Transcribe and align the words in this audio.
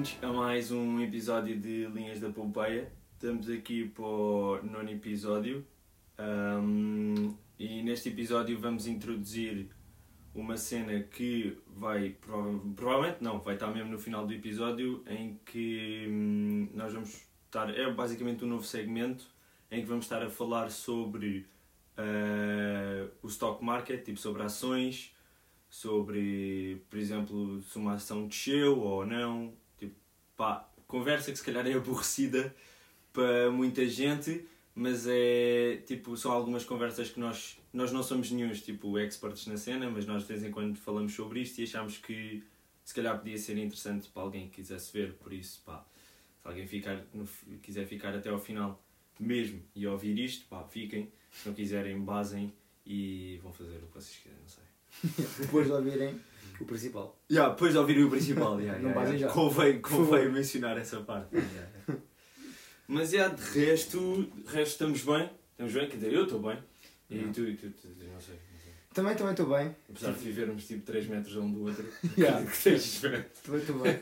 bem-vindos 0.00 0.16
a 0.22 0.32
mais 0.32 0.70
um 0.70 0.98
episódio 1.00 1.58
de 1.58 1.84
Linhas 1.86 2.20
da 2.20 2.30
Pompeia. 2.30 2.90
Estamos 3.12 3.50
aqui 3.50 3.86
para 3.86 4.02
o 4.02 4.62
nono 4.62 4.88
episódio 4.88 5.66
um, 6.18 7.34
e 7.58 7.82
neste 7.82 8.08
episódio 8.08 8.58
vamos 8.58 8.86
introduzir 8.86 9.68
uma 10.34 10.56
cena 10.56 11.00
que 11.02 11.58
vai, 11.66 12.16
prova 12.18 12.58
provavelmente 12.74 13.18
não, 13.22 13.40
vai 13.40 13.54
estar 13.54 13.66
mesmo 13.66 13.90
no 13.90 13.98
final 13.98 14.26
do 14.26 14.32
episódio 14.32 15.04
em 15.06 15.38
que 15.44 16.06
hum, 16.08 16.70
nós 16.72 16.94
vamos 16.94 17.26
estar, 17.44 17.68
é 17.68 17.92
basicamente 17.92 18.42
um 18.42 18.48
novo 18.48 18.64
segmento 18.64 19.26
em 19.70 19.82
que 19.82 19.86
vamos 19.86 20.06
estar 20.06 20.22
a 20.22 20.30
falar 20.30 20.70
sobre 20.70 21.46
uh, 21.98 23.10
o 23.22 23.26
stock 23.26 23.62
market, 23.62 24.02
tipo 24.02 24.18
sobre 24.18 24.42
ações, 24.42 25.14
sobre, 25.68 26.82
por 26.88 26.98
exemplo, 26.98 27.60
se 27.60 27.76
uma 27.76 27.94
ação 27.94 28.26
desceu 28.26 28.80
ou 28.80 29.04
não. 29.04 29.59
Pá, 30.40 30.66
conversa 30.86 31.30
que 31.30 31.36
se 31.36 31.44
calhar 31.44 31.66
é 31.66 31.74
aborrecida 31.74 32.56
para 33.12 33.50
muita 33.50 33.86
gente, 33.86 34.46
mas 34.74 35.06
é 35.06 35.82
tipo, 35.86 36.16
são 36.16 36.32
algumas 36.32 36.64
conversas 36.64 37.10
que 37.10 37.20
nós, 37.20 37.58
nós 37.70 37.92
não 37.92 38.02
somos 38.02 38.30
nenhum 38.30 38.50
tipo 38.52 38.98
experts 38.98 39.46
na 39.46 39.58
cena, 39.58 39.90
mas 39.90 40.06
nós 40.06 40.22
de 40.22 40.28
vez 40.28 40.42
em 40.42 40.50
quando 40.50 40.78
falamos 40.78 41.12
sobre 41.12 41.42
isto 41.42 41.58
e 41.58 41.64
achamos 41.64 41.98
que 41.98 42.42
se 42.82 42.94
calhar 42.94 43.18
podia 43.18 43.36
ser 43.36 43.58
interessante 43.58 44.08
para 44.08 44.22
alguém 44.22 44.48
que 44.48 44.62
quisesse 44.62 44.90
ver, 44.90 45.12
por 45.12 45.30
isso, 45.30 45.60
pá, 45.62 45.84
se 46.40 46.48
alguém 46.48 46.66
ficar, 46.66 47.04
quiser 47.60 47.86
ficar 47.86 48.14
até 48.14 48.30
ao 48.30 48.38
final 48.38 48.82
mesmo 49.18 49.62
e 49.74 49.86
ouvir 49.86 50.18
isto, 50.18 50.46
pá, 50.46 50.64
fiquem, 50.64 51.12
se 51.30 51.46
não 51.46 51.54
quiserem, 51.54 52.00
basem 52.00 52.50
e 52.86 53.38
vão 53.42 53.52
fazer 53.52 53.76
o 53.76 53.88
que 53.88 53.92
vocês 53.92 54.16
quiserem, 54.16 54.40
não 54.40 54.48
sei. 54.48 54.64
depois 55.44 55.66
de 55.66 55.72
ouvirem 55.74 56.18
o 56.60 56.64
principal. 56.64 57.18
Yeah, 57.30 57.52
depois 57.52 57.72
de 57.72 57.78
ouvirem 57.78 58.04
o 58.04 58.10
principal, 58.10 58.60
yeah, 58.60 58.78
Não 58.80 58.90
yeah, 58.90 59.00
basem 59.00 59.16
yeah. 59.20 59.28
já. 59.28 59.32
Convém, 59.34 59.80
convém 59.80 60.30
mencionar 60.30 60.76
essa 60.78 61.00
parte. 61.00 61.34
Yeah, 61.34 61.50
yeah. 61.88 62.02
Mas 62.86 63.12
yeah, 63.12 63.34
de 63.34 63.42
resto, 63.58 64.30
de 64.36 64.52
resto 64.52 64.72
estamos 64.72 65.02
bem. 65.02 65.30
Estamos 65.52 65.72
bem, 65.74 65.88
quer 65.88 65.96
dizer, 65.96 66.12
eu 66.12 66.24
estou 66.24 66.40
bem. 66.40 66.58
E 67.08 67.14
Yeah. 67.16 67.32
tu, 67.32 67.40
e 67.48 67.56
tu, 67.56 67.70
tu, 67.70 67.88
não 67.88 67.96
sei. 67.96 68.08
Não 68.08 68.20
sei. 68.20 68.34
Também, 68.92 69.14
também 69.16 69.32
estou 69.32 69.46
bem. 69.48 69.74
Apesar 69.88 70.12
de 70.12 70.18
vivermos 70.20 70.66
tipo 70.66 70.82
3 70.84 71.06
metros 71.06 71.36
um 71.36 71.50
do 71.52 71.64
outro. 71.64 71.84
Yeah. 72.18 72.44
que 72.44 72.62
tens 72.62 72.82
diferente. 72.84 73.28
Também 73.44 73.60
estou 73.60 73.78
bem. 73.78 73.98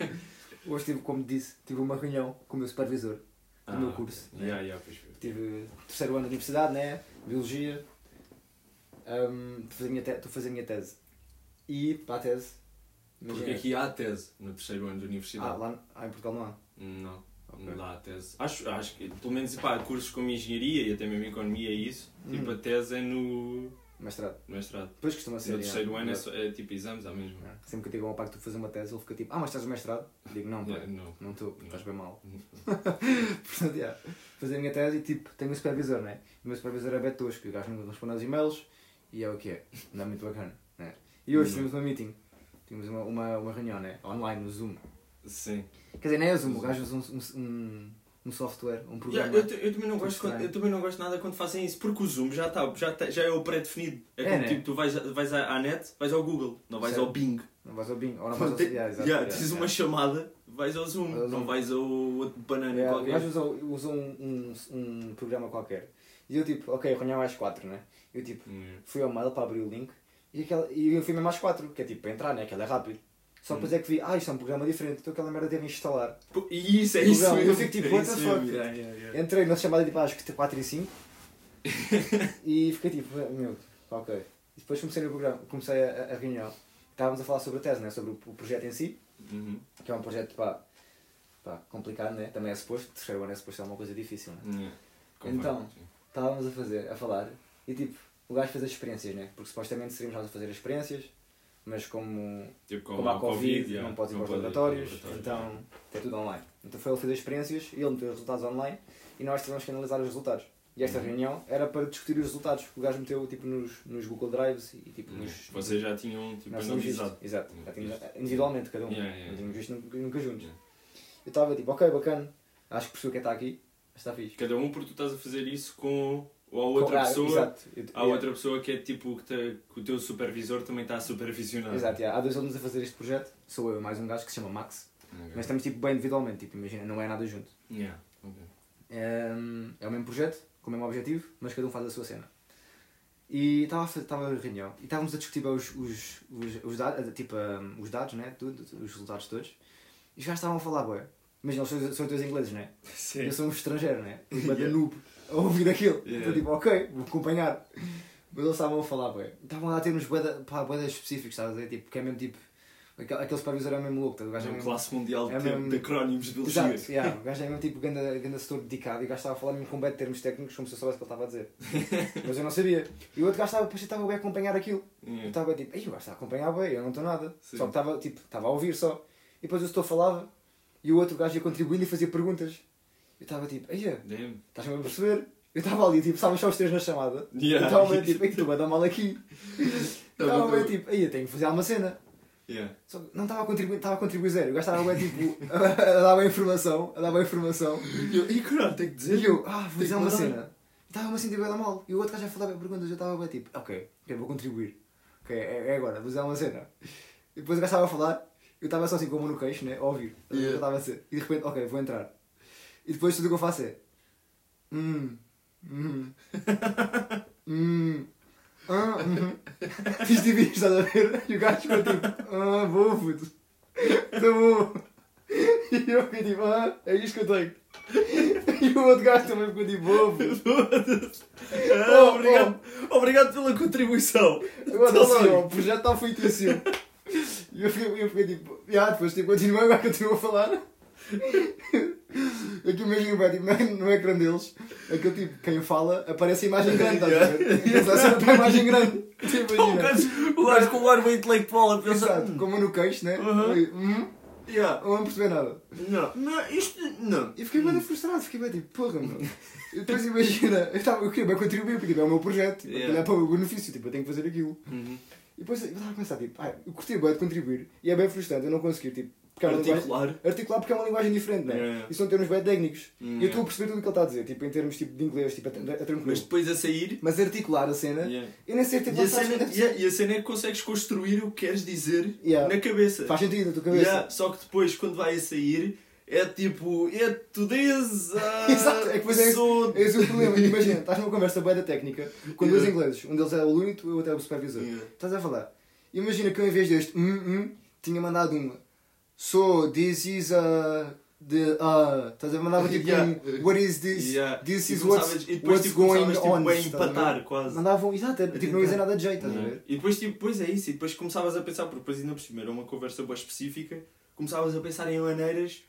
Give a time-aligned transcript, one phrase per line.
[0.67, 3.19] Hoje tive, como disse, tive uma reunião com o meu supervisor
[3.67, 4.31] do meu curso.
[4.35, 5.11] Ah, Yeah, yeah, pois foi.
[5.21, 7.03] Tive terceiro ano da universidade, né?
[7.27, 7.85] Biologia.
[9.07, 10.97] Um, estou a fazer a minha tese.
[11.69, 12.53] E para a tese.
[13.19, 15.59] Porque imagina- aqui há tese no terceiro ano da Ah, universidade.
[15.59, 16.55] lá ah, em Portugal não há.
[16.77, 17.67] Não, Ok.
[17.67, 18.37] não dá a tese.
[18.39, 22.13] Acho, acho que, pelo menos, pá, cursos como engenharia e até mesmo economia e isso,
[22.31, 22.55] tipo, Uhum.
[22.55, 24.37] a tese é no Mestrado.
[24.47, 24.89] mestrado.
[24.91, 25.53] Depois costuma ser.
[25.53, 27.37] No terceiro ano é, só- é tipo exames, há mesmo.
[27.41, 27.59] Yeah.
[27.67, 29.35] Sempre que eu digo a um pai que tu fazer uma tese, ele fica tipo,
[29.35, 30.07] ah, mas estás no mestrado?
[30.29, 31.17] Eu digo, não, Yeah, não.
[31.21, 32.23] não estou, estás bem mal.
[32.25, 32.39] Não.
[33.43, 33.99] Portanto, yeah,
[34.39, 36.21] fazer a minha tese e tipo, tenho um supervisor, né?
[36.45, 38.65] O meu supervisor é Beto Tosco, o gajo nunca responde aos e-mails
[39.13, 39.65] e é o que é.
[39.93, 40.57] Não é muito bacana?
[41.29, 41.57] E hoje Não.
[41.57, 42.15] tivemos uma meeting,
[42.67, 43.99] tivemos uma, uma, uma reunião, né?
[44.03, 44.75] Online, no Zoom.
[45.27, 45.63] Sim.
[46.01, 47.91] Quer dizer, nem é Zoom, o gajo usa um, um,
[48.25, 49.27] um, software, um programa.
[49.37, 51.77] Yeah, eu, eu também não gosto quando- eu também não gosto nada quando fazem isso,
[51.79, 54.01] porque o Zoom já, tá, já, tá- já é o pré-definido.
[54.17, 54.49] É, É, como né?
[54.49, 57.07] tipo, tu vais, vais à net, vais ao Google, não vais Certo.
[57.07, 57.39] ao Bing.
[57.63, 58.59] Não vais ao Bing, ou não vais ao...
[58.59, 59.69] Yeah, exato, yeah, yeah, tens uma yeah.
[59.69, 61.47] chamada, vais ao Zoom, Vais ao não Zoom.
[61.47, 63.13] vais ao outro banana Yeah, o qualquer.
[63.13, 64.17] gajo usa, usa um,
[64.73, 65.91] um, um programa qualquer.
[66.31, 67.81] E eu tipo, ok, reunião às 4, né?
[68.15, 68.81] Eu tipo, Yeah.
[68.87, 69.91] fui ao mail para abrir o link
[70.35, 72.43] e, aquela, e eu fui mesmo às 4, que é tipo para entrar, né?
[72.43, 72.99] Aquela é rápido.
[73.43, 73.57] Só Hum.
[73.59, 76.19] depois é que vi, ah, isto é um programa diferente, então aquela merda deve instalar.
[76.51, 77.57] E isso, é O isso programa, eu mesmo.
[77.63, 78.47] fico tipo, é what the mesmo, fuck?
[78.51, 79.21] yeah, yeah, yeah.
[79.21, 80.93] Entrei na chamada tipo às 4 e 5
[82.45, 83.57] e fiquei tipo, meu,
[83.91, 84.15] ok.
[84.57, 86.53] E depois comecei no programa, comecei a, a reunião.
[86.91, 87.91] Estávamos a falar sobre a tese, né?
[87.91, 88.99] sobre o, o projeto em si,
[89.33, 89.59] Uhum.
[89.85, 90.61] que é um projeto pá,
[91.43, 92.31] pá, complicado, né?
[92.33, 94.33] também é suposto, terceiro ano é suposto ser uma coisa difícil.
[94.45, 94.71] Né?
[95.25, 95.69] Então.
[96.09, 97.29] estávamos a fazer, a falar,
[97.67, 99.31] e tipo, o gajo fez as experiências, né?
[99.35, 101.05] Porque supostamente seríamos nós a fazer as experiências,
[101.65, 105.59] mas como, Tipo, como há Covid, yeah, não podes ir para os laboratórios, então
[105.95, 106.43] é tudo online.
[106.65, 108.79] Então foi ele fazer as experiências, ele meteu os resultados online
[109.19, 110.45] e nós tivemos que analisar os resultados.
[110.77, 111.05] E esta Uhum.
[111.07, 112.65] reunião era para discutir os resultados.
[112.77, 115.19] O gajo meteu tipo nos, nos Google Drives e tipo Uhum.
[115.25, 115.49] nos.
[115.51, 117.19] Vocês já tinham tipo, analisado.
[117.21, 117.65] Exato, Uhum.
[117.65, 118.91] já tínhamos, individualmente cada um.
[118.93, 120.43] Yeah, yeah, Não tínhamos visto nunca, nunca juntos.
[120.43, 120.61] Yeah.
[121.27, 122.33] Eu estava tipo, ok, bacana,
[122.71, 123.61] acho que percebeu quem está aqui,
[123.95, 124.37] está fixe.
[124.37, 127.29] Cada um porque tu estás a fazer isso com ou a outra Ah, pessoa.
[127.29, 127.61] Exato.
[127.77, 128.13] Eu- Há yeah.
[128.15, 131.75] outra pessoa que é tipo que, te- que o teu supervisor também está a supervisionar.
[131.75, 132.17] Exato, yeah.
[132.19, 134.37] há dois alunos a fazer este projeto, sou eu e mais um gajo que se
[134.37, 135.27] chama Max, Ok.
[135.35, 137.51] mas estamos tipo bem individualmente, tipo, imagina, não é nada junto.
[137.71, 137.99] Yeah.
[138.23, 138.43] ok.
[138.91, 139.31] É,
[139.81, 142.25] é o mesmo projeto, com o mesmo objetivo, mas cada um faz a sua cena.
[143.31, 146.77] E estava a, fa- estava a reunião e estávamos a discutir os, os, os, os,
[146.79, 148.35] dados, tipo, um, os dados, né?
[148.39, 149.49] Tudo, os resultados todos.
[150.17, 151.05] E os gajos estavam a falar, ué.
[151.45, 152.71] Imagina, eles são, são todos ingleses, né?
[152.83, 153.25] Sim.
[153.25, 154.21] Eu sou um estrangeiro, né?
[154.33, 154.55] Um Yeah.
[154.55, 154.77] yeah.
[154.79, 154.95] noob
[155.31, 156.03] a ouvir aquilo.
[156.07, 156.19] Yeah.
[156.21, 157.67] Então, tipo, ok, vou acompanhar.
[158.33, 159.33] Mas eles estavam a falar, ué.
[159.43, 161.69] Estavam lá a ter uns boedas específicos, estás a dizer?
[161.69, 162.39] Tipo, que é mesmo tipo.
[163.01, 164.25] Aquele, aquele supervisor é mesmo louco, tá?
[164.25, 164.69] o É gajo é um mesmo.
[164.71, 166.63] classe mundial de, é mesmo- de acrónimos de biologia.
[166.75, 169.37] Exato, yeah, o gajo é mesmo tipo ganda, ganda setor dedicado e o gajo estava
[169.37, 171.23] a falar mesmo com bem de termos técnicos como se eu soubesse o que ele
[171.23, 172.13] estava a dizer.
[172.27, 172.85] Mas eu não sabia.
[173.17, 174.83] E o outro gajo estava, depois estava bem a acompanhar aquilo.
[175.05, 175.29] Eu Yeah.
[175.29, 177.33] estava bem tipo, ei, o gajo está a acompanhar bem, eu não estou nada.
[177.41, 177.57] Sim.
[177.57, 179.05] Só que estava tipo, estava a ouvir só.
[179.39, 180.29] E depois o setor falava
[180.83, 182.61] e o outro gajo ia contribuindo e fazia perguntas.
[183.21, 184.41] Eu estava tipo, ei, Damn.
[184.49, 185.27] estás-me a perceber?
[185.55, 187.27] Eu estava ali, tipo, estávamos só os três na chamada.
[187.35, 187.67] Yeah.
[187.67, 189.19] Eu estava bem tipo, ei, tu vai dar mal aqui.
[189.59, 189.67] Eu
[190.29, 191.99] Tava estava bem tu- tipo, ei, eu tenho que fazer alguma cena.
[192.49, 192.73] Yeah.
[192.87, 194.51] Só não estava a contribuir, estava a contribuir zero.
[194.51, 195.59] O gajo estava bem tipo, a
[196.01, 197.79] dar bem informação, a dar bem informação.
[198.13, 199.19] E eu, e caralho, tenho que dizer.
[199.19, 200.51] E eu, ah, vou dizer que uma cena.
[200.89, 201.85] Estava-me a sentir bem da mal.
[201.89, 204.81] E o outro gajo já falava perguntas, eu estava bem tipo, ok, ok, vou contribuir.
[205.25, 206.67] Ok, é, é agora, vou dizer uma cena.
[207.37, 208.27] E depois o gajo estava a falar,
[208.61, 210.17] eu estava só assim com a mão no queixo, né, a ouvir.
[210.31, 210.53] A Yeah.
[210.53, 211.05] eu estava a dizer.
[211.13, 212.11] E de repente, ok, vou entrar.
[212.89, 213.75] E depois tudo o que eu faço é,
[214.73, 215.11] hum,
[215.71, 216.11] hum,
[217.47, 218.07] hum,
[218.67, 219.37] ah, uhum.
[220.07, 221.23] Fiz tipo isto, estás a ver?
[221.29, 223.27] E o gajo ficou tipo, ah, vou, puto.
[224.11, 224.73] Tá bom.
[225.71, 227.53] E eu fiquei tipo, ah, é isto que eu tenho.
[228.63, 230.19] E o outro gajo também ficou tipo, ovo.
[230.23, 234.43] Ah, Oh, obrigado, obrigado pela contribuição.
[234.67, 236.49] Agora Tá assim, ó, o projeto está feito assim.
[237.53, 240.63] E eu fiquei, eu fiquei tipo, ah, depois tipo, continuei, agora continuo a falar.
[242.69, 244.55] Aqui imagina, vai, tipo, no- no ecrã deles,
[244.93, 247.79] aquele tipo, quem fala, aparece a imagem grande, estás a ver?
[247.93, 249.09] A cena para a imagem grande.
[249.19, 249.55] Tipo,
[250.41, 252.19] O gajo, com o ar bem intelectual a pensar.
[252.23, 253.19] Exato, como no queixo, né?
[253.19, 254.07] Uhum.
[254.49, 254.81] Yeah.
[254.83, 255.61] Não perceber nada.
[255.89, 257.33] Não, não, isto não.
[257.37, 259.21] E fiquei bem frustrado, fiquei bem tipo, porra, meu.
[259.73, 262.63] E depois imagina, eu, tava, eu queria bem contribuir, porque tipo, é o meu projeto,
[262.63, 262.95] tipo, Yeah.
[262.95, 264.57] olhar para o benefício, tipo, eu tenho que fazer aquilo.
[264.71, 264.97] Uhum.
[265.37, 267.97] E depois eu estava a pensar, tipo, ah, eu curti bem de contribuir, e é
[267.97, 270.15] bem frustrante eu não conseguir, tipo, porque é linguagem, Articular.
[270.25, 271.55] articular porque é uma linguagem diferente, né?
[271.57, 271.87] Yeah.
[271.91, 272.81] E são termos bem técnicos.
[273.01, 273.25] E Yeah.
[273.25, 274.97] eu estou a perceber tudo o que ele está a dizer, tipo, em termos tipo,
[274.97, 276.03] de inglês, tipo, a, tranquilo.
[276.05, 276.99] Mas depois a sair.
[277.01, 278.29] Mas articular a cena, Yeah.
[278.47, 281.31] eu nem sei E tipo, a, cena, e a cena é que consegues construir o
[281.31, 282.15] que queres dizer
[282.49, 283.05] na cabeça.
[283.07, 284.07] faz sentido na tua cabeça.
[284.11, 285.79] Só que depois, quando vai a sair,
[286.11, 288.13] é tipo, é tudez.
[288.17, 290.39] ah, Exato, é que depois é esse, é esse o problema.
[290.39, 293.69] Imagina, estás numa conversa bem da técnica, com dois ingleses, um deles é o aluno
[293.69, 294.63] e o outro é o supervisor.
[294.63, 295.53] Estás a falar.
[295.93, 297.51] Imagina que eu, em vez deste hum, hum,
[297.83, 298.59] tinha mandado uma.
[299.21, 300.95] So, this is a.
[301.21, 303.03] The, uh, estás a mandar tipo Yeah.
[303.05, 304.15] um, What is this?
[304.15, 304.41] Yeah.
[304.45, 306.47] This E is what's, depois what's tipo, going tipo, on.
[306.49, 307.57] a estás a empatar quase.
[307.57, 309.65] Mandavam, exato, era, tipo, não ia dizer nada de jeito, estás a ver?
[309.67, 312.21] E depois, tipo, pois é isso, e depois começavas a pensar, porque depois ainda por
[312.21, 313.81] cima era uma conversa boa específica,
[314.15, 315.65] começavas a pensar em maneiras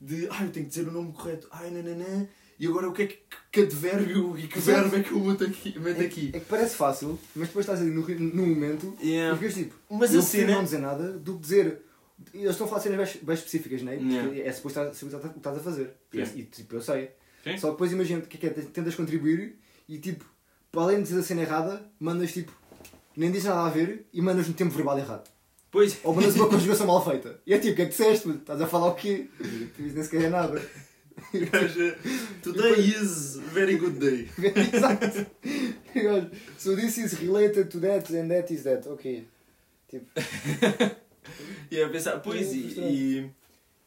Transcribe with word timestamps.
de, 0.00 0.26
ah, 0.30 0.42
eu 0.42 0.50
tenho 0.50 0.64
que 0.64 0.70
dizer 0.70 0.88
o 0.88 0.92
nome 0.92 1.12
correto, 1.12 1.48
ai, 1.50 1.68
nananã, 1.70 2.26
e 2.58 2.66
agora 2.66 2.88
o 2.88 2.92
que 2.94 3.02
é 3.02 3.06
que, 3.08 3.18
que 3.52 3.60
advérbio 3.60 4.38
e 4.38 4.48
que 4.48 4.56
Exato. 4.58 4.88
verbo 4.88 4.96
é 4.96 5.02
que 5.02 5.12
eu 5.12 5.20
meto 5.20 5.44
aqui? 5.44 5.78
Meto 5.78 6.00
É, 6.00 6.06
aqui? 6.06 6.30
é 6.32 6.40
que 6.40 6.46
parece 6.46 6.76
fácil, 6.76 7.18
mas 7.36 7.48
depois 7.48 7.64
estás 7.66 7.82
ali 7.82 7.90
no, 7.90 8.00
no 8.08 8.46
momento 8.46 8.96
Yeah. 9.02 9.36
e 9.36 9.38
ficas 9.38 9.54
tipo, 9.54 9.74
Mas 9.90 10.14
eu 10.14 10.20
a 10.20 10.22
prefiro 10.22 10.46
cena- 10.46 10.56
não 10.56 10.64
dizer 10.64 10.78
nada 10.78 11.12
do 11.12 11.34
que 11.34 11.40
dizer. 11.40 11.82
Eles 12.32 12.50
estão 12.50 12.66
a 12.66 12.68
falar 12.70 12.82
de 12.82 12.88
cenas 12.88 13.12
bem, 13.12 13.22
bem 13.24 13.34
específicas, 13.34 13.82
não 13.82 13.92
é? 13.92 13.96
Porque 13.96 14.12
Yeah. 14.14 14.40
é 14.48 14.52
suposto 14.52 14.94
saber 14.94 15.16
o 15.16 15.20
que 15.30 15.38
estás 15.38 15.56
a 15.58 15.60
fazer. 15.60 15.90
E, 16.12 16.20
e, 16.20 16.42
tipo, 16.44 16.76
eu 16.76 16.82
sei. 16.82 17.10
Sim. 17.42 17.58
Só 17.58 17.70
depois 17.72 17.92
imagina 17.92 18.20
o 18.20 18.22
que 18.26 18.36
é 18.36 18.40
que 18.40 18.46
é, 18.46 18.50
tentas 18.64 18.94
contribuir 18.94 19.58
e 19.88 19.98
tipo, 19.98 20.24
para 20.72 20.82
além 20.82 20.96
de 20.98 21.02
dizer 21.04 21.20
a 21.20 21.22
cena 21.22 21.42
errada, 21.42 21.84
mandas 22.00 22.32
tipo, 22.32 22.52
nem 23.16 23.30
dizes 23.30 23.46
nada 23.48 23.66
a 23.66 23.70
ver 23.70 24.06
e 24.12 24.22
mandas 24.22 24.48
no 24.48 24.54
tempo 24.54 24.74
verbal 24.74 24.98
errado. 24.98 25.28
Pois, 25.70 25.98
Ou 26.04 26.14
mandas 26.14 26.34
uma 26.36 26.48
conjugação 26.50 26.86
mal 26.86 27.04
feita. 27.04 27.40
E 27.46 27.52
é 27.52 27.58
tipo, 27.58 27.72
o 27.72 27.76
que 27.76 27.82
é 27.82 27.84
que 27.86 27.90
disseste? 27.90 28.30
Estás 28.30 28.60
a 28.60 28.66
falar 28.66 28.88
o 28.88 28.94
quê? 28.94 29.28
Isso 29.78 29.94
nem 29.94 30.02
sequer 30.02 30.22
é 30.24 30.28
nada. 30.30 30.62
gaja, 31.32 31.96
today 32.42 32.72
is 32.80 33.36
very 33.52 33.76
good 33.76 33.98
day. 33.98 34.28
Exato. 34.72 35.26
So 36.58 36.74
this 36.74 36.98
is 36.98 37.20
related 37.20 37.70
to 37.70 37.80
that 37.80 38.10
and 38.10 38.28
that 38.28 38.52
is 38.52 38.62
that. 38.64 38.88
Ok. 38.88 39.24
Tipo, 39.88 40.06
E 41.70 41.82
a 41.82 41.88
pensar, 41.88 42.20
pois, 42.20 42.52
É 42.52 42.56
e, 42.56 43.30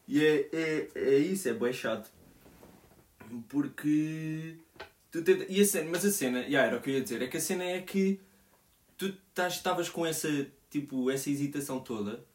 e, 0.06 0.24
é, 0.24 0.48
é, 0.52 0.88
é 0.94 1.18
isso, 1.18 1.48
é 1.48 1.54
bem 1.54 1.72
chato. 1.72 2.10
Porque. 3.48 4.56
Tu 5.10 5.22
tenta, 5.22 5.46
e 5.48 5.60
a 5.60 5.64
cena, 5.64 5.90
mas 5.90 6.04
a 6.04 6.10
cena, 6.10 6.40
yeah, 6.40 6.66
era 6.68 6.76
o 6.76 6.82
que 6.82 6.90
eu 6.90 6.94
ia 6.94 7.00
dizer, 7.00 7.22
é 7.22 7.26
que 7.26 7.36
a 7.38 7.40
cena 7.40 7.64
é 7.64 7.80
que 7.80 8.20
tu 8.96 9.14
estavas 9.36 9.88
com 9.88 10.04
essa, 10.04 10.28
tipo, 10.68 11.10
essa 11.10 11.30
hesitação 11.30 11.80
toda 11.80 12.27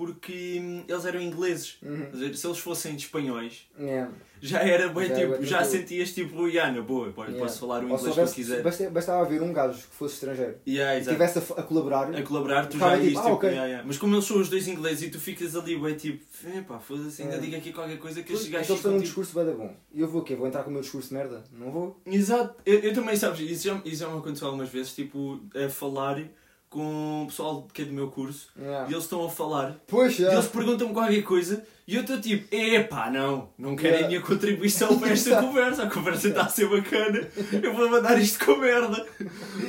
porque 0.00 0.58
hum, 0.58 0.82
eles 0.88 1.04
eram 1.04 1.20
ingleses. 1.20 1.76
Uhum. 1.82 2.10
Dizer, 2.10 2.34
Se 2.34 2.46
eles 2.46 2.58
fossem 2.58 2.96
espanhóis, 2.96 3.68
yeah. 3.78 4.10
já 4.40 4.60
era 4.62 4.88
bem 4.88 5.08
Já 5.08 5.14
tipo, 5.14 5.34
era 5.34 5.44
já 5.44 5.58
tranquilo. 5.58 5.78
sentias 5.82 6.12
tipo, 6.14 6.48
yeah, 6.48 6.72
na 6.74 6.80
boa, 6.80 7.08
Yeah. 7.14 7.38
posso 7.38 7.60
falar 7.60 7.84
o 7.84 7.84
inglês 7.84 8.14
que 8.14 8.20
eu 8.20 8.26
quiser. 8.28 8.62
basta- 8.62 8.88
bastava 8.88 9.26
haver 9.26 9.42
um 9.42 9.52
gajo 9.52 9.76
que 9.76 9.94
fosse 9.94 10.14
estrangeiro 10.14 10.56
Yeah, 10.66 10.96
e 10.96 11.00
estivesse 11.02 11.38
a, 11.38 11.42
a 11.60 11.62
colaborar. 11.62 12.14
a 12.14 12.22
colaborar, 12.22 12.66
tu 12.66 12.78
já 12.78 12.92
tipo, 12.96 13.04
ias 13.08 13.18
ah, 13.18 13.22
tipo, 13.22 13.34
ok. 13.34 13.48
yeah, 13.50 13.66
yeah. 13.66 13.86
mas 13.86 13.98
como 13.98 14.14
eles 14.14 14.24
são 14.24 14.40
os 14.40 14.48
dois 14.48 14.66
ingleses 14.68 15.02
e 15.02 15.10
tu 15.10 15.20
ficas 15.20 15.54
ali, 15.54 15.76
bem 15.78 15.94
tipo, 15.94 16.24
epá, 16.56 16.78
foda-se, 16.78 17.20
ainda 17.22 17.34
É. 17.34 17.38
digo 17.38 17.56
aqui 17.56 17.70
qualquer 17.74 17.98
coisa 17.98 18.22
que 18.22 18.32
estes 18.32 18.48
então 18.48 18.58
gajos 18.60 18.70
eles 18.70 18.82
têm 18.82 18.90
um 18.92 18.94
tipo... 18.94 19.04
discurso 19.04 19.34
bem 19.44 19.54
bom. 19.54 19.76
E 19.92 20.00
eu 20.00 20.08
vou 20.08 20.22
o 20.22 20.24
quê? 20.24 20.34
Vou 20.34 20.46
entrar 20.46 20.62
com 20.62 20.70
o 20.70 20.72
meu 20.72 20.80
discurso 20.80 21.08
de 21.08 21.14
merda? 21.14 21.44
Não 21.52 21.70
vou? 21.70 22.00
Exato, 22.06 22.54
eu, 22.64 22.78
eu 22.78 22.94
também, 22.94 23.14
sabes, 23.16 23.40
isso 23.40 23.68
já, 23.68 23.78
isso 23.84 23.96
já 23.96 24.08
me 24.08 24.16
aconteceu 24.16 24.46
algumas 24.46 24.70
vezes, 24.70 24.94
tipo, 24.94 25.40
a 25.54 25.68
falar 25.68 26.22
com 26.70 27.24
o 27.24 27.26
pessoal 27.26 27.66
que 27.74 27.82
é 27.82 27.84
do 27.84 27.92
meu 27.92 28.08
curso 28.08 28.48
Yeah. 28.58 28.88
e 28.88 28.92
eles 28.94 29.02
estão 29.04 29.24
a 29.24 29.28
falar 29.28 29.76
Pois, 29.88 30.18
e 30.18 30.22
eles 30.22 30.46
perguntam-me 30.46 30.94
qualquer 30.94 31.22
coisa 31.22 31.62
e 31.86 31.96
eu 31.96 32.02
estou 32.02 32.20
tipo, 32.20 32.54
epá, 32.54 33.10
não, 33.10 33.48
não 33.58 33.74
querem 33.74 33.90
Yeah. 33.96 34.06
a 34.06 34.08
minha 34.08 34.20
contribuição 34.22 34.96
para 34.98 35.10
esta 35.10 35.38
conversa, 35.42 35.82
a 35.82 35.90
conversa 35.90 36.28
está 36.28 36.42
a 36.42 36.48
ser 36.48 36.68
bacana, 36.68 37.28
eu 37.60 37.74
vou 37.74 37.90
mandar 37.90 38.16
isto 38.20 38.44
com 38.44 38.56
merda, 38.56 39.04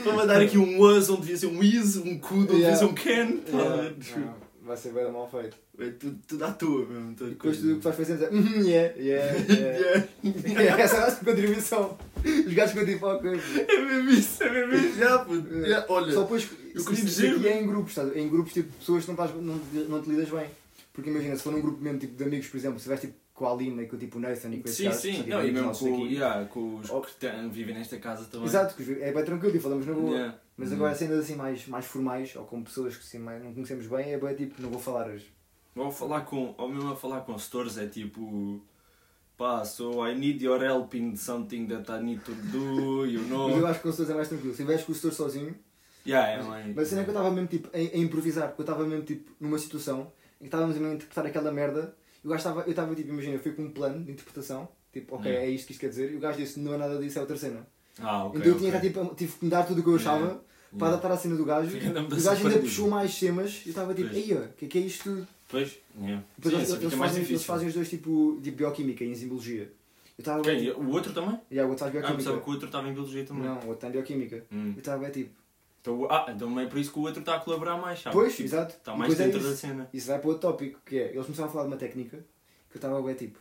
vou 0.04 0.14
mandar 0.14 0.40
aqui 0.40 0.58
um 0.60 0.80
was 0.80 1.10
onde 1.10 1.22
devia 1.22 1.38
ser 1.38 1.48
um 1.48 1.64
is, 1.64 1.98
um 1.98 2.20
could 2.20 2.44
onde 2.44 2.62
devia 2.62 2.68
Yeah. 2.68 2.78
ser 2.78 2.86
um 2.86 2.94
can, 2.94 3.38
tá 3.38 3.58
Yeah. 3.58 4.34
vai 4.64 4.78
ser 4.78 4.94
bem 4.94 5.12
mal 5.12 5.28
feito. 5.30 5.58
É 5.80 5.90
tudo, 5.90 6.20
tudo 6.28 6.46
à 6.46 6.52
toa 6.52 6.86
mesmo. 6.86 7.16
tudo 7.16 7.32
E 7.32 7.34
depois 7.34 7.58
tudo 7.58 7.74
o 7.74 7.78
que 7.78 7.84
vais 7.84 7.96
fazendo 7.96 8.24
é. 8.26 8.30
"Uhum, 8.30 8.62
yeah, 8.62 8.96
yeah, 8.96 9.34
yeah. 9.50 10.08
Yeah. 10.46 10.84
Essa 10.84 10.96
é 10.98 11.00
a 11.00 11.06
nossa 11.06 11.26
contribuição. 11.26 11.98
Os 12.48 12.54
gajos 12.54 12.72
ficam 12.74 12.86
tipo, 12.86 13.06
ok. 13.08 13.32
É 13.68 13.82
mesmo 13.82 14.10
isso, 14.12 14.44
é 14.44 14.50
mesmo 14.50 14.74
isso. 14.88 14.98
Já, 15.00 15.20
puto. 15.20 15.54
É. 15.56 15.70
Já, 15.70 15.86
olha, 15.90 16.14
Só 16.14 16.22
depois, 16.24 16.50
eu 16.74 16.86
queria 16.86 17.06
dizer- 17.06 17.36
aqui 17.36 17.48
é 17.48 17.62
em 17.62 17.68
grupos, 17.68 17.92
estás? 17.92 18.16
Em 18.16 18.30
grupos, 18.30 18.54
tipo, 18.54 18.72
pessoas 18.74 19.06
que 19.06 19.12
não, 19.12 19.24
estás, 19.26 19.42
não, 19.44 19.56
não 19.90 20.02
te 20.02 20.10
lidas 20.10 20.30
bem. 20.30 20.48
Porque 20.94 21.10
imagina, 21.10 21.36
se 21.36 21.44
for 21.44 21.54
num 21.54 21.62
grupo 21.62 21.82
mesmo 21.82 22.00
tipo, 22.00 22.16
de 22.16 22.24
amigos, 22.24 22.48
por 22.48 22.58
exemplo, 22.58 22.78
se 22.80 22.90
estiveres 22.90 23.02
tipo, 23.02 23.14
com 23.34 23.48
a 23.48 23.52
Alina 23.52 23.82
e 23.84 23.88
com 23.88 23.98
tipo, 23.98 24.18
o 24.18 24.22
Nathan 24.22 24.50
e 24.50 24.60
com 24.60 24.66
esses 24.68 24.78
sim, 24.78 24.84
gajos, 24.86 25.02
que 25.02 25.08
sim. 25.08 25.14
são, 25.14 25.24
tipo, 25.24 25.30
Não, 25.30 25.38
e 25.38 25.40
amigos 25.42 25.54
mesmo 25.56 25.68
nossos 25.68 25.88
com, 25.90 26.02
daqui. 26.04 26.14
yeah, 26.14 26.46
com 26.46 26.76
os 26.76 26.90
Oh. 26.90 27.02
que 27.02 27.16
têm- 27.16 27.50
vivem 27.50 27.74
nesta 27.76 27.98
casa 27.98 28.26
também. 28.26 28.46
Exato, 28.48 28.76
que 28.76 28.92
é 29.02 29.12
bem 29.12 29.24
tranquilo 29.24 29.56
e 29.56 29.60
falamos 29.60 29.86
na 29.88 29.94
boa. 29.94 30.12
Yeah. 30.12 30.36
Mas 30.58 30.72
Hum. 30.72 30.76
agora 30.76 30.94
cenas 30.96 31.20
assim 31.20 31.36
mais, 31.36 31.66
mais 31.68 31.86
formais, 31.86 32.36
ou 32.36 32.44
com 32.46 32.62
pessoas 32.62 32.96
que 32.98 33.04
assim, 33.04 33.18
mais, 33.20 33.42
não 33.44 33.54
conhecemos 33.54 33.88
bem, 33.88 34.12
é 34.14 34.18
bem 34.20 34.36
tipo, 34.36 34.62
não 34.62 34.70
vou 34.70 34.80
falar 34.80 35.08
hoje. 35.08 35.32
Ou 35.76 35.90
falar 35.90 36.22
com, 36.22 36.54
ou 36.58 36.70
mesmo 36.70 36.92
a 36.92 36.96
falar 36.96 37.22
com 37.22 37.38
stores 37.40 37.78
é 37.78 37.88
tipo. 37.88 38.62
Pá, 39.42 39.66
so 39.66 40.08
I 40.08 40.14
need 40.14 40.44
your 40.44 40.64
help 40.64 40.94
in 40.94 41.16
something 41.16 41.66
that 41.66 41.92
I 41.92 42.00
need 42.00 42.22
to 42.26 42.32
do, 42.32 43.08
you 43.08 43.22
Mas 43.22 43.32
eu 43.32 43.58
know. 43.58 43.66
acho 43.66 43.80
que 43.80 43.84
com 43.84 43.90
os 43.90 44.08
é 44.08 44.14
mais 44.14 44.28
tranquilo. 44.28 44.54
Se 44.54 44.62
estiveres 44.62 44.84
com 44.86 44.92
o 44.92 44.96
setor 44.96 45.14
sozinho, 45.14 45.56
Yeah, 46.06 46.60
é. 46.60 46.74
Mas 46.76 46.88
a 46.88 46.90
cena 46.90 47.02
é 47.02 47.04
que 47.04 47.10
eu 47.10 47.14
estava 47.14 47.32
mesmo 47.32 47.48
tipo, 47.48 47.68
a, 47.74 47.78
a 47.78 47.98
improvisar, 47.98 48.50
porque 48.50 48.62
eu 48.62 48.66
estava 48.66 48.86
mesmo 48.88 49.04
tipo, 49.04 49.32
numa 49.40 49.58
situação 49.58 50.12
em 50.40 50.44
que 50.44 50.46
estávamos 50.46 50.76
a 50.76 50.80
interpretar 50.80 51.26
aquela 51.26 51.52
merda 51.52 51.96
e 52.24 52.28
o 52.28 52.30
gajo 52.30 52.38
estava, 52.40 52.62
eu 52.62 52.70
estava 52.70 52.94
tipo, 52.94 53.10
imagina, 53.10 53.34
eu 53.36 53.40
fui 53.40 53.52
com 53.54 53.64
um 53.64 53.72
plano 53.72 54.04
de 54.04 54.12
interpretação, 54.12 54.70
tipo, 54.94 55.16
ok, 55.16 55.32
Yeah. 55.32 55.48
é 55.48 55.52
isto 55.56 55.66
que 55.66 55.72
isto 55.74 55.82
quer 55.82 55.90
dizer, 55.90 56.12
e 56.12 56.16
o 56.18 56.20
gajo 56.20 56.38
disse, 56.38 56.60
não 56.60 56.76
é 56.76 56.78
nada 56.78 57.00
disso, 57.00 57.18
é 57.18 57.22
outra 57.22 57.38
cena. 57.38 57.66
Ah, 58.00 58.30
então 58.34 58.42
eu 58.44 58.58
tinha 58.60 58.70
ok. 58.70 58.80
que 58.80 58.88
estar, 58.88 59.02
tipo, 59.02 59.16
tive 59.16 59.32
que 59.34 59.46
mudar 59.46 59.64
tudo 59.64 59.82
o 59.82 59.84
que 59.84 59.90
eu 59.90 59.96
achava 59.96 60.20
Yeah. 60.20 60.42
para 60.78 60.88
Yeah. 60.88 60.88
adaptar 60.98 61.12
a 61.14 61.18
cena 61.18 61.36
do 61.36 61.46
gajo. 61.46 61.70
O 61.70 61.80
gajo 61.80 61.88
ainda 61.88 62.04
paradigma. 62.10 62.52
puxou 62.62 62.90
mais 62.90 63.20
temas 63.20 63.62
e 63.66 63.70
eu 63.70 63.70
estava 63.72 63.94
tipo, 63.96 64.14
eia, 64.16 64.52
o 64.54 64.54
que 64.54 64.66
é 64.66 64.68
que 64.68 64.78
é 64.78 64.82
isto 64.82 65.04
tudo? 65.04 65.28
Pois, 65.52 65.78
yeah. 66.00 66.24
Depois 66.38 66.54
Sim, 66.56 66.60
eles, 66.62 66.72
assim 66.72 66.82
eles 66.86 66.94
fazem, 66.96 67.24
eles 67.24 67.44
fazem 67.44 67.68
os 67.68 67.74
dois 67.74 67.90
tipo 67.90 68.40
de 68.42 68.52
bioquímica 68.52 69.04
e 69.04 69.10
enzimologia. 69.10 69.72
Eu 70.18 70.42
Quem? 70.44 70.60
tipo, 70.66 70.82
O 70.82 70.90
outro 70.92 71.14
também? 71.14 71.40
yeah, 71.52 71.68
o 71.68 71.72
outro 71.72 71.86
faz 71.86 71.90
Ah, 71.90 72.00
pensava 72.00 72.14
bioquímica. 72.16 72.42
que 72.44 72.50
o 72.50 72.54
outro 72.54 72.66
estava 72.68 72.88
em 72.90 72.94
biologia 72.94 73.26
também. 73.26 73.44
não, 73.44 73.56
o 73.60 73.68
outro 73.68 73.76
tem 73.78 73.92
bioquímica. 73.92 74.46
Hum. 74.52 74.72
Eu 74.74 74.80
estava 74.80 75.02
bem 75.04 75.12
tipo, 75.12 75.32
Então, 75.82 76.08
ah, 76.12 76.26
então 76.30 76.60
é 76.60 76.66
por 76.68 76.78
isso 76.80 76.92
que 76.94 77.00
o 77.00 77.02
outro 77.02 77.20
está 77.22 77.36
a 77.36 77.40
colaborar 77.40 77.78
mais, 77.78 78.00
sabe? 78.02 78.16
pois, 78.16 78.32
Tipo, 78.36 78.48
exato. 78.48 78.76
Está 78.76 78.96
mais 78.96 79.14
é 79.20 79.24
dentro 79.26 79.40
da 79.42 79.50
isso. 79.50 79.58
cena. 79.58 79.90
Isso 79.92 80.08
vai 80.08 80.20
para 80.20 80.28
outro 80.30 80.42
tópico, 80.50 80.80
que 80.86 80.98
é, 80.98 81.10
eles 81.12 81.26
começaram 81.26 81.50
a 81.50 81.52
falar 81.52 81.64
de 81.66 81.72
uma 81.72 81.78
técnica 81.78 82.18
que 82.70 82.78
eu 82.78 82.80
estava 82.80 83.02
bem 83.02 83.16
tipo, 83.16 83.40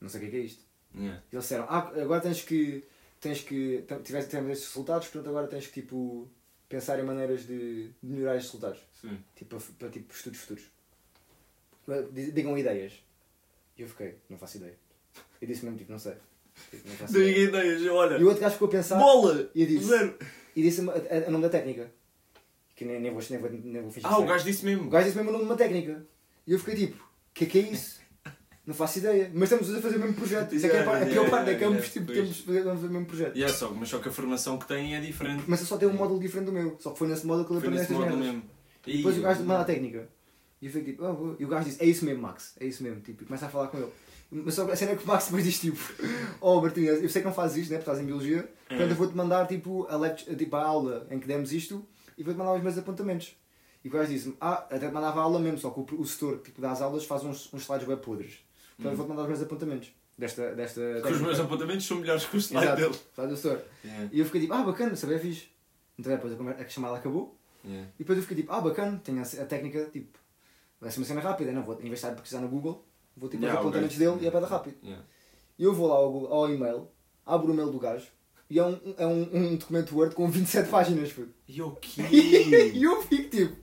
não 0.00 0.08
sei 0.08 0.20
o 0.20 0.22
que 0.22 0.28
é 0.28 0.30
que 0.30 0.36
é 0.36 0.40
isto. 0.40 0.62
Yeah. 0.96 1.22
Eles 1.32 1.44
disseram, 1.44 1.66
ah, 1.68 1.90
agora 2.00 2.20
tens 2.20 2.42
que, 2.42 2.84
tens 3.20 3.40
que, 3.42 3.84
tiveste 4.04 4.30
tivemos 4.30 4.52
estes 4.52 4.68
resultados, 4.68 5.08
portanto 5.08 5.28
agora 5.28 5.46
tens 5.48 5.66
que 5.66 5.80
tipo, 5.82 6.28
pensar 6.68 6.98
em 7.00 7.02
maneiras 7.02 7.46
de, 7.46 7.88
de 7.88 7.92
melhorar 8.02 8.36
estes 8.36 8.52
resultados, 8.52 8.80
Sim. 9.00 9.18
tipo, 9.34 9.56
para, 9.56 9.66
para 9.78 9.88
tipo, 9.90 10.14
estudos 10.14 10.38
futuros. 10.40 10.64
Di- 12.12 12.32
Digam 12.32 12.56
ideias. 12.56 12.92
E 13.76 13.82
eu 13.82 13.88
fiquei, 13.88 14.16
não 14.28 14.36
faço 14.38 14.58
ideia. 14.58 14.74
Eu 15.40 15.48
disse 15.48 15.64
mesmo, 15.64 15.78
tipo, 15.78 15.90
não 15.92 15.98
sei. 15.98 16.14
Tipo, 16.70 16.88
não 16.88 16.96
faço 16.96 17.16
ideia. 17.18 17.38
ideias, 17.48 17.86
olha. 17.86 18.16
E 18.18 18.24
o 18.24 18.26
outro 18.26 18.40
gajo 18.42 18.54
ficou 18.54 18.68
a 18.68 18.70
pensar 18.70 18.98
Bola! 18.98 19.50
e 19.54 19.62
eu 19.62 19.66
disse, 19.68 19.84
Zero! 19.86 20.14
e 20.54 20.62
disse 20.62 20.80
a, 20.88 20.92
a- 20.92 21.28
a 21.28 21.30
nome 21.30 21.42
da 21.44 21.48
técnica. 21.50 21.90
Que 22.76 22.84
nem, 22.84 23.00
nem, 23.00 23.12
vou, 23.12 23.22
nem, 23.30 23.38
vou, 23.38 23.50
nem 23.50 23.82
vou 23.82 23.90
fingir 23.90 24.08
Ah, 24.10 24.18
o 24.18 24.24
gajo 24.26 24.44
disse 24.44 24.64
mesmo. 24.64 24.86
O 24.86 24.90
gajo 24.90 25.04
disse 25.06 25.16
mesmo 25.16 25.30
o 25.30 25.32
nome 25.32 25.44
de 25.44 25.50
uma 25.50 25.56
técnica. 25.56 26.04
E 26.46 26.52
eu 26.52 26.58
fiquei 26.58 26.74
tipo, 26.86 26.96
o 27.02 27.34
que 27.34 27.44
é 27.44 27.46
que 27.46 27.58
é 27.58 27.62
isso? 27.62 28.00
Não 28.66 28.74
faço 28.74 28.98
ideia. 28.98 29.30
Mas 29.34 29.50
estamos 29.50 29.74
a 29.74 29.80
fazer 29.80 29.96
o 29.96 30.00
mesmo 30.00 30.14
projeto. 30.14 30.54
Isso 30.54 30.66
é 30.66 30.68
que 30.68 30.76
é 30.76 30.80
a 30.80 30.84
parte- 30.84 31.02
a 31.04 31.06
pior 31.06 31.30
parte, 31.30 31.50
é 31.50 31.54
que 31.56 31.64
ambos 31.64 31.88
tipo, 31.92 32.12
temos 32.12 32.38
fazer 32.40 32.60
o 32.66 32.74
mesmo 32.74 33.06
projeto. 33.06 33.36
Yeah, 33.36 33.54
só, 33.56 33.70
mas 33.70 33.88
só 33.88 33.98
que 33.98 34.08
a 34.08 34.12
formação 34.12 34.58
que 34.58 34.66
têm 34.68 34.94
é 34.96 35.00
diferente. 35.00 35.44
Mas 35.46 35.60
eu 35.60 35.66
só 35.66 35.76
tenho 35.76 35.90
um 35.90 35.94
módulo 35.94 36.20
diferente 36.20 36.46
do 36.46 36.52
meu. 36.52 36.76
Só 36.80 36.90
que 36.92 36.98
foi 36.98 37.08
nesse 37.08 37.26
módulo 37.26 37.46
que 37.46 37.52
ele 37.52 37.58
aprendeu 37.58 37.80
estas 37.82 37.96
módulo 37.96 38.16
merdas. 38.16 38.34
mesmo. 38.34 38.50
E 38.86 38.96
depois 38.98 39.18
o 39.18 39.22
gajo 39.22 39.40
manda 39.44 39.60
a 39.60 39.64
técnica. 39.64 40.08
E 40.60 40.66
eu 40.66 40.72
fico 40.72 40.84
tipo, 40.84 41.04
oh, 41.04 41.36
e 41.38 41.44
o 41.44 41.48
gajo 41.48 41.64
diz, 41.68 41.80
é 41.80 41.84
isso 41.86 42.04
mesmo, 42.04 42.22
Max, 42.22 42.54
é 42.60 42.66
isso 42.66 42.82
mesmo. 42.82 43.00
Tipo, 43.00 43.22
e 43.22 43.26
começa 43.26 43.46
a 43.46 43.48
falar 43.48 43.68
com 43.68 43.78
ele. 43.78 43.90
Mas 44.30 44.54
só 44.54 44.64
que 44.64 44.72
a 44.72 44.76
cena 44.76 44.92
é 44.92 44.96
que 44.96 45.02
o 45.04 45.06
Max 45.06 45.24
depois 45.24 45.42
diz 45.44 45.58
tipo, 45.58 45.78
oh 46.40 46.60
Martinho, 46.60 46.88
eu 46.88 47.08
sei 47.08 47.22
que 47.22 47.26
não 47.26 47.34
fazes 47.34 47.56
isto, 47.58 47.70
né? 47.72 47.78
Porque 47.78 47.90
estás 47.90 47.98
em 48.02 48.06
biologia, 48.06 48.48
portanto 48.68 48.90
eu 48.90 48.96
vou-te 48.96 49.16
mandar 49.16 49.46
tipo 49.48 49.86
a, 49.88 50.08
tipo, 50.10 50.56
a 50.56 50.62
aula 50.64 51.06
em 51.10 51.18
que 51.18 51.26
demos 51.26 51.52
isto 51.52 51.84
e 52.16 52.22
vou-te 52.22 52.36
mandar 52.38 52.54
os 52.54 52.62
meus 52.62 52.78
apontamentos. 52.78 53.34
E 53.82 53.88
o 53.88 53.90
gajo 53.90 54.12
disse-me, 54.12 54.36
ah, 54.40 54.66
até 54.70 54.86
te 54.88 54.92
mandava 54.92 55.18
a 55.20 55.22
aula 55.22 55.38
mesmo, 55.40 55.58
só 55.58 55.70
que 55.70 55.80
o, 55.80 56.00
o 56.00 56.06
setor 56.06 56.38
tipo, 56.40 56.60
das 56.60 56.80
aulas 56.82 57.04
faz 57.06 57.24
uns, 57.24 57.52
uns 57.52 57.62
slides 57.62 57.88
web 57.88 58.02
podres. 58.02 58.38
Portanto 58.76 58.92
eu 58.92 58.96
vou-te 58.98 59.08
mandar 59.08 59.22
os 59.22 59.28
meus 59.28 59.42
apontamentos. 59.42 59.92
Desta, 60.18 60.54
desta 60.54 60.80
Que 60.82 60.86
os 60.98 61.02
técnica. 61.02 61.24
meus 61.24 61.40
apontamentos 61.40 61.86
são 61.86 61.98
melhores 61.98 62.24
que 62.26 62.36
o 62.36 62.40
slide 62.40 62.66
Exato, 62.66 62.82
dele. 62.82 62.94
faz 63.14 63.32
o 63.32 63.36
setor. 63.36 63.62
Yeah, 63.82 64.08
E 64.12 64.18
eu 64.20 64.24
fiquei 64.26 64.42
tipo, 64.42 64.52
ah, 64.52 64.62
bacana, 64.62 64.94
saber 64.94 65.14
é 65.14 65.18
fixe. 65.18 65.48
Então 65.98 66.12
depois 66.12 66.34
a 66.60 66.68
chamada 66.68 66.96
acabou. 66.98 67.36
yeah. 67.64 67.88
E 67.96 67.98
depois 68.00 68.18
eu 68.18 68.22
fiquei 68.22 68.36
tipo, 68.42 68.52
ah, 68.52 68.60
bacana, 68.60 69.00
tenho 69.02 69.18
a, 69.18 69.22
a 69.22 69.46
técnica, 69.46 69.86
tipo, 69.90 70.19
vai 70.80 70.90
ser 70.90 70.98
uma 71.00 71.06
cena 71.06 71.20
rápida, 71.20 71.52
não 71.52 71.62
vou, 71.62 71.74
em 71.74 71.78
vez 71.78 71.90
de 71.90 71.94
estar 71.96 72.08
a 72.08 72.12
pesquisar 72.12 72.40
no 72.40 72.48
Google, 72.48 72.84
vou 73.16 73.28
tipo 73.28 73.42
Yeah, 73.42 73.60
os 73.60 73.66
apontamentos 73.66 73.96
dele 73.96 74.16
e 74.22 74.26
é 74.26 74.30
para 74.30 74.40
dar 74.40 74.46
rápido. 74.48 74.76
Yeah. 74.82 75.04
E 75.58 75.64
eu 75.64 75.74
vou 75.74 75.88
lá 75.88 75.96
ao, 75.96 76.10
Google- 76.10 76.32
ao 76.32 76.50
e-mail, 76.52 76.88
abro 77.26 77.48
o 77.50 77.54
e-mail 77.54 77.70
do 77.70 77.78
gajo 77.78 78.06
e 78.48 78.58
é 78.58 78.64
um, 78.66 78.78
é 78.98 79.06
um, 79.06 79.28
um 79.36 79.56
documento 79.56 79.94
Word 79.96 80.14
com 80.14 80.28
27 80.30 80.68
páginas, 80.70 81.12
puto. 81.12 81.28
E 81.46 81.60
o 81.62 81.70
quê? 81.72 82.02
E 82.74 82.82
eu 82.82 83.02
fico 83.02 83.28
tipo, 83.30 83.56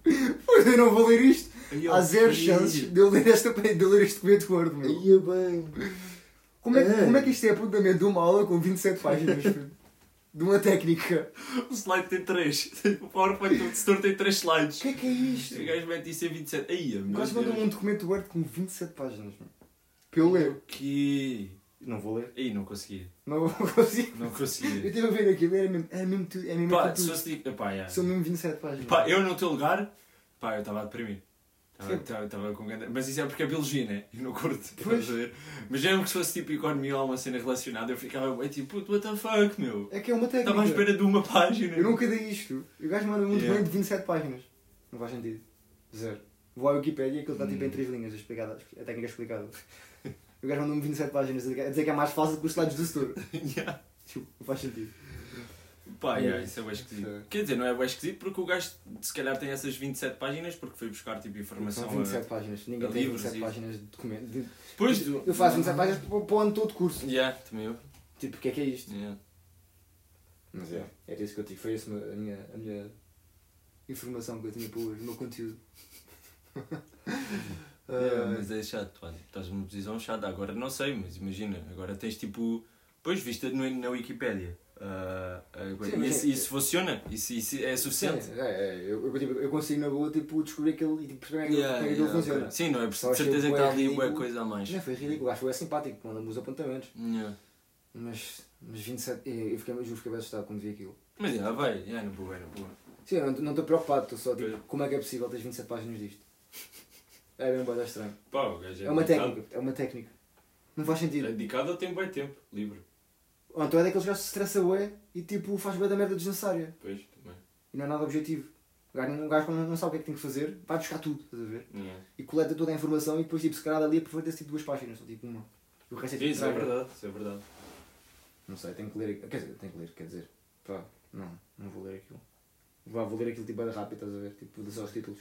pois 0.46 0.66
eu 0.68 0.78
não 0.78 0.94
vou 0.94 1.08
ler 1.08 1.22
isto. 1.22 1.50
E 1.72 1.88
o 1.88 1.94
Há 1.94 2.00
zero 2.02 2.30
quê? 2.30 2.36
chances 2.36 2.92
de 2.94 3.00
eu 3.00 3.10
ler, 3.10 3.28
esta, 3.28 3.52
de 3.54 3.84
eu 3.84 3.90
ler 3.90 4.04
este 4.04 4.16
documento 4.16 4.54
Word, 4.54 4.76
meu. 4.76 4.90
Ia 4.90 5.20
bem. 5.20 5.66
Como 6.62 6.78
é, 6.78 6.86
que- 6.86 6.92
É. 6.92 7.04
como 7.06 7.18
é 7.18 7.22
que 7.22 7.30
isto 7.32 7.46
é 7.46 7.50
apontamento 7.50 7.98
de 8.00 8.04
uma 8.06 8.22
aula 8.22 8.46
com 8.46 8.60
27 8.60 9.00
páginas, 9.02 9.44
puto? 9.44 9.72
De 10.34 10.44
uma 10.44 10.60
técnica. 10.60 11.32
O 11.70 11.74
slide 11.74 12.08
tem 12.10 12.24
3. 12.24 12.72
O 13.02 13.08
PowerPoint 13.08 13.56
do 13.58 13.76
setor 13.76 14.02
tem 14.02 14.16
3 14.16 14.36
O 14.36 14.38
slides. 14.38 14.82
que 14.82 14.88
é 14.90 14.94
que 14.94 15.08
é 15.08 15.10
isto? 15.12 15.62
O 15.62 15.66
gajo 15.66 15.88
mete 15.88 16.10
isso 16.10 16.26
em 16.26 16.30
27. 16.30 16.72
Aí, 16.72 16.98
O 16.98 17.06
meu 17.06 17.20
gajo 17.20 17.34
Deus. 17.34 17.46
mandou-me 17.46 17.66
um 17.66 17.70
documento 17.70 18.08
Word 18.08 18.28
com 18.30 18.44
27 18.44 18.94
páginas, 18.94 19.34
meu. 19.40 19.50
Para 20.12 20.20
eu 20.20 20.32
ler. 20.32 20.50
O 20.52 20.62
quê? 20.68 21.50
Não 21.82 22.00
vou 22.00 22.16
ler. 22.16 22.32
Aí, 22.38 22.54
não 22.54 22.66
conseguia. 22.66 23.08
Não 23.26 23.48
consigo. 23.50 24.18
Não 24.18 24.28
Eu 24.28 24.32
conseguia. 24.32 24.88
estive 24.88 25.08
a 25.08 25.12
ver 25.12 25.30
aquilo, 25.30 25.56
era 25.56 25.70
mesmo, 25.70 25.88
é 25.92 26.06
mesmo 26.06 26.26
tudo, 26.26 26.50
é 26.50 26.56
mesmo 26.56 26.70
Pá, 26.70 26.96
se 26.96 27.08
fosse 27.08 27.36
tipo... 27.38 27.54
Pá, 27.54 27.72
yeah. 27.72 27.90
São 27.90 28.04
mesmo 28.04 28.24
27 28.24 28.60
páginas. 28.60 28.86
Pá, 28.88 29.08
eu 29.10 29.22
no 29.22 29.36
teu 29.36 29.50
lugar... 29.50 29.96
Pá, 30.40 30.56
eu 30.56 30.60
estava 30.60 30.82
a 30.82 30.84
deprimir. 30.86 31.24
Estava 31.80 32.54
com 32.54 32.66
grande... 32.66 32.88
Mas 32.90 33.08
isso 33.08 33.22
é 33.22 33.26
porque 33.26 33.44
é 33.44 33.46
biologia, 33.46 33.86
né? 33.86 34.06
E 34.14 34.18
não 34.18 34.34
curto. 34.34 34.68
Pois. 34.84 35.08
Mas 35.70 35.84
mesmo 35.84 36.02
que 36.04 36.10
se 36.10 36.14
fosse 36.14 36.34
tipo 36.34 36.52
economia 36.52 36.98
ou 36.98 37.06
uma 37.06 37.18
cena 37.18 37.38
relacionada, 37.38 37.92
eu 37.92 37.98
ficava 37.98 38.36
bem 38.36 38.50
tipo, 38.50 38.78
what 38.92 39.00
the 39.02 39.16
fuck, 39.16 39.62
meu? 39.62 39.88
É 39.92 40.00
que 40.00 40.10
é 40.12 40.16
uma 40.16 40.28
técnica. 40.28 40.50
Estava 40.50 40.62
à 40.64 40.66
espera 40.66 40.98
de 40.98 41.04
uma 41.04 41.22
página. 41.22 41.76
Eu 41.78 41.84
nunca 41.84 42.08
dei 42.08 42.30
isto. 42.30 42.66
O 42.80 42.88
gajo 42.88 43.08
manda 43.08 43.26
um 43.26 43.30
Yeah. 43.34 43.48
documento 43.48 43.66
de 43.66 43.78
27 43.78 44.06
páginas. 44.06 44.42
Não 44.92 45.00
faz 45.00 45.12
sentido. 45.12 45.40
Zero. 45.96 46.20
Vou 46.56 46.70
à 46.70 46.72
Wikipedia 46.74 47.20
e 47.20 47.20
aquilo 47.20 47.34
está 47.34 47.46
tipo 47.48 47.64
em 47.64 47.68
Hum. 47.68 47.72
3 47.72 47.90
linhas, 47.90 48.14
explicada, 48.16 48.58
a 48.80 48.84
técnica 48.84 49.08
explicada. 49.08 49.48
o 50.42 50.48
gajo 50.48 50.62
mandou-me 50.62 50.82
27 50.82 51.12
páginas 51.12 51.46
a 51.48 51.70
dizer 51.70 51.84
que 51.84 51.90
é 51.90 51.94
mais 51.94 52.10
fácil 52.12 52.38
que 52.40 52.46
os 52.48 52.52
slides 52.54 52.76
do 52.76 52.86
setor. 52.86 53.14
Yeah. 53.56 53.80
Tipo, 54.06 54.26
não 54.40 54.48
faz 54.48 54.62
sentido. 54.62 54.90
Pá, 56.00 56.20
É. 56.20 56.24
yeah, 56.24 56.44
isso 56.44 56.60
é 56.60 56.64
bem 56.64 56.72
esquisito. 56.74 57.08
Sim. 57.08 57.24
Quer 57.30 57.42
dizer, 57.42 57.56
não 57.56 57.66
é 57.66 57.74
bem 57.74 57.86
esquisito 57.86 58.20
porque 58.20 58.40
o 58.40 58.46
gajo 58.46 58.70
se 59.02 59.14
calhar 59.14 59.38
tem 59.40 59.50
essas 59.50 59.76
27 59.76 60.18
páginas 60.18 60.56
porque 60.56 60.78
foi 60.78 60.90
buscar 60.90 61.20
tipo 61.20 61.38
informação. 61.40 61.86
São 61.90 61.98
27 61.98 62.28
páginas. 62.28 62.68
Ninguém 62.68 62.88
a 62.88 62.92
tem 62.92 63.02
livros 63.04 63.22
27 63.24 63.38
e- 63.38 63.42
páginas 63.42 63.76
de 63.80 63.86
documento. 63.86 64.26
De... 64.28 64.46
Depois 64.72 65.00
do. 65.00 65.24
Eu 65.26 65.34
faço 65.34 65.56
27 65.56 65.76
páginas 65.76 66.00
para 66.06 66.36
o 66.36 66.40
ano 66.40 66.52
todo 66.54 66.74
curso. 66.74 67.06
Yeah, 67.06 67.36
também 67.38 67.66
eu. 67.66 67.76
Tipo, 68.20 68.38
o 68.38 68.40
que 68.40 68.50
é 68.50 68.52
que 68.52 68.62
é 68.62 68.66
isto? 68.66 68.94
Yeah. 68.94 69.18
Mas 70.54 70.72
é, 70.74 70.86
era 71.08 71.24
isso 71.24 71.34
que 71.36 71.40
eu 71.42 71.44
tive. 71.46 71.60
Foi 71.60 71.74
essa 71.74 71.90
a 71.92 72.16
minha, 72.16 72.38
a 72.54 72.58
minha 72.58 72.90
informação 73.90 74.40
que 74.42 74.48
eu 74.48 74.52
tinha 74.52 74.70
para 74.70 74.80
hoje, 74.80 75.02
o 75.02 75.04
meu 75.06 75.16
conteúdo. 75.16 75.58
Yeah, 77.90 78.26
mas 78.38 78.52
é 78.52 78.62
chato, 78.62 79.00
olha, 79.02 79.16
estás 79.26 79.48
numa 79.48 79.64
posição 79.66 79.98
chata. 79.98 80.28
Agora 80.28 80.54
não 80.54 80.70
sei, 80.70 80.94
mas 80.94 81.16
imagina, 81.16 81.66
agora 81.72 81.96
tens 81.96 82.18
tipo. 82.18 82.66
Pois, 83.02 83.22
vista 83.22 83.50
no, 83.50 83.70
na 83.70 83.90
Wikipédia. 83.90 84.58
Ah, 84.80 85.42
Sim, 85.84 86.04
isso, 86.04 86.26
é- 86.26 86.30
isso 86.30 86.50
funciona? 86.50 87.02
Isso, 87.10 87.34
isso 87.34 87.58
é 87.64 87.76
suficiente? 87.76 88.26
Sim, 88.26 88.34
é, 88.40 88.46
é, 88.46 88.82
eu, 88.84 89.06
eu, 89.08 89.20
tipo, 89.20 89.34
eu 89.34 89.50
consigo 89.50 89.82
na 89.82 89.90
boa 89.90 90.12
tipo, 90.12 90.44
descobrir 90.44 90.74
aquele 90.74 91.04
e 91.04 91.08
tipo, 91.08 91.20
perceber 91.20 91.44
é 91.44 91.48
que- 91.48 91.54
Yeah, 91.54 91.74
como 91.78 91.86
é 91.86 91.94
que 91.94 92.00
yeah, 92.00 92.14
funciona. 92.20 92.40
ok. 92.42 92.52
Sim, 92.52 92.70
não 92.72 92.82
é 92.82 92.86
achei 92.88 93.16
certeza 93.16 93.48
que 93.48 93.54
está 93.54 93.70
ali 93.72 93.90
uma 93.90 94.12
coisa 94.12 94.42
a 94.42 94.46
mais. 94.46 94.70
Já 94.70 94.80
foi 94.82 94.94
ridículo, 94.94 95.30
acho 95.30 95.40
que 95.40 95.46
foi 95.46 95.54
simpático, 95.54 96.08
manda-me 96.08 96.28
os 96.30 96.38
apontamentos. 96.38 96.90
Yeah. 96.96 97.36
Mas, 97.94 98.42
mas 98.62 98.80
27, 98.82 99.22
eu 99.30 99.58
fiquei, 99.58 99.74
eu 99.74 99.78
juro 99.84 99.90
que 99.90 99.96
fiquei 99.96 100.12
bem 100.12 100.20
assustado 100.20 100.46
quando 100.46 100.60
vi 100.60 100.70
aquilo. 100.70 100.96
Mas 101.18 101.34
yeah, 101.34 101.52
vai, 101.56 101.78
yeah, 101.80 102.04
na 102.04 102.10
boa, 102.12 102.38
na 102.38 102.46
boa. 102.46 102.70
Sim, 103.04 103.20
não 103.22 103.32
não 103.32 103.52
estou 103.52 103.66
preocupado, 103.66 104.04
estou 104.04 104.18
só 104.20 104.36
tipo, 104.36 104.58
como 104.68 104.84
é 104.84 104.90
que 104.90 104.96
é 104.96 104.98
possível 105.00 105.28
ter 105.30 105.38
27 105.38 105.68
páginas 105.68 106.00
disto? 106.00 106.20
É 107.40 107.56
bem 107.56 107.64
bem 107.64 107.84
estranho. 107.84 108.18
Pá, 108.32 108.46
é, 108.64 108.84
É 108.86 108.90
uma 108.92 109.04
técnica, 109.04 109.46
é 109.52 109.60
uma 109.60 109.72
técnica. 109.72 110.10
Não 110.76 110.84
faz 110.84 110.98
É 110.98 111.02
sentido. 111.04 111.28
dedicado 111.28 111.70
ou 111.70 111.78
tem 111.78 111.94
bem 111.94 112.10
tempo, 112.10 112.36
livre. 112.52 112.80
Ou 113.58 113.66
então 113.66 113.80
é 113.80 113.84
daqueles 113.86 114.06
gajos 114.06 114.22
que 114.22 114.30
se 114.30 114.38
estressa 114.38 114.62
bué 114.62 114.94
e 115.16 115.24
tipo 115.24 115.58
faz 115.58 115.76
bué 115.78 115.88
da 115.88 115.96
merda 115.96 116.16
desnecessária. 116.16 116.78
Pois, 116.80 117.02
também. 117.06 117.36
E 117.74 117.78
não 117.78 117.86
é 117.86 117.88
nada 117.88 118.04
objetivo. 118.04 118.48
O 118.94 118.98
gajo, 118.98 119.14
um 119.14 119.28
gajo 119.28 119.46
quando 119.48 119.68
não 119.68 119.76
sabe 119.76 119.88
o 119.88 119.92
que 119.94 119.98
é 119.98 120.00
que 120.02 120.06
tem 120.06 120.14
que 120.14 120.22
fazer, 120.22 120.60
vai 120.68 120.78
buscar 120.78 121.00
tudo, 121.00 121.24
estás 121.24 121.42
a 121.42 121.46
ver? 121.48 121.68
Yeah. 121.74 122.04
E 122.20 122.24
coleta 122.24 122.54
toda 122.54 122.72
a 122.72 122.76
informação 122.76 123.20
e 123.20 123.24
depois 123.24 123.42
tipo, 123.42 123.56
se 123.56 123.64
calhar 123.64 123.82
ali 123.82 123.98
aproveita-se 123.98 124.38
tipo 124.38 124.52
duas 124.52 124.62
páginas, 124.62 125.00
só 125.00 125.06
tipo 125.06 125.26
uma. 125.26 125.44
E 125.90 125.94
o 125.96 125.98
resto 125.98 126.18
é 126.18 126.20
tipo 126.20 126.30
Isso 126.30 126.46
é 126.46 126.52
verdade, 126.52 126.90
isso 126.96 127.06
é 127.08 127.10
verdade. 127.10 127.42
Não 128.48 128.56
sei, 128.56 128.74
tenho 128.76 128.92
que 128.92 129.00
ler. 129.00 129.28
Quer 129.28 129.40
dizer, 129.40 129.56
tenho 129.56 129.72
que 129.72 129.80
ler, 129.80 129.92
quer 129.92 130.06
dizer. 130.06 130.30
Pá, 130.64 130.86
não, 131.12 131.40
não 131.58 131.70
vou 131.72 131.84
ler 131.84 131.96
aquilo. 131.96 132.22
Vá, 132.86 133.06
vou 133.06 133.18
ler 133.18 133.32
aquilo 133.32 133.46
tipo 133.48 133.64
bem 133.64 133.74
rápido, 133.74 133.94
estás 133.94 134.16
a 134.16 134.20
ver? 134.20 134.36
Tipo, 134.36 134.64
de 134.64 134.72
só 134.72 134.84
os 134.84 134.92
títulos. 134.92 135.20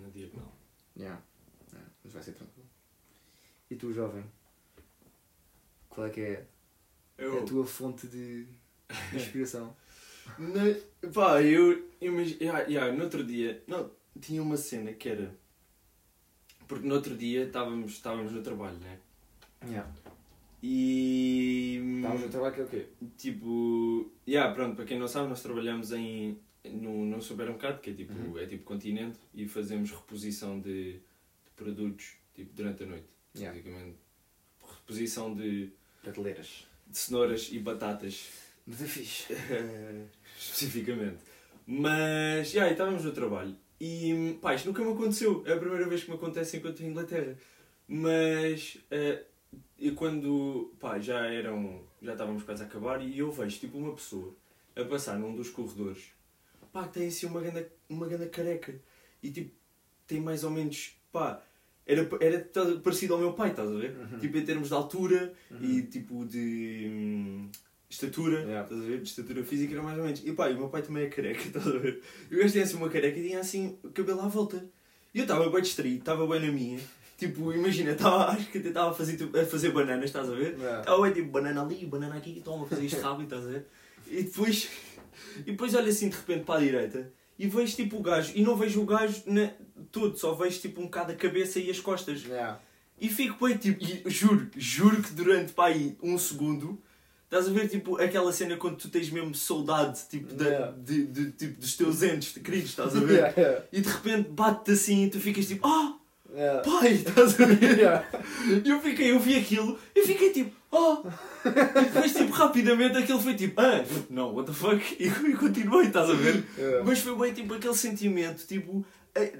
Na 0.00 0.08
diagonal. 0.08 0.50
Yeah. 0.96 1.20
Yeah, 1.74 1.92
mas 2.02 2.12
vai 2.14 2.22
ser 2.22 2.32
tranquilo. 2.32 2.66
E 3.70 3.76
tu, 3.76 3.92
jovem? 3.92 4.24
Qual 5.90 6.06
é 6.06 6.10
que 6.10 6.20
é 6.22 6.46
Eu, 7.18 7.40
a 7.42 7.44
tua 7.44 7.66
fonte 7.66 8.06
de 8.06 8.46
inspiração? 9.14 9.74
Na, 10.38 11.10
pá, 11.12 11.42
eu 11.42 11.88
imagino. 12.00 12.38
Yeah, 12.40 12.60
yeah, 12.68 12.92
no 12.92 13.04
outro 13.04 13.24
dia. 13.24 13.62
Não, 13.66 13.90
tinha 14.20 14.42
uma 14.42 14.56
cena 14.56 14.92
que 14.92 15.08
era. 15.08 15.34
Porque 16.68 16.86
no 16.86 16.94
outro 16.96 17.16
dia 17.16 17.44
estávamos, 17.44 17.92
estávamos 17.92 18.32
no 18.32 18.42
trabalho, 18.42 18.76
né? 18.78 18.98
yeah. 19.64 19.88
E. 20.62 21.80
Estávamos 21.98 22.24
a 22.24 22.28
trabalho 22.28 22.54
que 22.54 22.60
é 22.60 22.64
o 22.64 22.68
quê? 22.68 22.86
Tipo. 23.16 24.10
Yeah, 24.28 24.52
pronto, 24.54 24.74
para 24.76 24.84
quem 24.84 24.98
não 24.98 25.08
sabe, 25.08 25.28
nós 25.28 25.42
trabalhamos 25.42 25.92
em. 25.92 26.38
Num, 26.64 27.06
num 27.06 27.20
supermercado, 27.20 27.80
que 27.80 27.90
é 27.90 27.94
tipo, 27.94 28.12
Uhum. 28.12 28.36
é 28.38 28.44
tipo 28.46 28.64
continente, 28.64 29.20
e 29.32 29.46
fazemos 29.46 29.92
reposição 29.92 30.58
de, 30.58 30.94
de 30.94 31.00
produtos 31.54 32.14
tipo, 32.34 32.52
durante 32.52 32.82
a 32.82 32.86
noite. 32.86 33.06
Yeah. 33.36 33.56
Basicamente. 33.56 33.96
Reposição 34.60 35.32
de, 35.32 35.70
Prateleiras. 36.02 36.66
De 36.86 36.96
cenouras 36.96 37.48
e 37.52 37.58
batatas 37.58 38.28
Mas 38.66 38.82
é 38.82 38.86
fixe. 38.86 39.34
especificamente. 40.38 41.18
Mas, 41.66 42.50
já, 42.50 42.60
yeah, 42.60 42.72
estávamos 42.72 43.04
no 43.04 43.12
trabalho. 43.12 43.56
E, 43.80 44.38
pá, 44.40 44.54
isto 44.54 44.66
nunca 44.66 44.82
me 44.82 44.92
aconteceu. 44.92 45.42
É 45.46 45.52
a 45.52 45.58
primeira 45.58 45.88
vez 45.88 46.04
que 46.04 46.10
me 46.10 46.16
acontece 46.16 46.56
enquanto 46.56 46.80
em 46.82 46.88
Inglaterra. 46.88 47.36
Mas, 47.88 48.78
eh, 48.90 49.24
e 49.78 49.90
quando, 49.90 50.72
pá, 50.80 50.98
já 50.98 51.26
eram, 51.26 51.82
já 52.02 52.12
estávamos 52.12 52.42
quase 52.42 52.62
a 52.62 52.66
acabar 52.66 53.02
e 53.02 53.18
eu 53.18 53.30
vejo, 53.30 53.58
tipo, 53.58 53.78
uma 53.78 53.94
pessoa 53.94 54.34
a 54.74 54.84
passar 54.84 55.18
num 55.18 55.34
dos 55.34 55.50
corredores, 55.50 56.10
pá, 56.72 56.86
tem 56.86 57.08
assim 57.08 57.26
uma 57.26 57.40
grande, 57.40 57.66
uma 57.88 58.06
grande 58.06 58.28
careca. 58.28 58.80
E, 59.22 59.30
tipo, 59.30 59.54
tem 60.06 60.20
mais 60.20 60.44
ou 60.44 60.50
menos, 60.50 60.96
pá, 61.12 61.42
era, 61.86 62.08
era 62.20 62.48
parecido 62.82 63.14
ao 63.14 63.20
meu 63.20 63.32
pai, 63.32 63.50
estás 63.50 63.68
a 63.70 63.74
ver? 63.74 63.96
Uhum. 63.96 64.18
Tipo, 64.18 64.38
em 64.38 64.44
termos 64.44 64.68
de 64.68 64.74
altura 64.74 65.32
e, 65.60 65.82
tipo, 65.82 66.24
de 66.24 66.88
hum, 66.90 67.48
estatura, 67.88 68.40
Yeah. 68.40 68.62
estás 68.64 68.80
a 68.80 68.84
ver? 68.84 69.00
De 69.00 69.08
estatura 69.08 69.44
física 69.44 69.72
era 69.74 69.82
mais 69.82 69.96
ou 69.96 70.04
menos. 70.04 70.22
E 70.24 70.32
pá, 70.32 70.50
e 70.50 70.54
o 70.54 70.58
meu 70.58 70.68
pai 70.68 70.82
também 70.82 71.04
é 71.04 71.08
careca, 71.08 71.40
estás 71.46 71.66
a 71.66 71.78
ver? 71.78 72.02
E 72.30 72.36
gajo 72.36 72.52
tinha 72.52 72.64
assim 72.64 72.76
uma 72.76 72.88
careca 72.88 73.18
e 73.18 73.22
tinha 73.28 73.38
assim 73.38 73.78
o 73.84 73.90
cabelo 73.90 74.20
à 74.20 74.28
volta. 74.28 74.66
E 75.14 75.18
eu 75.18 75.22
estava 75.22 75.48
bem 75.48 75.62
distraído, 75.62 76.00
estava 76.00 76.26
bem 76.26 76.40
na 76.44 76.52
minha. 76.52 76.80
Tipo, 77.16 77.52
imagina, 77.52 77.94
tava, 77.94 78.26
acho 78.34 78.50
que 78.50 78.58
até 78.58 78.68
estava 78.68 78.90
a 78.90 78.94
fazer, 78.94 79.16
tipo, 79.16 79.38
a 79.38 79.44
fazer 79.46 79.70
bananas, 79.70 80.06
estás 80.06 80.28
a 80.28 80.34
ver? 80.34 80.56
Yeah. 80.58 80.80
Estava 80.80 81.02
bem 81.02 81.12
tipo, 81.12 81.30
banana 81.30 81.62
ali, 81.62 81.86
banana 81.86 82.16
aqui, 82.16 82.42
toma, 82.44 82.66
fazer 82.66 82.84
isto 82.84 83.00
rápido, 83.00 83.24
estás 83.24 83.46
a 83.46 83.50
ver? 83.50 83.66
E 84.08 84.22
depois, 84.24 84.68
e 85.38 85.50
depois 85.52 85.74
olho 85.74 85.88
assim 85.88 86.08
de 86.08 86.16
repente 86.16 86.44
para 86.44 86.56
a 86.56 86.62
direita 86.62 87.12
e 87.38 87.46
vejo 87.46 87.76
tipo 87.76 87.96
o 87.98 88.02
gajo, 88.02 88.32
e 88.34 88.42
não 88.42 88.56
vejo 88.56 88.80
o 88.80 88.86
gajo 88.86 89.22
na, 89.26 89.50
todo, 89.92 90.16
só 90.16 90.32
vejo 90.34 90.58
tipo 90.60 90.80
um 90.80 90.84
bocado 90.84 91.12
a 91.12 91.14
cabeça 91.14 91.58
e 91.60 91.70
as 91.70 91.78
costas. 91.80 92.22
Yeah. 92.24 92.60
E 93.00 93.08
fico 93.08 93.46
bem 93.46 93.56
tipo, 93.56 93.84
e 93.84 94.02
juro, 94.10 94.48
juro 94.56 95.02
que 95.02 95.12
durante 95.12 95.52
pá, 95.52 95.66
aí 95.66 95.96
um 96.02 96.16
segundo 96.16 96.80
estás 97.24 97.46
a 97.48 97.52
ver 97.52 97.68
tipo 97.68 98.00
aquela 98.00 98.32
cena 98.32 98.56
quando 98.56 98.76
tu 98.76 98.88
tens 98.88 99.10
mesmo 99.10 99.34
saudade 99.34 99.98
tipo, 100.08 100.32
da- 100.32 100.44
Yeah. 100.46 100.72
de, 100.78 101.06
de- 101.06 101.30
tipo, 101.32 101.60
dos 101.60 101.76
teus 101.76 102.02
entes 102.02 102.32
queridos, 102.32 102.70
estás 102.70 102.96
a 102.96 103.00
ver? 103.04 103.14
Yeah, 103.18 103.34
yeah. 103.40 103.64
E 103.72 103.80
de 103.80 103.88
repente 103.88 104.28
bate-te 104.30 104.70
assim 104.70 105.04
e 105.04 105.10
tu 105.10 105.20
ficas 105.20 105.46
tipo, 105.46 105.66
ah! 105.66 105.98
Yeah. 106.36 106.62
pai, 106.62 106.92
estás 106.92 107.40
a 107.40 107.46
ver? 107.46 107.78
Yeah. 107.78 108.04
E 108.64 108.68
eu 108.68 108.80
fiquei, 108.80 109.10
eu 109.10 109.18
vi 109.18 109.36
aquilo 109.36 109.78
e 109.94 110.02
fiquei 110.06 110.30
tipo, 110.32 110.52
oh! 110.70 111.02
E 111.46 111.84
depois, 111.84 112.12
tipo, 112.12 112.32
rapidamente 112.32 112.98
aquilo 112.98 113.20
foi 113.20 113.34
tipo, 113.34 113.58
ah, 113.60 113.82
não, 114.10 114.34
what 114.34 114.46
the 114.46 114.52
fuck? 114.52 114.80
E, 115.00 115.06
e 115.06 115.34
continuei, 115.34 115.86
estás 115.86 116.10
a 116.10 116.14
ver? 116.14 116.44
Yeah. 116.58 116.84
Mas 116.84 116.98
foi 116.98 117.16
bem 117.16 117.32
tipo 117.32 117.54
aquele 117.54 117.74
sentimento, 117.74 118.46
tipo, 118.46 118.84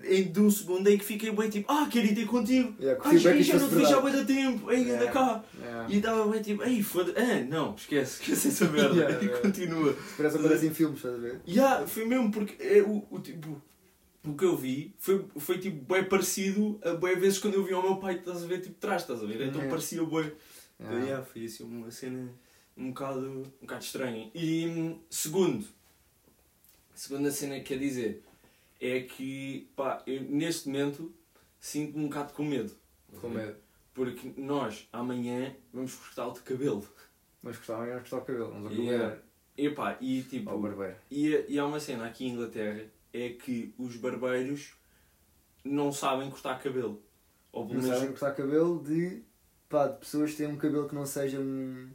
em 0.05 0.25
de 0.25 0.41
um 0.41 0.51
segundo 0.51 0.89
em 0.89 0.97
que 0.97 1.05
fiquei 1.05 1.31
bem 1.31 1.51
tipo, 1.51 1.71
ah, 1.71 1.87
quero 1.91 2.07
ir 2.07 2.15
ter 2.15 2.27
contigo. 2.27 2.75
Yeah, 2.81 3.01
Ai, 3.05 3.19
já, 3.19 3.59
não 3.59 3.69
fui 3.69 3.85
já 3.85 3.99
há 3.99 4.01
da 4.01 4.25
tempo, 4.25 4.71
ei, 4.73 4.83
anda 4.83 4.93
Yeah. 4.93 5.13
cá. 5.13 5.45
Yeah. 5.61 5.87
E 5.93 5.97
estava 5.99 6.27
bem 6.29 6.43
tipo, 6.43 6.63
ei, 6.63 6.83
foda 6.83 7.13
ah, 7.17 7.45
não, 7.49 7.75
esquece, 7.75 8.23
esquece 8.23 8.49
essa 8.49 8.65
merda. 8.71 8.95
Yeah, 8.95 9.21
e 9.25 9.29
continua. 9.41 9.95
Parece 10.17 10.39
que 10.39 10.45
aparece 10.45 10.67
em 10.67 10.75
filmes, 10.75 10.97
estás 10.97 11.15
a 11.15 11.19
ver? 11.19 11.41
Yeah, 11.47 11.87
foi 11.87 12.07
mesmo 12.07 12.31
porque 12.31 12.55
é 12.63 12.83
o, 12.83 13.05
o 13.11 13.19
tipo. 13.19 13.61
O 14.27 14.35
que 14.35 14.45
eu 14.45 14.57
vi 14.57 14.95
foi, 14.99 15.25
foi 15.39 15.59
tipo 15.59 15.93
bem 15.93 16.05
parecido 16.05 16.81
a 16.83 16.95
bem 16.95 17.17
vezes 17.17 17.39
quando 17.39 17.55
eu 17.55 17.65
vi 17.65 17.73
ao 17.73 17.83
meu 17.83 17.97
pai, 17.97 18.17
estás 18.17 18.43
a 18.43 18.47
ver, 18.47 18.61
tipo 18.61 18.75
trás, 18.81 19.03
estás 19.03 19.23
a 19.23 19.27
ver? 19.27 19.35
Então 19.37 19.61
Yeah. 19.63 19.71
parecia 19.71 20.05
bem. 20.05 20.33
Então, 20.81 20.99
Yeah. 20.99 21.25
foi 21.25 21.45
assim 21.45 21.65
uma 21.65 21.91
cena 21.91 22.33
um 22.77 22.89
bocado, 22.89 23.21
um 23.31 23.43
bocado 23.61 23.85
estranha. 23.85 24.31
E 24.35 24.67
hum, 24.67 24.99
segundo, 25.09 25.65
segunda 26.95 27.31
cena 27.31 27.57
que 27.57 27.65
quer 27.65 27.79
dizer 27.79 28.23
é 28.81 29.01
que 29.01 29.69
pá, 29.77 30.03
eu, 30.07 30.23
neste 30.23 30.69
momento 30.69 31.15
sinto-me 31.61 32.05
um 32.05 32.09
bocado 32.09 32.33
com 32.33 32.45
medo. 32.45 32.73
Com 33.21 33.29
medo. 33.31 33.57
Porque 33.95 34.33
nós 34.37 34.89
amanhã 34.93 35.55
vamos 35.73 35.95
cortar 35.95 36.31
de 36.31 36.41
cabelo. 36.41 36.87
Mas 37.43 37.57
gostava, 37.57 37.87
vamos 37.87 38.09
cortar 38.09 38.17
o 38.19 38.25
cabelo, 38.27 38.51
vamos 38.51 38.65
ao 38.67 38.71
cabeleireiro. 38.71 39.21
E 39.57 39.71
pá, 39.71 39.97
e 40.01 40.23
tipo. 40.23 40.51
Ao 40.51 40.61
barbeiro. 40.61 40.97
E, 41.11 41.45
e 41.49 41.59
há 41.59 41.65
uma 41.65 41.81
cena 41.81 42.07
aqui 42.07 42.27
em 42.27 42.33
Inglaterra 42.33 42.85
é 43.13 43.31
que 43.31 43.75
os 43.79 43.97
barbeiros 43.97 44.73
não 45.65 45.93
sabem 45.93 46.31
cortar 46.31 46.59
cabelo. 46.63 47.03
Ou 47.53 47.67
pelo 47.67 47.79
Não 47.79 47.83
menos. 47.85 47.99
sabem 47.99 48.13
cortar 48.13 48.35
cabelo 48.35 48.83
de, 48.83 49.23
pá, 49.69 49.89
de 49.89 49.99
pessoas 49.99 50.31
que 50.33 50.37
têm 50.39 50.47
um 50.49 50.57
cabelo 50.57 50.89
que 50.89 50.95
não 50.95 51.07
seja 51.07 51.41
um. 51.41 51.89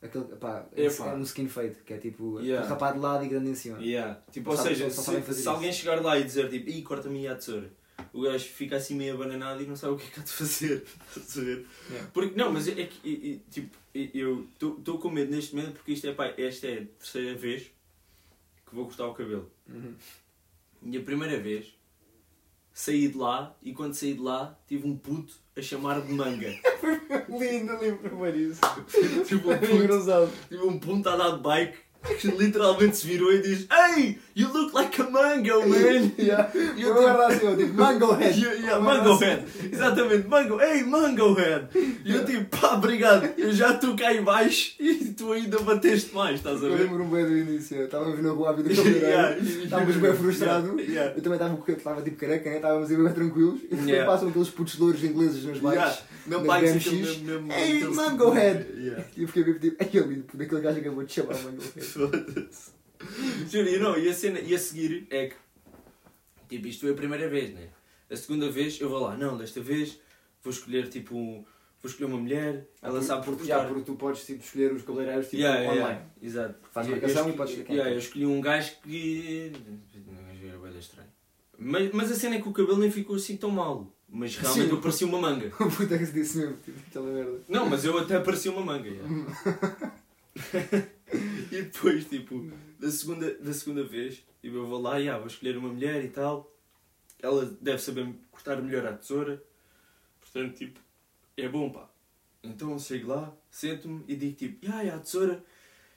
Aquele, 0.00 0.24
pá, 0.36 0.66
é, 0.76 0.84
Epá. 0.84 1.10
é 1.12 1.14
um 1.14 1.22
skin 1.22 1.48
fade, 1.48 1.76
que 1.84 1.94
é 1.94 1.98
tipo 1.98 2.38
Yeah. 2.40 2.68
rapado 2.68 2.98
de 2.98 3.00
lado 3.04 3.24
e 3.24 3.28
grande 3.28 3.50
em 3.50 3.54
cima. 3.54 3.78
Yeah. 3.80 4.20
Tipo, 4.30 4.50
ou 4.50 4.56
seja, 4.56 4.90
se, 4.90 5.02
se 5.02 5.30
isso. 5.30 5.48
alguém 5.50 5.72
chegar 5.72 6.02
lá 6.02 6.18
e 6.18 6.24
dizer 6.24 6.48
tipo, 6.50 6.68
ih, 6.68 6.82
corta-me 6.82 7.26
a 7.26 7.34
tesoura, 7.34 7.72
o 8.12 8.20
gajo 8.20 8.44
fica 8.44 8.76
assim 8.76 8.94
meio 8.96 9.14
abananado 9.14 9.62
e 9.62 9.66
não 9.66 9.74
sabe 9.76 9.94
o 9.94 9.96
que 9.96 10.06
é 10.06 10.10
que 10.10 10.20
há 10.20 10.22
de 10.22 10.30
fazer. 10.30 10.84
Yeah. 11.90 12.10
Porque, 12.12 12.36
não, 12.36 12.52
mas 12.52 12.68
é 12.68 12.84
que, 12.84 13.08
e, 13.08 13.42
tipo, 13.50 13.74
eu 13.94 14.46
estou 14.52 14.98
com 14.98 15.08
medo 15.10 15.30
neste 15.34 15.54
momento 15.56 15.74
porque 15.76 15.92
isto 15.92 16.06
é, 16.06 16.12
pá, 16.12 16.26
esta 16.36 16.66
é 16.66 16.82
a 16.82 16.86
terceira 16.98 17.34
vez 17.38 17.62
que 18.66 18.74
vou 18.74 18.84
cortar 18.84 19.06
o 19.06 19.14
cabelo. 19.14 19.50
Uhum. 19.68 19.94
E 20.84 20.96
a 20.96 21.00
primeira 21.00 21.38
vez 21.40 21.74
saí 22.72 23.08
de 23.08 23.16
lá 23.16 23.56
e 23.62 23.72
quando 23.72 23.94
saí 23.94 24.14
de 24.14 24.20
lá 24.20 24.58
tive 24.66 24.86
um 24.86 24.96
puto 24.96 25.34
a 25.56 25.62
chamar 25.62 26.02
de 26.02 26.12
manga. 26.12 26.48
lindo, 27.28 27.72
lindo, 27.82 27.98
primeiro 27.98 28.36
isso. 28.36 28.60
tipo, 29.26 29.50
um 29.50 29.58
puto, 29.58 30.32
tipo 30.48 30.66
um 30.66 30.78
puto 30.78 31.08
a 31.08 31.16
dar 31.16 31.36
de 31.36 31.42
bike 31.42 31.78
que 32.20 32.28
literalmente 32.28 32.96
se 32.96 33.06
virou 33.06 33.32
e 33.32 33.40
diz 33.42 33.66
Hey, 33.70 34.18
you 34.34 34.48
look 34.52 34.74
like 34.74 35.00
a 35.00 35.08
mango, 35.08 35.60
man! 35.68 36.12
Yeah. 36.18 36.50
E 36.76 36.82
Eu 36.82 36.88
eu 36.88 36.94
vou 36.94 37.04
tipo, 37.06 37.22
assim, 37.22 37.46
eu 37.46 37.56
tipo, 37.56 37.74
Mango 37.74 38.12
Head. 38.12 38.40
Yeah, 38.44 38.54
yeah, 38.60 38.80
mango 38.80 39.16
head! 39.16 39.42
Exatamente, 39.72 40.28
mango, 40.28 40.60
hey, 40.60 40.84
mango 40.84 41.34
head! 41.34 41.68
E 42.04 42.14
eu 42.14 42.24
tipo, 42.24 42.56
pá, 42.58 42.74
obrigado, 42.74 43.28
eu 43.38 43.52
já 43.52 43.72
estou 43.74 43.96
cá 43.96 44.12
em 44.12 44.22
baixo 44.22 44.72
e 44.78 44.94
tu 45.16 45.32
ainda 45.32 45.58
bateste 45.60 46.14
mais, 46.14 46.36
estás 46.36 46.62
a 46.62 46.66
Eu 46.66 46.76
ver? 46.76 46.84
lembro-me 46.84 47.10
bem 47.14 47.24
do 47.26 47.38
início. 47.38 47.82
Estávamos 47.84 48.22
na 48.22 48.30
rua 48.30 48.50
a 48.50 48.52
vida 48.52 48.72
Yeah, 48.72 48.84
cabeleireiro. 49.34 49.64
Estávamos 49.64 49.96
bem 49.96 50.14
frustrados. 50.14 50.70
Yeah, 50.70 50.92
yeah. 50.92 51.12
Eu 51.16 51.22
também 51.22 51.36
estava 51.38 51.56
com- 51.56 51.72
estava 51.72 52.02
tipo 52.02 52.16
careca, 52.16 52.50
né? 52.50 52.56
estávamos 52.56 52.88
bem 52.88 53.12
tranquilos. 53.12 53.60
E 53.62 53.66
depois 53.68 53.88
Yeah. 53.88 54.10
passam 54.10 54.28
aqueles 54.28 54.48
putos 54.50 54.78
louros 54.78 55.02
ingleses 55.04 55.44
nas 55.44 55.58
bikes. 55.58 55.74
Yeah. 55.74 55.98
Bikes 56.26 56.86
BMX. 56.88 57.54
Hey, 57.54 57.84
mango 57.84 58.24
tipo- 58.24 58.30
head! 58.30 58.66
Yeah. 58.78 59.04
E 59.16 59.22
eu 59.22 59.28
fiquei 59.28 59.44
bem 59.44 59.54
tipo, 59.58 59.76
ai, 59.80 60.02
ali, 60.02 60.24
daquele 60.34 60.60
gajo 60.60 60.74
que 60.74 60.80
acabou 60.86 61.04
de 61.04 61.12
chamar 61.12 61.34
Mango 61.42 61.62
Head. 61.62 61.86
Foda-se. 61.94 62.72
Juro, 63.50 63.68
e 63.68 63.78
não, 63.78 63.98
e 63.98 64.08
a 64.08 64.14
cena, 64.14 64.40
e 64.40 64.54
a 64.54 64.58
seguir 64.58 65.06
é 65.10 65.26
que, 65.28 65.34
tipo, 66.48 66.66
isto 66.68 66.80
foi 66.82 66.90
a 66.92 66.94
primeira 66.94 67.28
vez, 67.28 67.52
né? 67.54 67.68
A 68.10 68.16
segunda 68.16 68.50
vez 68.50 68.80
eu 68.80 68.88
vou 68.88 69.00
lá, 69.00 69.16
não, 69.16 69.36
desta 69.36 69.60
vez 69.60 69.98
vou 70.42 70.52
escolher, 70.52 70.88
tipo, 70.88 71.14
um- 71.16 71.44
vou 71.82 71.90
escolher 71.90 72.06
uma 72.06 72.18
mulher, 72.18 72.66
ela 72.80 72.92
Porque- 72.92 73.06
sabe 73.06 73.24
porque, 73.24 73.44
já, 73.44 73.64
porque 73.64 73.82
tu 73.82 73.94
podes 73.96 74.24
tipo, 74.24 74.42
escolher 74.44 74.72
os 74.72 74.82
cabeleireiros 74.82 75.26
tipo, 75.28 75.42
Yeah, 75.42 75.62
online. 75.62 75.80
yeah, 75.80 76.04
Exato. 76.22 76.54
Faz 76.72 76.86
Eu- 76.86 76.92
marcação 76.92 77.16
eu 77.22 77.26
e 77.28 77.30
escolhi- 77.30 77.36
podes 77.36 77.50
escolher 77.52 77.66
quem 77.66 77.74
yeah, 77.76 77.90
eu 77.90 77.94
queres. 77.94 78.04
escolhi 78.08 78.26
um 78.26 78.40
gajo 78.40 78.72
que. 78.82 79.52
Não, 80.06 80.24
gajo 80.24 80.66
era 80.66 80.78
estranho. 80.78 81.08
Mas, 81.58 81.92
mas 81.92 82.10
a 82.10 82.14
cena 82.14 82.36
é 82.36 82.40
que 82.40 82.48
o 82.48 82.52
cabelo 82.52 82.78
nem 82.78 82.90
ficou 82.90 83.16
assim 83.16 83.36
tão 83.36 83.50
mal. 83.50 83.90
Mas 84.08 84.36
realmente 84.36 84.66
Sim. 84.68 84.70
eu 84.74 84.80
parecia 84.80 85.06
uma 85.06 85.20
manga. 85.20 85.46
O 85.60 85.70
puto 85.70 85.92
é 85.94 85.98
que 85.98 86.06
se 86.06 86.12
disse 86.12 86.38
mesmo, 86.38 86.56
tipo, 86.64 86.78
aquela 86.88 87.10
merda. 87.10 87.40
Não, 87.48 87.66
mas 87.68 87.84
eu 87.84 87.98
até 87.98 88.18
parecia 88.20 88.50
uma 88.52 88.62
manga. 88.62 88.88
yeah. 88.88 89.08
e 91.54 91.62
depois, 91.62 92.04
tipo, 92.06 92.50
da 92.78 92.90
segunda, 92.90 93.34
da 93.34 93.52
segunda 93.52 93.84
vez, 93.84 94.22
tipo, 94.40 94.56
eu 94.56 94.66
vou 94.66 94.80
lá 94.80 95.00
e 95.00 95.08
ah, 95.08 95.18
vou 95.18 95.26
escolher 95.26 95.56
uma 95.56 95.68
mulher 95.68 96.04
e 96.04 96.08
tal. 96.08 96.52
Ela 97.22 97.44
deve 97.60 97.78
saber 97.78 98.12
cortar 98.30 98.60
melhor 98.60 98.86
a 98.86 98.92
tesoura. 98.92 99.42
Portanto, 100.20 100.56
tipo, 100.56 100.80
é 101.36 101.48
bom, 101.48 101.70
pá. 101.70 101.88
Então 102.42 102.72
eu 102.72 102.78
chego 102.78 103.08
lá, 103.08 103.34
sento-me 103.50 104.04
e 104.06 104.16
digo 104.16 104.36
tipo, 104.36 104.66
ah, 104.72 104.84
é 104.84 104.90
a 104.90 104.98
tesoura. 104.98 105.44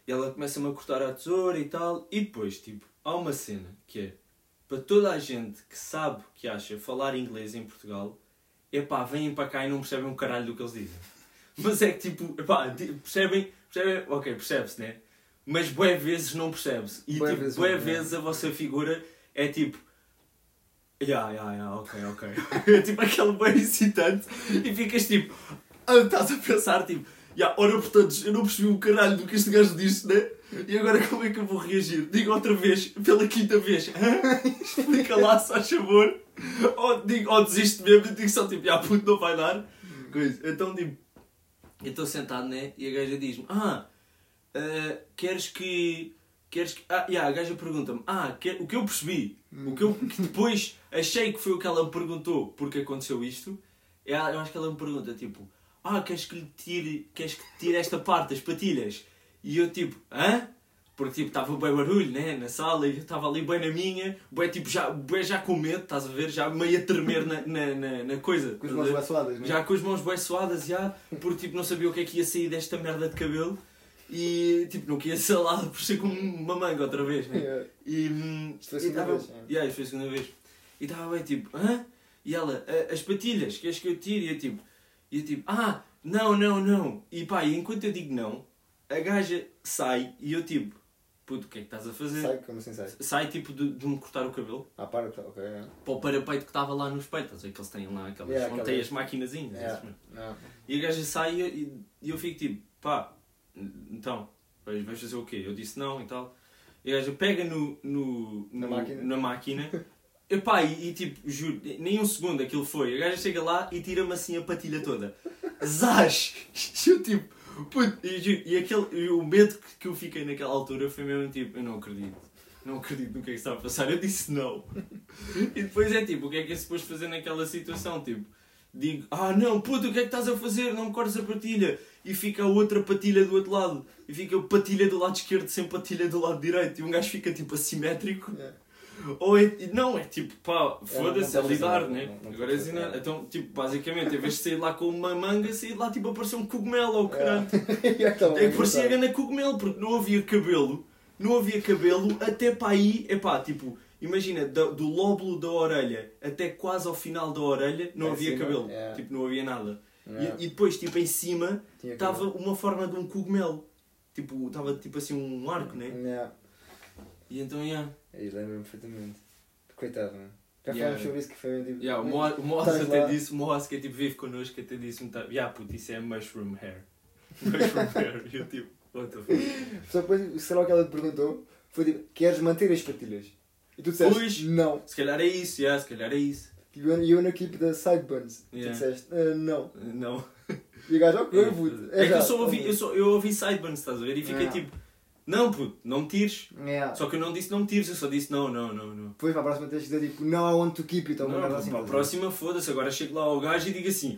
E 0.08 0.12
ela 0.12 0.32
começa-me 0.32 0.70
a 0.70 0.74
cortar 0.74 1.02
a 1.02 1.13
tesoura 1.13 1.60
e 1.60 1.67
tal. 1.67 2.08
E 2.12 2.22
depois, 2.22 2.62
tipo, 2.62 2.86
há 3.04 3.15
uma 3.15 3.34
cena 3.34 3.76
que 3.86 4.00
é 4.00 4.13
para 4.67 4.80
toda 4.80 5.12
a 5.12 5.20
gente 5.20 5.63
que 5.63 5.78
sabe 5.78 6.24
que 6.36 6.48
acha 6.48 6.78
falar 6.78 7.15
inglês 7.15 7.56
em 7.56 7.63
Portugal, 7.63 8.20
é 8.72 8.82
pá, 8.82 9.04
vêm 9.04 9.34
para 9.34 9.50
cá 9.50 9.65
e 9.65 9.70
não 9.70 9.80
percebem 9.80 10.06
um 10.06 10.15
caralho 10.15 10.46
do 10.46 10.56
que 10.56 10.62
eles 10.62 10.74
dizem. 10.74 11.00
Mas 11.58 11.82
é 11.82 11.91
que 11.91 12.12
tipo, 12.12 12.39
epá, 12.39 12.70
percebem, 12.70 13.52
percebem, 13.72 14.06
ok, 14.10 14.34
percebe-se, 14.34 14.80
né? 14.80 14.98
Mas 15.49 15.69
bué 15.69 15.95
vezes 15.95 16.36
não 16.36 16.51
percebe-se. 16.51 17.03
E 17.07 17.17
Bué 17.17 17.29
tipo, 17.29 17.41
vezes 17.41 17.57
bué 17.57 17.71
é. 17.71 17.77
vezes 17.77 18.13
a 18.13 18.19
vossa 18.19 18.51
figura 18.51 19.01
é 19.33 19.47
tipo, 19.47 19.77
ya, 21.01 21.31
ya, 21.31 21.53
ya, 21.53 21.73
ok, 21.73 22.03
ok. 22.03 22.29
é 22.75 22.81
tipo 22.81 23.01
aquele 23.01 23.31
bué 23.31 23.55
excitante 23.55 24.27
e 24.51 24.75
ficas 24.75 25.07
tipo, 25.07 25.33
ah, 25.88 25.99
estás 25.99 26.33
a 26.33 26.38
pensar 26.38 26.86
tipo, 26.86 27.07
ya, 27.33 27.55
ora 27.57 27.79
portanto, 27.79 28.13
eu 28.25 28.33
não 28.33 28.41
percebi 28.41 28.67
o 28.67 28.77
caralho 28.77 29.15
do 29.15 29.25
que 29.25 29.38
este 29.38 29.49
gajo 29.49 29.73
disse, 29.73 30.05
né? 30.05 30.29
E 30.67 30.77
agora 30.77 31.05
como 31.07 31.23
é 31.23 31.29
que 31.29 31.39
eu 31.39 31.45
vou 31.45 31.60
reagir? 31.60 32.10
Digo 32.12 32.33
outra 32.33 32.53
vez, 32.53 32.88
pela 32.88 33.25
quinta 33.25 33.57
vez, 33.57 33.89
explica 34.62 35.15
lá, 35.15 35.39
se 35.39 35.47
faz 35.53 35.69
favor. 35.69 36.13
Ou, 36.75 37.05
digo, 37.05 37.31
ou 37.31 37.45
desisto 37.45 37.83
mesmo 37.83 38.12
e 38.12 38.15
digo 38.15 38.29
só 38.29 38.45
tipo, 38.45 38.65
já 38.65 38.79
puto, 38.79 39.05
não 39.05 39.17
vai 39.17 39.38
dar. 39.38 39.65
Coisa. 40.12 40.41
Então 40.43 40.75
tipo, 40.75 40.97
eu 41.81 41.89
estou 41.91 42.05
sentado, 42.05 42.49
né? 42.49 42.73
E 42.77 42.86
a 42.86 42.91
gaja 42.91 43.17
diz-me, 43.17 43.45
ah, 43.47 43.86
ah, 44.58 44.98
queres 45.15 45.48
que. 45.50 46.15
Queres 46.50 46.74
que. 46.74 46.84
Ah, 46.89 47.06
yeah, 47.10 47.28
a 47.28 47.32
gaja 47.32 47.54
pergunta-me, 47.56 48.02
ah, 48.08 48.36
quer- 48.39 48.62
o 48.62 48.65
que 48.67 48.76
eu 48.76 48.86
percebi, 48.86 49.38
o 49.52 49.76
que 49.76 49.84
eu 49.84 49.93
que 49.93 50.22
depois 50.22 50.78
achei 50.91 51.34
que 51.34 51.39
foi 51.39 51.52
o 51.52 51.60
que 51.60 51.67
ela 51.67 51.84
me 51.84 51.91
perguntou 51.91 52.48
porque 52.56 52.80
aconteceu 52.80 53.22
isto, 53.24 53.58
eu 54.06 54.17
acho 54.39 54.52
que 54.52 54.58
ela 54.58 54.72
me 54.72 54.78
pergunta, 54.78 55.13
tipo, 55.13 55.48
ah, 55.84 56.02
queres 56.02 56.26
que 56.26 56.36
lhe 56.36 56.52
tire, 56.56 57.10
queres 57.13 57.34
que 57.36 57.43
tire 57.60 57.76
esta 57.76 58.00
parte 58.00 58.30
das 58.30 58.39
patilhas? 58.39 59.06
E 59.43 59.58
eu 59.58 59.70
tipo, 59.70 60.00
hã? 60.12 60.48
Porque 60.96 61.13
tipo, 61.15 61.28
estava 61.28 61.56
bem 61.58 61.76
barulho, 61.76 62.10
né, 62.10 62.36
na 62.38 62.48
sala, 62.50 62.88
e 62.88 62.96
eu 62.96 63.02
estava 63.02 63.28
ali 63.30 63.41
bem 63.43 63.60
na 63.60 63.67
minha, 63.67 64.17
bem 64.32 64.50
tipo, 64.50 64.67
já, 64.70 64.89
bem 64.89 65.22
já 65.24 65.38
com 65.39 65.56
medo, 65.56 65.84
estás 65.84 66.06
a 66.06 66.10
ver, 66.10 66.30
já 66.30 66.50
meio 66.50 66.80
a 66.80 66.82
tremer 66.82 67.26
na, 67.26 67.41
na, 67.46 67.76
na, 67.76 68.04
na 68.06 68.17
coisa. 68.17 68.56
Com 68.56 68.65
as 68.67 68.72
mãos 68.74 68.89
bem 68.91 69.04
suadas, 69.04 69.39
né? 69.39 69.46
Já 69.48 69.63
com 69.63 69.74
as 69.74 69.82
mãos 69.82 70.02
bem 70.02 70.17
suadas, 70.17 70.65
já, 70.65 70.96
porque 71.22 71.41
tipo, 71.41 71.56
não 71.58 71.63
sabia 71.63 71.89
o 71.89 71.93
que 71.93 72.00
é 72.00 72.06
que 72.06 72.17
ia 72.17 72.26
sair 72.26 72.50
desta 72.50 72.78
merda 72.78 73.10
de 73.10 73.15
cabelo 73.15 73.60
e 74.10 74.67
tipo, 74.70 74.89
não 74.89 74.98
queria 74.98 75.17
ser 75.17 75.36
lá 75.38 75.58
por 75.58 75.82
ser 75.82 75.98
como 75.98 76.13
uma 76.20 76.56
manga 76.56 76.84
outra 76.84 77.04
vez, 77.04 77.28
né? 77.28 77.38
Yeah. 77.39 77.65
E, 77.86 78.08
hum, 78.10 78.58
Isto 78.60 78.70
foi 78.70 78.78
a 78.80 78.82
segunda 78.82 79.00
tava- 79.02 79.17
vez. 79.17 79.30
Yeah, 79.50 79.65
isto 79.67 79.76
foi 79.76 79.84
a 79.84 79.88
segunda 79.88 80.10
vez. 80.10 80.28
E 80.80 80.84
estava 80.86 81.13
bem 81.15 81.24
tipo, 81.24 81.58
hã? 81.58 81.86
E 82.24 82.36
ela, 82.36 82.63
"A- 82.67 82.93
as 82.93 83.02
patilhas, 83.02 83.58
queres 83.58 83.80
que 83.80 83.88
eu 83.88 83.98
tire? 83.98 84.26
E 84.26 84.30
eu 84.30 84.38
tipo, 84.39 84.62
e 85.12 85.20
eu 85.20 85.26
tipo, 85.26 85.43
ah, 85.48 85.84
não, 86.04 86.38
não, 86.38 86.60
não. 86.60 87.04
E 87.12 87.26
pá, 87.26 87.43
e 87.43 87.56
enquanto 87.58 87.84
eu 87.86 87.91
digo 87.91 88.13
não, 88.13 88.46
a 88.89 89.00
gaja 89.00 89.46
sai 89.63 90.13
e 90.20 90.34
eu 90.34 90.43
tipo, 90.43 90.76
puto, 91.26 91.48
o 91.48 91.50
que 91.50 91.60
é 91.60 91.62
que 91.62 91.67
estás 91.67 91.86
a 91.88 91.91
fazer? 91.93 92.22
Sai, 92.22 92.38
como 92.38 92.60
assim 92.60 92.74
sai? 92.74 92.89
Sai 93.00 93.28
tipo 93.30 93.52
de, 93.54 93.72
de 93.74 93.86
me 93.88 93.98
cortar 93.98 94.26
o 94.26 94.32
cabelo 94.32 94.70
Ah, 94.78 94.86
para, 94.86 95.08
ok. 95.10 95.43
é. 95.43 95.63
para 95.84 95.93
o 95.93 96.00
parapeito 96.00 96.46
que 96.46 96.50
estava 96.50 96.74
lá 96.74 96.89
no 96.89 97.00
espelho, 97.00 97.26
estás 97.26 97.41
a 97.43 97.48
ver 97.48 97.54
que 97.54 97.60
eles 97.60 97.70
têm 97.70 97.88
lá 97.88 98.08
aquelas, 98.08 98.32
Yeah, 98.32 98.56
aquelas- 98.56 98.80
as 98.86 98.89
maquinazinhas. 98.91 99.54
Yeah. 99.60 100.36
E 100.67 100.78
a 100.80 100.82
gaja 100.82 101.04
sai 101.04 101.41
e, 101.41 101.46
e- 101.48 101.82
e 102.04 102.10
eu 102.10 102.17
fico 102.17 102.38
tipo, 102.39 102.62
pá, 102.80 103.13
então, 103.91 104.30
vais, 104.65 104.86
fazer 105.00 105.15
o 105.15 105.26
quê? 105.26 105.43
Eu 105.46 105.54
disse 105.54 105.78
não 105.80 106.02
e 106.02 106.06
tal. 106.06 106.36
E 106.86 106.93
a 106.93 106.98
gaja 106.98 107.12
pega 107.12 107.43
no, 107.43 107.78
no, 107.84 108.50
Na 108.52 108.67
no- 108.67 108.76
máquina. 108.76 109.02
na 109.04 109.17
máquina. 109.17 109.70
E 110.30 110.36
e, 110.36 110.89
e 110.89 110.93
tipo, 110.93 111.22
juro, 111.30 111.62
nem 111.80 112.02
um 112.02 112.06
segundo 112.06 112.43
aquilo 112.43 112.65
foi. 112.65 112.96
A 112.96 113.00
gaja 113.00 113.15
chega 113.15 113.41
lá 113.41 113.70
e 113.72 113.80
tira-me 113.80 114.12
assim 114.12 114.36
a 114.36 114.41
patilha 114.41 114.82
toda. 114.82 115.15
Zás! 115.65 116.36
E 116.86 116.89
eu 116.89 117.02
tipo, 117.02 117.34
puto, 117.72 118.06
e, 118.06 118.20
juro, 118.20 118.41
e 118.46 118.58
aquele, 118.58 118.88
e 118.91 119.10
o 119.10 119.24
medo 119.26 119.56
que, 119.56 119.76
que 119.80 119.88
eu 119.88 119.96
fiquei 119.96 120.26
naquela 120.26 120.52
altura 120.52 120.89
foi 120.89 121.06
mesmo 121.06 121.32
tipo, 121.32 121.58
eu 121.58 121.63
não 121.63 121.78
acredito. 121.78 122.17
não 122.65 122.78
acredito 122.80 123.13
no 123.17 123.24
que 123.24 123.30
é 123.32 123.34
que 123.36 123.39
está 123.39 123.54
a 123.54 123.56
passar. 123.56 123.89
Eu 123.89 124.00
disse 124.00 124.30
não. 124.34 124.65
e 125.56 125.63
depois 125.63 125.93
é 125.93 126.04
tipo, 126.06 126.28
o 126.28 126.30
que 126.30 126.38
é 126.39 126.43
que 126.43 126.52
é 126.52 126.56
suposto 126.58 126.88
fazer 126.88 127.08
naquela 127.08 127.46
situação? 127.46 128.04
Tipo, 128.04 128.26
digo, 128.74 129.08
ah 129.10 129.32
não, 129.32 129.62
puto, 129.62 129.88
o 129.88 129.93
que 129.93 130.00
é 130.00 130.02
que 130.02 130.08
estás 130.10 130.28
a 130.28 130.36
fazer? 130.36 130.74
Não 130.74 130.88
me 130.88 130.91
cortes 130.91 131.15
a 131.15 131.24
patilha. 131.24 131.80
E 132.08 132.13
fica 132.13 132.43
a 132.43 132.48
outra 132.48 132.82
patilha 132.82 133.26
do 133.26 133.36
outro 133.36 133.52
lado. 133.52 133.86
E 134.08 134.13
fica 134.13 134.38
a 134.38 134.41
patilha 134.41 134.88
do 134.89 134.98
lado 134.98 135.15
esquerdo 135.15 135.48
sem 135.50 135.65
patilha 135.65 136.08
do 136.08 136.20
lado 136.20 136.39
direito. 136.41 136.80
E 136.80 136.84
um 136.84 136.89
gajo 136.89 137.10
fica 137.10 137.32
tipo 137.34 137.54
assimétrico. 137.56 138.32
Yeah. 138.32 138.56
Ou 139.20 139.38
é, 139.38 139.52
não, 139.74 139.96
é 139.98 140.04
tipo, 140.06 140.34
pá, 140.38 140.78
não 140.82 140.88
foda-se, 140.88 141.38
é 141.38 141.41
lidar, 141.41 141.88
né? 141.88 142.08
não- 142.08 142.24
não 142.24 142.32
Agora 142.36 142.52
é 142.52 142.58
fazer, 142.58 142.78
assim, 142.80 142.96
é. 142.96 142.98
Então, 142.98 143.26
tipo, 143.30 143.54
basicamente, 143.54 144.15
em 144.15 144.17
vez 144.20 144.34
de 144.38 144.39
sair 144.41 144.56
lá 144.56 144.74
com 144.74 144.88
uma 144.89 145.13
manga, 145.13 145.54
sair 145.54 145.76
lá 145.76 145.91
tipo 145.91 146.10
a 146.10 146.13
parecer 146.13 146.36
um 146.36 146.46
cogumelo 146.48 146.93
ou 146.93 147.10
caralho. 147.10 147.46
Então, 147.84 148.36
É 148.38 148.50
que 148.50 148.58
parecia 148.58 148.88
grande 148.88 149.10
cogumelo, 149.10 149.58
porque 149.58 149.80
não 149.80 149.98
havia 149.98 150.22
cabelo, 150.24 150.84
não 151.20 151.38
havia 151.38 151.62
cabelo 151.62 152.17
até 152.20 152.56
para 152.56 152.70
aí, 152.70 153.06
é 153.08 153.15
pá, 153.17 153.39
tipo, 153.39 153.78
imagina, 154.02 154.46
do, 154.46 154.74
do 154.74 154.89
lóbulo 154.89 155.39
da 155.39 155.50
orelha 155.52 156.12
até 156.22 156.50
quase 156.50 156.88
ao 156.88 156.96
final 156.96 157.32
da 157.32 157.41
orelha 157.41 157.91
não 157.93 158.08
Em 158.08 158.12
havia 158.13 158.32
cima, 158.32 158.46
cabelo, 158.46 158.67
é. 158.72 158.93
tipo, 158.93 159.13
não 159.13 159.26
havia 159.28 159.43
nada. 159.43 159.80
E, 160.10 160.46
e 160.46 160.48
depois, 160.50 160.78
tipo, 160.80 160.98
em 160.98 161.06
cima 161.06 161.63
estava 161.84 162.24
uma 162.30 162.56
forma 162.56 162.88
de 162.88 162.96
um 162.96 163.08
cogumelo, 163.08 163.67
tipo, 164.13 164.48
estava 164.48 164.74
tipo 164.76 164.98
assim 164.98 165.13
um 165.13 165.50
arco, 165.50 165.76
né? 165.76 165.88
Yeah. 165.88 166.32
E 167.30 167.39
então, 167.41 167.63
yeah. 167.63 167.89
Aí 168.13 168.30
lembro-me 168.30 168.63
perfeitamente. 168.63 169.20
Coitado, 169.76 170.13
mano. 170.15 170.32
Já 170.65 170.74
Yeah. 170.74 170.86
falamos 170.98 171.04
sobre 171.04 171.20
isso 171.20 171.30
que 171.30 171.36
foi 171.36 171.63
tipo. 171.63 171.82
Yeah, 171.84 172.02
o 172.02 172.06
Moaz 172.06 172.38
o 172.38 172.41
Moaz 172.41 172.67
até 172.82 173.02
lá. 173.02 173.08
disse, 173.08 173.32
o 173.32 173.36
Moaz 173.36 173.67
que 173.67 173.76
é 173.78 173.80
tipo, 173.80 173.96
vive 173.96 174.15
connosco, 174.15 174.60
até 174.60 174.76
disse-me, 174.76 175.10
tá, 175.10 175.22
yeah, 175.30 175.52
puto, 175.54 175.74
isso 175.76 175.91
é 175.93 176.00
mushroom 176.00 176.56
hair. 176.62 176.84
Mushroom 177.41 177.88
hair. 177.96 178.24
E 178.34 178.38
eu 178.38 178.46
tipo, 178.48 178.67
what 178.93 179.10
the 179.12 179.22
fuck. 179.22 179.89
Só 179.91 180.02
depois, 180.02 180.41
sei 180.41 180.56
lá 180.56 180.62
o 180.62 180.65
que 180.65 180.72
ela 180.72 180.84
te 180.86 180.91
perguntou, 180.91 181.46
foi 181.70 181.86
tipo, 181.86 182.04
queres 182.13 182.39
manter 182.39 182.72
as 182.72 182.82
patilhas? 182.82 183.28
E 183.78 183.82
tu 183.84 183.91
disseste, 183.91 184.13
Pois. 184.13 184.41
não. 184.43 184.82
Se 184.86 184.96
calhar 184.96 185.20
é 185.22 185.26
isso, 185.28 185.62
yeah, 185.62 185.82
se 185.82 185.88
calhar 185.88 186.12
é 186.12 186.15
isso. 186.17 186.52
You 186.78 186.90
wanna, 186.92 187.04
you 187.04 187.16
wanna 187.18 187.32
keep 187.32 187.58
the 187.58 187.74
sideburns. 187.74 188.46
Yeah. 188.54 188.72
Tu 188.72 188.74
disseste, 188.74 189.08
"Ah, 189.12 189.36
não. 189.36 189.72
Não. 189.76 190.24
E 190.90 190.96
o 190.96 191.00
gajo, 191.00 191.18
ok, 191.20 191.46
puto. 191.52 191.90
É 191.92 192.04
que 192.04 192.10
já." 192.10 192.18
eu 192.18 192.22
só 192.22 192.42
ouvi, 192.42 192.66
eu, 192.66 192.74
só, 192.74 192.94
eu 192.94 193.08
ouvi 193.10 193.34
sideburns, 193.34 193.80
estás 193.80 194.02
a 194.02 194.06
ver? 194.06 194.18
E 194.18 194.22
fiquei 194.22 194.46
Yeah. 194.46 194.52
tipo, 194.52 194.78
não 195.26 195.52
puto, 195.52 195.76
não 195.84 196.02
me 196.04 196.08
tires. 196.08 196.50
Yeah. 196.66 196.96
Só 196.96 197.10
que 197.10 197.16
eu 197.18 197.20
não 197.20 197.34
disse 197.34 197.52
não 197.52 197.60
me 197.60 197.66
tires, 197.66 197.90
eu 197.90 197.96
só 197.96 198.08
disse 198.08 198.32
não, 198.32 198.48
não, 198.48 198.74
não, 198.74 198.88
não. 198.96 199.08
Depois 199.10 199.34
para 199.34 199.42
a 199.42 199.46
próxima 199.46 199.68
tens 199.68 199.80
de 199.84 199.90
dizer 199.90 200.08
tipo, 200.08 200.24
não, 200.24 200.50
I 200.50 200.54
want 200.54 200.76
to 200.76 200.84
keep 200.84 201.10
it. 201.10 201.22
Ou 201.22 201.28
Não, 201.28 201.40
merda 201.42 201.58
assim. 201.58 201.70
para 201.72 201.80
a 201.80 201.84
próxima 201.84 202.32
foda-se, 202.32 202.70
agora 202.72 202.90
chego 202.92 203.16
lá 203.16 203.24
ao 203.24 203.40
gajo 203.42 203.68
e 203.68 203.74
digo 203.74 203.90
assim, 203.90 204.18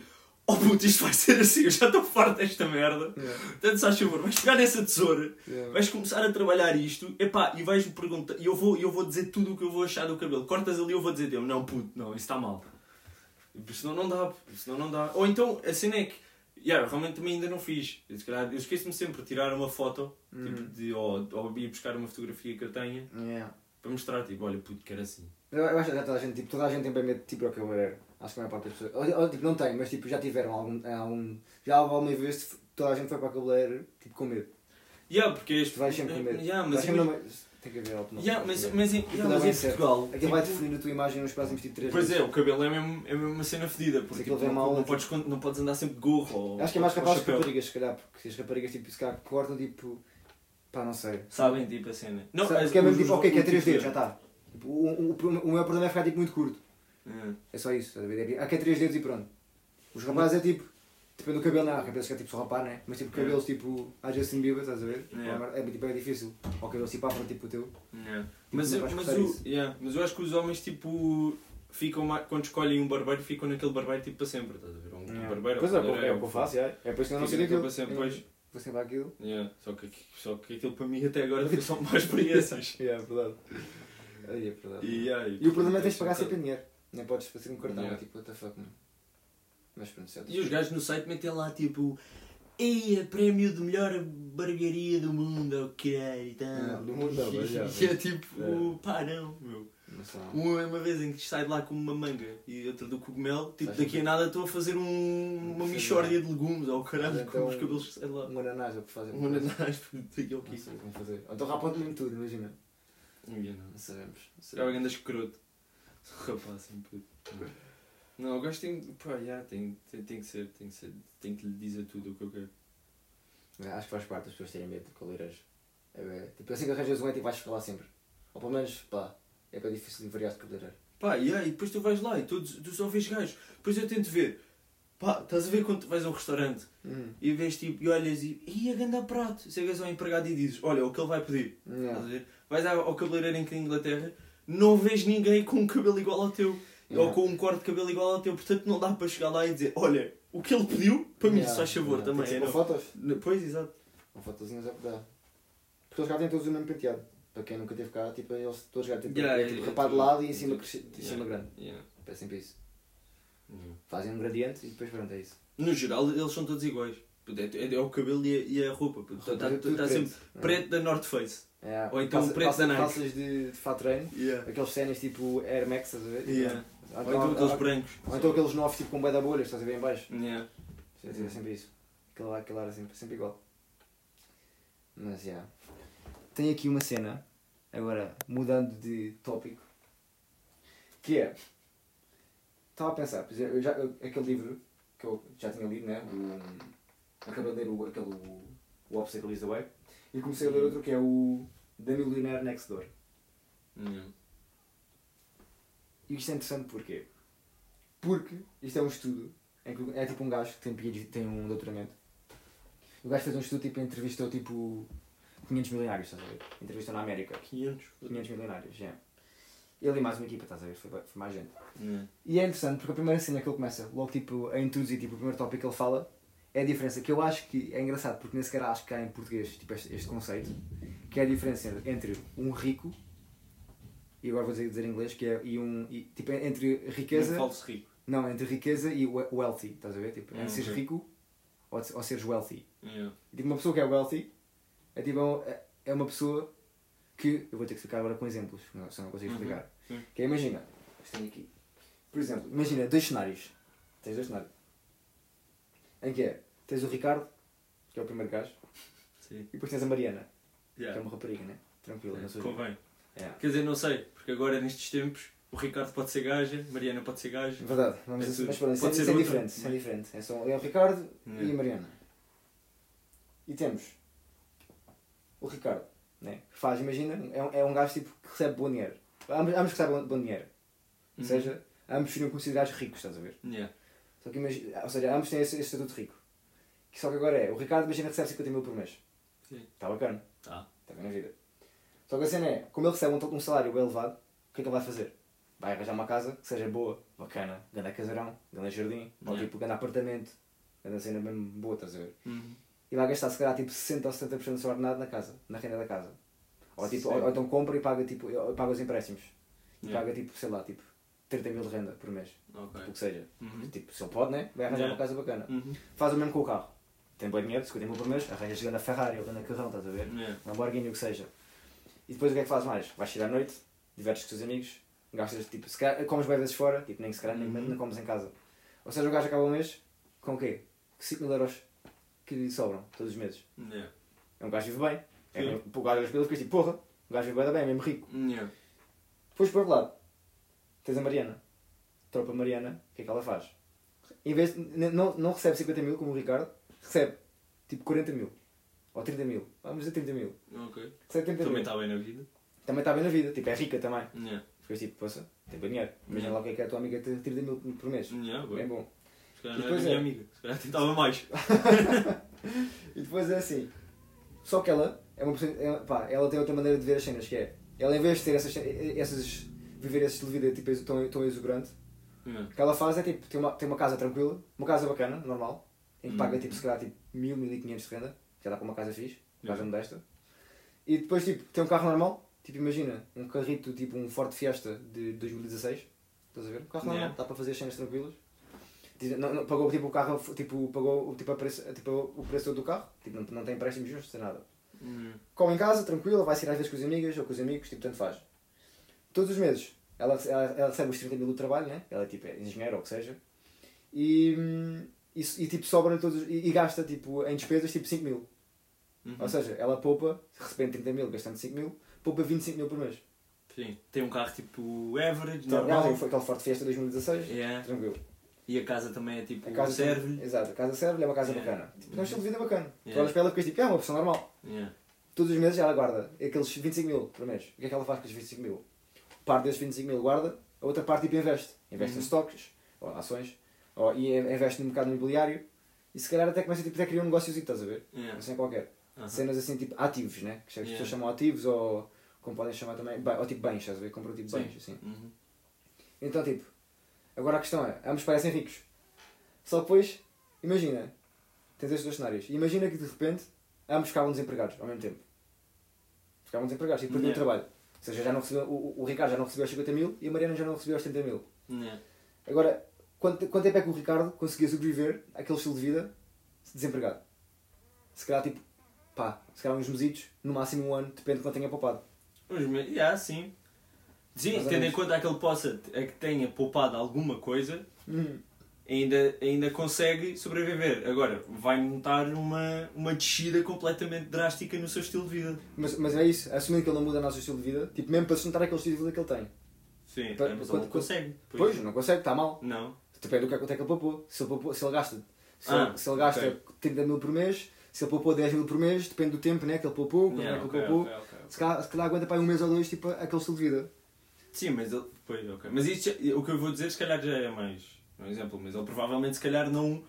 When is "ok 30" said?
496.28-496.86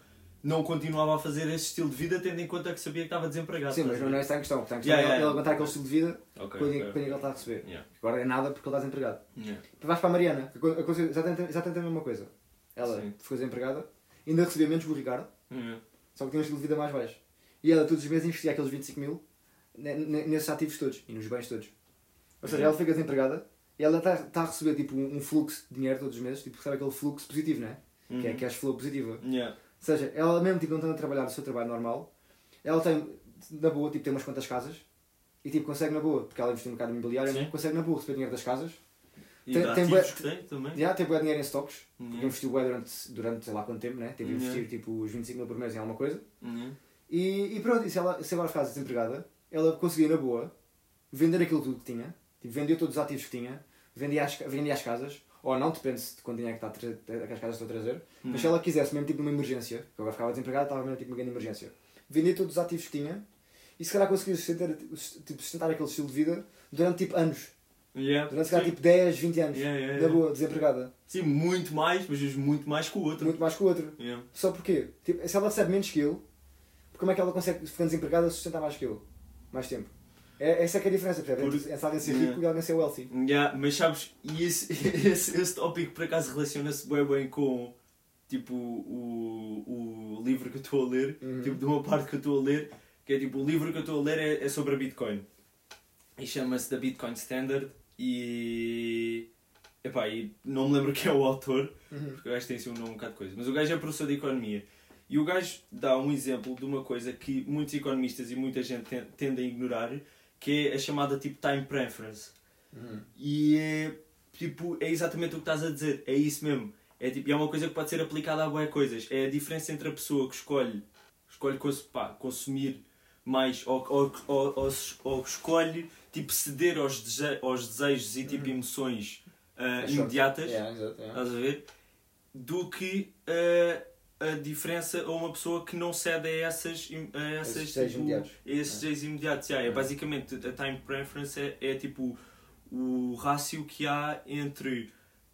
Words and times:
não 0.43 0.63
continuava 0.63 1.15
a 1.15 1.19
fazer 1.19 1.47
esse 1.47 1.65
estilo 1.67 1.89
de 1.89 1.95
vida, 1.95 2.19
tendo 2.19 2.39
em 2.39 2.47
conta 2.47 2.73
que 2.73 2.79
sabia 2.79 3.03
que 3.03 3.07
estava 3.07 3.27
desempregado. 3.27 3.73
Sim, 3.73 3.83
mas 3.83 3.99
não 3.99 4.13
é 4.13 4.19
essa 4.19 4.35
a 4.35 4.39
questão. 4.39 4.63
Está 4.63 4.75
a 4.75 4.79
questão 4.79 4.95
Yeah, 4.95 5.01
é 5.01 5.15
ele 5.17 5.21
yeah. 5.23 5.31
aguentar 5.31 5.53
aquele 5.53 5.67
estilo 5.67 5.83
de 5.85 5.89
vida 5.91 6.21
Ok, 6.39 6.59
com 6.59 6.65
o 6.65 6.67
dinheiro 6.67 6.67
ok, 6.67 6.67
com 6.67 6.67
o 6.67 6.71
dinheiro 6.71 6.93
que 6.93 6.99
ele 6.99 7.15
está 7.15 7.27
a 7.27 7.31
receber. 7.31 7.63
Yeah. 7.67 7.87
Agora 8.01 8.21
é 8.21 8.25
nada 8.25 8.51
porque 8.51 8.67
ele 8.67 8.75
está 8.75 8.79
desempregado. 8.79 9.19
Yeah. 9.37 9.61
Tu 9.79 9.87
vais 9.87 9.99
para 9.99 10.09
a 10.09 10.11
Mariana, 10.11 10.51
aconteceu 10.55 11.05
exatamente, 11.09 11.41
exatamente 11.43 11.79
a 11.79 11.83
mesma 11.83 12.01
coisa. 12.01 12.27
Ela 12.75 13.01
Sim. 13.01 13.13
ficou 13.19 13.37
desempregada, 13.37 13.85
ainda 14.27 14.43
recebia 14.43 14.67
menos 14.67 14.83
que 14.85 14.91
o 14.91 14.93
Ricardo, 14.95 15.27
Yeah. 15.51 15.81
só 16.15 16.25
que 16.25 16.31
tinha 16.31 16.39
um 16.39 16.43
estilo 16.43 16.59
de 16.59 16.67
vida 16.67 16.75
mais 16.77 16.91
baixo. 16.93 17.17
E 17.63 17.71
ela 17.71 17.85
todos 17.85 18.03
os 18.03 18.09
meses 18.09 18.27
investia 18.27 18.51
aqueles 18.51 18.71
25 18.71 18.99
mil 18.99 19.23
ne- 19.77 19.95
ne- 19.95 20.25
nesses 20.25 20.49
ativos 20.49 20.77
todos 20.77 21.03
e 21.07 21.13
nos 21.13 21.27
bens 21.27 21.47
todos. 21.47 21.69
Ou 22.41 22.47
seja, 22.47 22.63
ela 22.63 22.73
fica 22.73 22.91
desempregada 22.93 23.45
e 23.77 23.83
ela 23.83 23.97
está 23.99 24.13
está 24.15 24.41
a 24.41 24.45
receber 24.45 24.73
tipo, 24.75 24.95
um 24.95 25.17
um 25.17 25.19
fluxo 25.21 25.65
de 25.69 25.75
dinheiro 25.75 25.99
todos 25.99 26.15
os 26.15 26.21
meses, 26.21 26.41
tipo, 26.43 26.57
recebe 26.57 26.77
aquele 26.77 26.89
fluxo 26.91 27.27
positivo, 27.27 27.61
não 27.61 27.67
é? 27.67 27.77
Que 28.19 28.27
é 28.27 28.31
Uhum. 28.31 28.37
cash 28.37 28.55
flow 28.55 28.73
positiva. 28.73 29.17
Yeah. 29.23 29.51
Ou 29.55 29.57
seja, 29.79 30.11
ela 30.15 30.41
mesmo 30.41 30.59
tipo, 30.59 30.71
não 30.73 30.79
estando 30.79 30.93
a 30.93 30.97
trabalhar 30.97 31.23
no 31.23 31.29
seu 31.29 31.43
trabalho 31.43 31.69
normal, 31.69 32.13
ela 32.63 32.81
tem, 32.81 33.07
na 33.51 33.69
boa, 33.69 33.89
tipo, 33.89 34.03
tem 34.03 34.11
umas 34.13 34.23
quantas 34.23 34.45
casas 34.45 34.75
e 35.43 35.49
tipo, 35.49 35.65
consegue 35.65 35.93
na 35.93 35.99
boa, 36.01 36.23
porque 36.25 36.39
ela 36.41 36.51
investiu 36.51 36.71
no 36.71 36.77
mercado 36.77 36.95
imobiliário, 36.95 37.33
Sim. 37.33 37.45
consegue 37.49 37.73
na 37.75 37.81
boa 37.81 37.95
receber 37.97 38.13
dinheiro 38.13 38.31
das 38.31 38.43
casas. 38.43 38.71
E 39.47 39.53
Tem- 39.53 39.63
de 39.65 39.73
tem 39.73 39.87
bué- 39.87 40.03
que 40.03 40.21
tem 40.21 40.43
também. 40.43 40.77
Já 40.77 40.93
teve 40.93 41.09
bué 41.09 41.17
dinheiro 41.19 41.39
em 41.39 41.43
stocks, 41.43 41.77
porque 41.97 42.03
Yeah. 42.11 42.27
investiu 42.27 42.49
bué 42.51 42.63
durante, 42.63 43.11
durante 43.11 43.45
sei 43.45 43.53
lá 43.55 43.63
quanto 43.63 43.79
tempo, 43.81 43.97
né? 43.97 44.09
Teve 44.15 44.31
a 44.31 44.35
investir 44.35 44.57
Yeah. 44.57 44.77
tipo 44.77 44.91
os 45.01 45.11
25 45.11 45.39
mil 45.39 45.47
por 45.47 45.57
mês 45.57 45.73
em 45.73 45.79
alguma 45.79 45.97
coisa. 45.97 46.21
Yeah. 46.43 46.71
E, 47.09 47.57
e 47.57 47.59
pronto, 47.59 47.85
e 47.85 47.89
se, 47.89 47.97
ela, 47.97 48.21
se 48.21 48.33
agora 48.35 48.47
ficasse 48.49 48.73
desempregada, 48.75 49.27
ela 49.51 49.71
conseguia 49.77 50.09
na 50.09 50.17
boa 50.17 50.53
vender 51.11 51.41
aquilo 51.41 51.61
tudo 51.61 51.79
que 51.79 51.85
tinha, 51.91 52.13
tipo, 52.39 52.53
vendia 52.53 52.75
todos 52.75 52.95
os 52.95 53.01
ativos 53.01 53.25
que 53.25 53.31
tinha, 53.31 53.65
vendia 53.95 54.23
as, 54.23 54.35
vendia 54.35 54.73
as 54.75 54.81
casas, 54.83 55.21
ou 55.43 55.57
não, 55.57 55.71
depende 55.71 55.99
de 56.01 56.21
quanto 56.21 56.37
dinheiro 56.37 56.55
é 56.55 56.59
que, 56.59 56.65
está 56.65 56.67
a 56.67 56.95
trazer, 56.95 57.27
que 57.27 57.33
as 57.33 57.39
casas 57.39 57.55
estão 57.61 57.67
a 57.67 57.71
trazer, 57.81 58.01
mas 58.23 58.41
se 58.41 58.47
ela 58.47 58.59
quisesse, 58.59 58.93
mesmo 58.93 59.07
tipo 59.07 59.21
numa 59.23 59.31
emergência, 59.31 59.79
que 59.79 59.85
agora 60.01 60.11
ficava 60.11 60.31
desempregada, 60.31 60.65
estava 60.65 60.81
mesmo 60.83 60.97
tipo 60.97 61.09
uma 61.11 61.15
grande 61.15 61.31
emergência, 61.31 61.71
vendia 62.09 62.35
todos 62.35 62.51
os 62.53 62.57
ativos 62.57 62.85
que 62.85 62.91
tinha 62.99 63.25
e 63.79 63.85
se 63.85 63.91
calhar 63.91 64.07
conseguia 64.07 64.35
sustentar, 64.35 64.69
tipo, 64.75 65.41
sustentar 65.41 65.69
aquele 65.71 65.89
estilo 65.89 66.07
de 66.07 66.13
vida 66.13 66.45
durante 66.71 66.97
tipo 66.99 67.15
anos, 67.17 67.49
Yeah. 67.93 68.29
durante 68.29 68.45
se 68.45 68.51
calhar 68.51 68.65
tipo 68.69 68.79
10, 68.81 69.17
20 69.19 69.39
anos, 69.41 69.57
Yeah, 69.57 69.77
yeah, 69.77 69.93
na 69.95 69.99
yeah. 69.99 70.17
boa, 70.17 70.31
desempregada, 70.31 70.93
Sim, 71.05 71.23
muito 71.23 71.73
mais, 71.73 72.07
mas 72.07 72.21
muito 72.37 72.69
mais 72.69 72.87
que 72.87 72.97
o 72.97 73.01
outro. 73.01 73.25
muito 73.25 73.37
mais 73.39 73.53
que 73.53 73.61
o 73.63 73.65
outro. 73.65 73.91
Yeah. 73.99 74.23
Só 74.31 74.51
porque, 74.53 74.87
tipo, 75.03 75.27
se 75.27 75.35
ela 75.35 75.47
recebe 75.49 75.71
menos 75.71 75.89
que 75.91 75.99
ele, 75.99 76.15
como 76.97 77.11
é 77.11 77.15
que 77.15 77.19
ela 77.19 77.33
consegue, 77.33 77.65
ficando 77.67 77.87
desempregada, 77.89 78.29
sustentar 78.29 78.61
mais 78.61 78.77
que 78.77 78.85
ele? 78.85 78.97
Mais 79.51 79.67
tempo. 79.67 79.89
É, 80.43 80.63
essa 80.63 80.77
é 80.77 80.81
que 80.81 80.87
é 80.87 80.91
a 80.91 80.93
diferença, 80.95 81.21
percebe? 81.21 81.47
Por- 81.49 81.55
Entre 81.55 81.71
entre 81.71 81.85
alguém 81.85 81.99
ser 81.99 82.13
rico 82.13 82.41
e 82.41 82.45
alguém 82.45 82.61
ser 82.61 82.73
wealthy. 82.73 83.07
Yeah, 83.13 83.55
mas 83.57 83.75
sabes, 83.75 84.15
e 84.23 84.43
esse, 84.43 84.73
esse, 85.07 85.39
esse 85.39 85.55
tópico 85.55 85.91
por 85.93 86.03
acaso 86.05 86.33
relaciona-se 86.33 86.87
bem 86.87 87.05
bem 87.05 87.27
com 87.29 87.73
tipo 88.27 88.53
o, 88.55 90.17
o 90.19 90.23
livro 90.25 90.49
que 90.49 90.57
eu 90.57 90.61
estou 90.61 90.85
a 90.85 90.89
ler, 90.89 91.17
Uhum. 91.21 91.41
tipo 91.41 91.55
de 91.57 91.65
uma 91.65 91.83
parte 91.83 92.09
que 92.09 92.15
eu 92.15 92.19
estou 92.19 92.39
a 92.39 92.43
ler, 92.43 92.71
que 93.05 93.13
é 93.13 93.19
tipo 93.19 93.37
o 93.39 93.45
livro 93.45 93.71
que 93.71 93.77
eu 93.77 93.81
estou 93.81 93.99
a 93.99 94.03
ler 94.03 94.17
é, 94.17 94.43
é 94.45 94.49
sobre 94.49 94.73
a 94.73 94.77
Bitcoin. 94.77 95.21
E 96.17 96.25
chama-se 96.25 96.69
The 96.69 96.77
Bitcoin 96.77 97.13
Standard 97.13 97.69
e. 97.97 99.27
Epá, 99.83 100.07
e 100.07 100.31
não 100.45 100.69
me 100.69 100.77
lembro 100.77 100.93
quem 100.93 101.11
é 101.11 101.13
o 101.13 101.23
autor, 101.23 101.71
Uhum. 101.91 102.11
porque 102.13 102.29
o 102.29 102.31
gajo 102.31 102.47
tem 102.47 102.55
assim 102.57 102.69
um 102.69 102.73
nome 102.73 102.89
um 102.89 102.93
bocado 102.93 103.11
de 103.13 103.17
coisa. 103.17 103.33
Mas 103.35 103.47
o 103.47 103.53
gajo 103.53 103.73
é 103.73 103.77
professor 103.77 104.07
de 104.07 104.13
economia. 104.13 104.65
E 105.09 105.17
o 105.19 105.25
gajo 105.25 105.59
dá 105.71 105.97
um 105.97 106.09
exemplo 106.11 106.55
de 106.55 106.63
uma 106.63 106.83
coisa 106.83 107.11
que 107.11 107.43
muitos 107.47 107.73
economistas 107.73 108.31
e 108.31 108.35
muita 108.35 108.63
gente 108.63 108.85
ten- 108.85 109.03
tende 109.17 109.41
a 109.41 109.45
ignorar, 109.45 109.91
que 110.41 110.67
é 110.67 110.73
a 110.73 110.77
chamada 110.79 111.17
tipo 111.17 111.39
time 111.39 111.63
preference. 111.65 112.31
Uhum. 112.73 112.99
E 113.15 113.57
é, 113.57 113.91
tipo, 114.33 114.75
é 114.81 114.89
exatamente 114.89 115.35
o 115.35 115.37
que 115.37 115.41
estás 115.43 115.63
a 115.63 115.69
dizer. 115.71 116.03
É 116.05 116.13
isso 116.13 116.43
mesmo. 116.43 116.73
É, 116.99 117.09
tipo, 117.09 117.31
é 117.31 117.35
uma 117.35 117.47
coisa 117.47 117.67
que 117.67 117.73
pode 117.73 117.89
ser 117.89 118.01
aplicada 118.01 118.43
a 118.43 118.49
boas 118.49 118.69
coisas. 118.69 119.07
É 119.09 119.27
a 119.27 119.29
diferença 119.29 119.71
entre 119.71 119.87
a 119.87 119.91
pessoa 119.91 120.27
que 120.27 120.35
escolhe, 120.35 120.83
escolhe 121.29 121.57
pá, 121.93 122.09
consumir 122.09 122.83
mais 123.23 123.65
ou, 123.67 123.85
ou, 123.89 124.11
ou, 124.27 124.69
ou, 125.03 125.21
escolhe 125.21 125.89
tipo, 126.11 126.33
ceder 126.33 126.77
aos, 126.77 127.01
dese- 127.01 127.39
aos 127.41 127.67
desejos 127.67 128.17
e 128.17 128.25
tipo, 128.25 128.49
emoções 128.49 129.23
ah, 129.55 129.81
É 129.83 129.87
short. 129.87 129.93
imediatas. 129.93 130.49
Yeah, 130.51 130.71
exato, 130.71 131.01
yeah. 131.01 131.07
Estás 131.21 131.29
a 131.35 131.39
ver? 131.39 131.65
Do 132.33 132.69
que 132.69 133.13
ah, 133.27 133.83
a 134.21 134.35
diferença 134.37 135.01
a 135.01 135.11
uma 135.11 135.31
pessoa 135.31 135.65
que 135.65 135.75
não 135.75 135.91
cede 135.91 136.27
a 136.27 136.31
essas, 136.47 136.89
a 137.13 137.23
essas 137.31 137.63
Esses 137.63 137.91
tipo, 137.91 138.03
imediatos. 138.03 138.31
a 138.45 138.49
esses 138.51 138.73
desejos 138.81 139.03
imediatos. 139.03 139.49
Yeah, 139.49 139.67
é 139.67 139.71
É. 139.71 139.73
basicamente 139.73 140.35
a 140.35 140.51
time 140.51 140.77
preference 140.85 141.39
é, 141.39 141.57
é 141.61 141.75
tipo 141.75 142.17
o 142.71 143.15
rácio 143.15 143.65
que 143.65 143.85
há 143.87 144.21
entre 144.25 144.91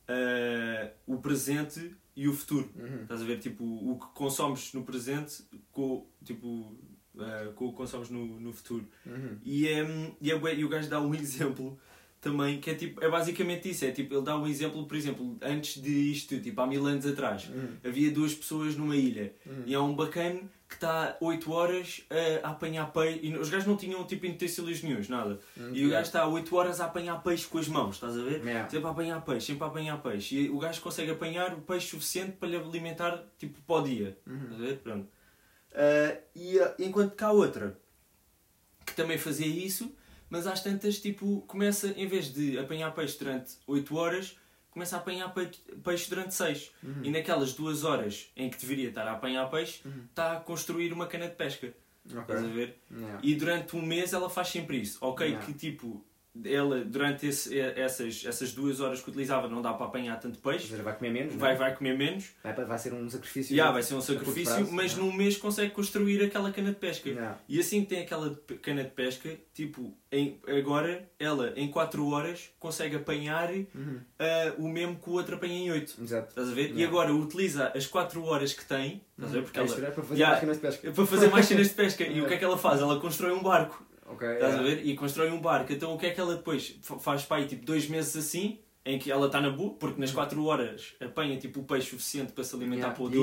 ah, 0.08 0.90
o 1.06 1.18
presente 1.18 1.96
e 2.16 2.28
o 2.28 2.34
futuro. 2.34 2.70
Uhum. 2.76 3.04
Estás 3.04 3.22
a 3.22 3.26
ver? 3.26 3.40
Tipo, 3.40 3.64
o 3.64 4.00
que 4.00 4.08
consomes 4.14 4.74
no 4.74 4.84
presente 4.84 5.44
com, 5.72 6.06
tipo, 6.24 6.76
ah, 7.20 7.52
com 7.56 7.66
o 7.68 7.72
que 7.72 7.78
consomes 7.78 8.10
no, 8.10 8.40
no 8.40 8.52
futuro. 8.54 8.88
Uhum. 9.06 9.38
E, 9.44 9.68
é, 9.68 9.86
e, 10.22 10.32
é, 10.32 10.56
e 10.56 10.66
o 10.66 10.70
gajo 10.70 10.90
dá 10.90 11.00
um 11.02 11.14
exemplo 11.16 11.78
também 12.32 12.60
que 12.60 12.70
é 12.70 12.76
tipo, 12.76 13.04
é 13.04 13.10
basicamente 13.10 13.70
isso, 13.70 13.86
é 13.86 13.92
tipo, 13.92 14.14
ele 14.14 14.24
dá 14.24 14.38
um 14.38 14.46
exemplo, 14.48 14.86
por 14.86 14.96
exemplo, 14.98 15.38
antes 15.42 15.82
de 15.82 16.12
isto, 16.12 16.40
tipo, 16.40 16.60
há 16.62 16.68
mil 16.68 16.86
anos 16.86 17.06
atrás, 17.06 17.48
Uhum. 17.50 17.78
havia 17.86 18.12
duas 18.12 18.34
pessoas 18.34 18.76
numa 18.76 18.96
ilha 18.96 19.34
Uhum. 19.46 19.64
e 19.66 19.74
há 19.76 19.82
um 19.82 19.96
bacana 19.96 20.42
que 20.68 20.76
está 20.76 21.16
8 21.22 21.50
horas 21.52 22.02
a, 22.10 22.48
a 22.48 22.52
apanhar 22.52 22.92
peixe 22.92 23.20
e 23.24 23.38
os 23.38 23.50
gajos 23.50 23.66
não 23.66 23.78
tinham 23.78 24.04
tipo 24.06 24.28
utensílios 24.28 24.84
nenhums, 24.84 25.08
nada. 25.08 25.40
Uhum. 25.56 25.74
E 25.74 25.86
o 25.86 25.90
gajo 25.90 26.04
está 26.08 26.28
8 26.28 26.54
horas 26.58 26.82
a 26.82 26.86
apanhar 26.86 27.24
peixe 27.24 27.48
com 27.48 27.58
as 27.58 27.70
mãos, 27.70 27.96
estás 27.96 28.18
a 28.18 28.22
ver? 28.22 28.44
Yeah. 28.44 28.70
Sempre 28.70 28.88
a 28.88 28.92
apanhar 28.92 29.22
peixe, 29.24 29.46
sempre 29.48 29.64
a 29.64 29.68
apanhar 29.68 30.02
peixe. 30.04 30.36
E 30.36 30.50
o 30.50 30.60
gajo 30.60 30.82
consegue 30.82 31.12
apanhar 31.12 31.54
o 31.54 31.62
peixe 31.62 31.88
suficiente 31.88 32.34
para 32.34 32.50
lhe 32.50 32.58
alimentar 32.58 33.24
tipo 33.38 33.62
para 33.62 33.76
o 33.78 33.84
dia. 33.84 34.18
Uhum. 34.28 34.36
Estás 34.44 34.54
a 34.62 34.66
ver? 34.66 34.78
Pronto. 34.80 35.08
Ah, 35.74 36.18
e 36.36 36.60
ah, 36.60 36.76
enquanto 36.80 37.16
que 37.16 37.24
há 37.24 37.32
outra 37.32 37.80
que 38.86 38.94
também 38.94 39.18
fazia 39.18 39.48
isso, 39.48 39.90
mas 40.30 40.46
às 40.48 40.62
tantas, 40.62 41.00
tipo, 41.00 41.42
começa, 41.48 41.88
em 41.98 42.08
vez 42.08 42.34
de 42.34 42.58
apanhar 42.60 42.92
peixe 42.94 43.18
durante 43.18 43.56
8 43.66 43.96
horas, 43.96 44.38
começa 44.72 44.96
a 44.96 45.00
apanhar 45.00 45.34
pe- 45.34 45.50
peixe 45.84 46.10
durante 46.10 46.34
6. 46.34 46.72
Uhum. 46.84 47.04
E 47.04 47.10
naquelas 47.12 47.54
duas 47.54 47.84
horas 47.84 48.30
em 48.36 48.50
que 48.50 48.58
deveria 48.60 48.90
estar 48.90 49.08
a 49.08 49.14
apanhar 49.14 49.50
peixe, 49.50 49.82
Uhum. 49.88 50.04
está 50.10 50.34
a 50.34 50.40
construir 50.40 50.92
uma 50.94 51.08
cana 51.08 51.28
de 51.28 51.36
pesca. 51.36 51.74
Ok. 52.10 52.20
Estás 52.22 52.44
a 52.44 52.48
ver? 52.48 52.78
Yeah. 52.92 53.20
E 53.24 53.36
durante 53.36 53.76
um 53.76 53.82
mês 53.82 54.14
ela 54.14 54.30
faz 54.30 54.48
sempre 54.50 54.78
isso. 54.80 54.98
Ok, 55.02 55.26
Yeah. 55.28 55.46
que 55.46 55.54
tipo, 55.54 56.06
ela 56.46 56.84
durante 56.84 57.28
esse- 57.28 57.58
essas, 57.60 58.24
essas 58.26 58.52
duas 58.54 58.80
horas 58.80 59.02
que 59.02 59.10
utilizava 59.10 59.48
não 59.48 59.62
dá 59.62 59.74
para 59.74 59.86
apanhar 59.86 60.20
tanto 60.20 60.40
peixe, 60.40 60.68
seja, 60.68 60.84
vai 60.84 60.96
comer 60.96 61.12
menos, 61.12 61.36
vai, 61.36 61.56
vai 61.56 61.76
comer 61.76 61.98
menos, 61.98 62.26
vai, 62.44 62.54
vai 62.54 62.78
ser 62.78 62.94
um 62.94 63.10
sacrifício. 63.10 63.54
yeah, 63.54 63.72
vai 63.72 63.84
ser 63.84 63.96
um 63.96 64.02
sacrifício, 64.02 64.54
prazo, 64.56 64.72
mas 64.72 64.92
yeah. 64.92 65.06
num 65.06 65.16
mês 65.16 65.38
consegue 65.38 65.72
construir 65.72 66.24
aquela 66.24 66.52
cana 66.52 66.70
de 66.70 66.76
pesca. 66.78 67.10
Yeah. 67.10 67.38
E 67.48 67.60
assim 67.60 67.82
que 67.82 67.88
tem 67.88 68.02
aquela 68.02 68.36
cana 68.62 68.84
de 68.84 68.90
pesca, 68.92 69.30
tipo, 69.54 69.94
em, 70.12 70.40
agora 70.48 71.08
ela 71.20 71.54
em 71.56 71.70
4 71.70 72.06
horas 72.10 72.50
consegue 72.60 72.96
apanhar 72.96 73.50
Uhum. 73.52 74.00
ah, 74.20 74.54
o 74.58 74.68
mesmo 74.68 74.96
que 74.98 75.10
o 75.10 75.14
outro 75.14 75.36
apanha 75.36 75.54
em 75.54 75.72
8. 75.72 75.96
Exato. 76.02 76.30
Estás 76.30 76.50
a 76.50 76.54
ver? 76.54 76.74
E 76.76 76.84
agora 76.84 77.14
utiliza 77.14 77.72
as 77.76 77.86
4 77.88 78.24
horas 78.24 78.54
que 78.54 78.64
tem, 78.66 79.02
estás 79.18 79.32
a 79.32 79.36
ver? 79.36 79.44
Porque 79.44 79.60
ela, 79.60 79.68
para 79.92 80.04
fazer 80.04 80.16
Yeah. 80.16 80.36
máquinas 80.36 80.56
de 80.58 80.62
pesca. 80.62 80.92
para 80.92 81.06
fazer 81.06 81.28
mais 81.28 81.46
cenas 81.46 81.68
de 81.70 81.74
pesca. 81.76 82.04
E 82.06 82.22
o 82.22 82.28
que 82.28 82.34
é 82.34 82.38
que 82.38 82.44
ela 82.46 82.58
faz? 82.58 82.82
Ela 82.82 83.00
constrói 83.00 83.32
um 83.34 83.42
barco. 83.44 83.86
Ok. 84.08 84.28
Estás 84.34 84.56
a 84.56 84.62
ver? 84.62 84.86
E 84.86 84.96
constrói 84.96 85.30
um 85.32 85.40
barco. 85.42 85.72
Então 85.74 85.94
o 85.94 85.98
que 85.98 86.06
é 86.06 86.12
que 86.12 86.20
ela 86.20 86.36
depois 86.36 86.78
fa- 86.82 86.98
faz 86.98 87.24
para 87.24 87.38
aí, 87.38 87.48
tipo 87.48 87.66
dois 87.66 87.88
meses 87.90 88.16
assim, 88.16 88.60
em 88.86 88.98
que 88.98 89.12
ela 89.12 89.26
está 89.28 89.42
na 89.42 89.50
boa, 89.50 89.74
porque 89.74 90.00
nas 90.00 90.12
4 90.12 90.44
horas 90.46 90.94
apanha 91.02 91.38
tipo 91.38 91.60
o 91.60 91.64
peixe 91.64 91.90
suficiente 91.90 92.32
para 92.32 92.44
se 92.44 92.56
alimentar 92.56 92.88
Yeah. 92.88 92.96
para 92.96 93.06
o 93.06 93.10
dia, 93.10 93.22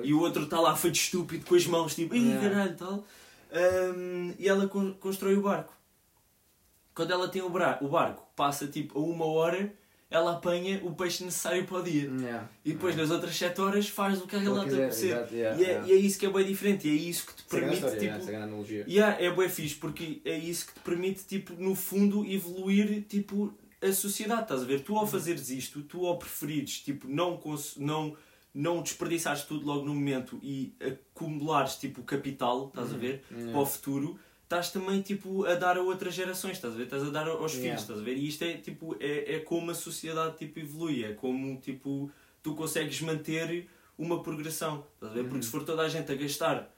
o 0.00 0.04
e 0.04 0.12
o 0.14 0.20
outro 0.20 0.42
está 0.44 0.60
lá 0.60 0.74
feito 0.74 0.96
estúpido 0.96 1.46
com 1.46 1.54
as 1.54 1.66
mãos, 1.66 1.94
tipo, 1.94 2.14
ih 2.16 2.28
Yeah. 2.30 2.48
caralho, 2.50 2.76
tal. 2.76 3.04
Ahm, 3.52 4.34
e 4.38 4.48
ela 4.48 4.66
con- 4.66 4.94
constrói 4.94 5.36
o 5.36 5.42
barco. 5.42 5.72
Quando 6.94 7.12
ela 7.12 7.28
tem 7.28 7.40
o, 7.42 7.46
o 7.46 7.88
barco, 7.88 8.26
passa 8.34 8.66
tipo 8.66 8.98
a 8.98 9.02
uma 9.02 9.24
hora, 9.24 9.72
ela 10.10 10.32
apanha 10.32 10.80
o 10.84 10.94
peixe 10.94 11.22
necessário 11.22 11.64
para 11.66 11.78
o 11.78 11.82
dia. 11.82 12.10
Yeah. 12.10 12.48
E 12.64 12.72
depois 12.72 12.96
nas 12.96 13.10
outras 13.10 13.36
7 13.36 13.60
horas 13.60 13.88
faz 13.88 14.20
o 14.22 14.26
que 14.26 14.36
ela 14.36 14.44
tem 14.44 14.54
a 14.54 14.62
acontecer. 14.62 15.06
yeah, 15.06 15.32
E 15.32 15.64
é, 15.64 15.68
yeah. 15.68 15.86
e 15.88 15.92
é 15.92 15.96
isso 15.96 16.18
que 16.18 16.26
é 16.26 16.30
bem 16.30 16.46
diferente, 16.46 16.88
e 16.88 16.90
é 16.90 16.94
isso 16.94 17.26
que 17.26 17.34
te 17.34 17.42
é 17.42 17.50
permite 17.60 17.74
história, 17.74 17.98
tipo, 17.98 18.12
yeah, 18.14 18.32
é 18.32 18.36
analogia. 18.42 18.84
Yeah, 18.88 19.22
é 19.22 19.30
bué 19.30 19.48
fixe, 19.48 19.74
porque 19.74 20.22
é 20.24 20.38
isso 20.38 20.66
que 20.66 20.74
te 20.74 20.80
permite, 20.80 21.24
tipo, 21.24 21.52
no 21.54 21.74
fundo, 21.74 22.24
evoluir, 22.24 23.02
tipo, 23.06 23.52
a 23.82 23.92
sociedade, 23.92 24.42
estás 24.42 24.62
a 24.62 24.64
ver? 24.64 24.80
Tu 24.80 24.96
ao 24.96 25.06
fazeres 25.06 25.50
isto, 25.50 25.82
tu 25.82 26.06
ao 26.06 26.18
preferires, 26.18 26.80
tipo, 26.80 27.06
não, 27.06 27.38
não, 27.76 28.16
não 28.54 28.82
desperdiçares 28.82 29.42
tudo 29.42 29.66
logo 29.66 29.84
no 29.84 29.94
momento 29.94 30.38
e 30.42 30.74
acumulares, 30.80 31.76
tipo, 31.76 32.02
capital, 32.02 32.68
estás 32.68 32.94
a 32.94 32.96
ver? 32.96 33.22
Yeah. 33.30 33.52
Para 33.52 33.60
o 33.60 33.66
futuro, 33.66 34.18
estás 34.48 34.70
também, 34.70 35.02
tipo, 35.02 35.44
a 35.44 35.54
dar 35.56 35.76
a 35.76 35.82
outras 35.82 36.14
gerações, 36.14 36.52
estás 36.56 36.72
a 36.72 36.76
ver? 36.78 36.84
Estás 36.84 37.02
a 37.02 37.10
dar 37.10 37.28
aos 37.28 37.52
Yeah. 37.52 37.62
filhos, 37.68 37.82
estás 37.82 38.00
a 38.00 38.02
ver? 38.02 38.16
E 38.16 38.26
isto 38.28 38.42
é, 38.44 38.54
tipo, 38.54 38.96
é, 38.98 39.34
é 39.34 39.40
como 39.40 39.70
a 39.70 39.74
sociedade, 39.74 40.38
tipo, 40.38 40.58
evolui, 40.58 41.04
é 41.04 41.12
como, 41.12 41.60
tipo, 41.60 42.10
tu 42.42 42.54
consegues 42.54 42.98
manter 43.02 43.68
uma 43.98 44.22
progressão, 44.22 44.86
estás 44.94 45.12
a 45.12 45.14
ver? 45.16 45.22
Porque 45.24 45.36
Uhum. 45.36 45.42
se 45.42 45.50
for 45.50 45.64
toda 45.64 45.82
a 45.82 45.88
gente 45.88 46.10
a 46.10 46.14
gastar 46.14 46.74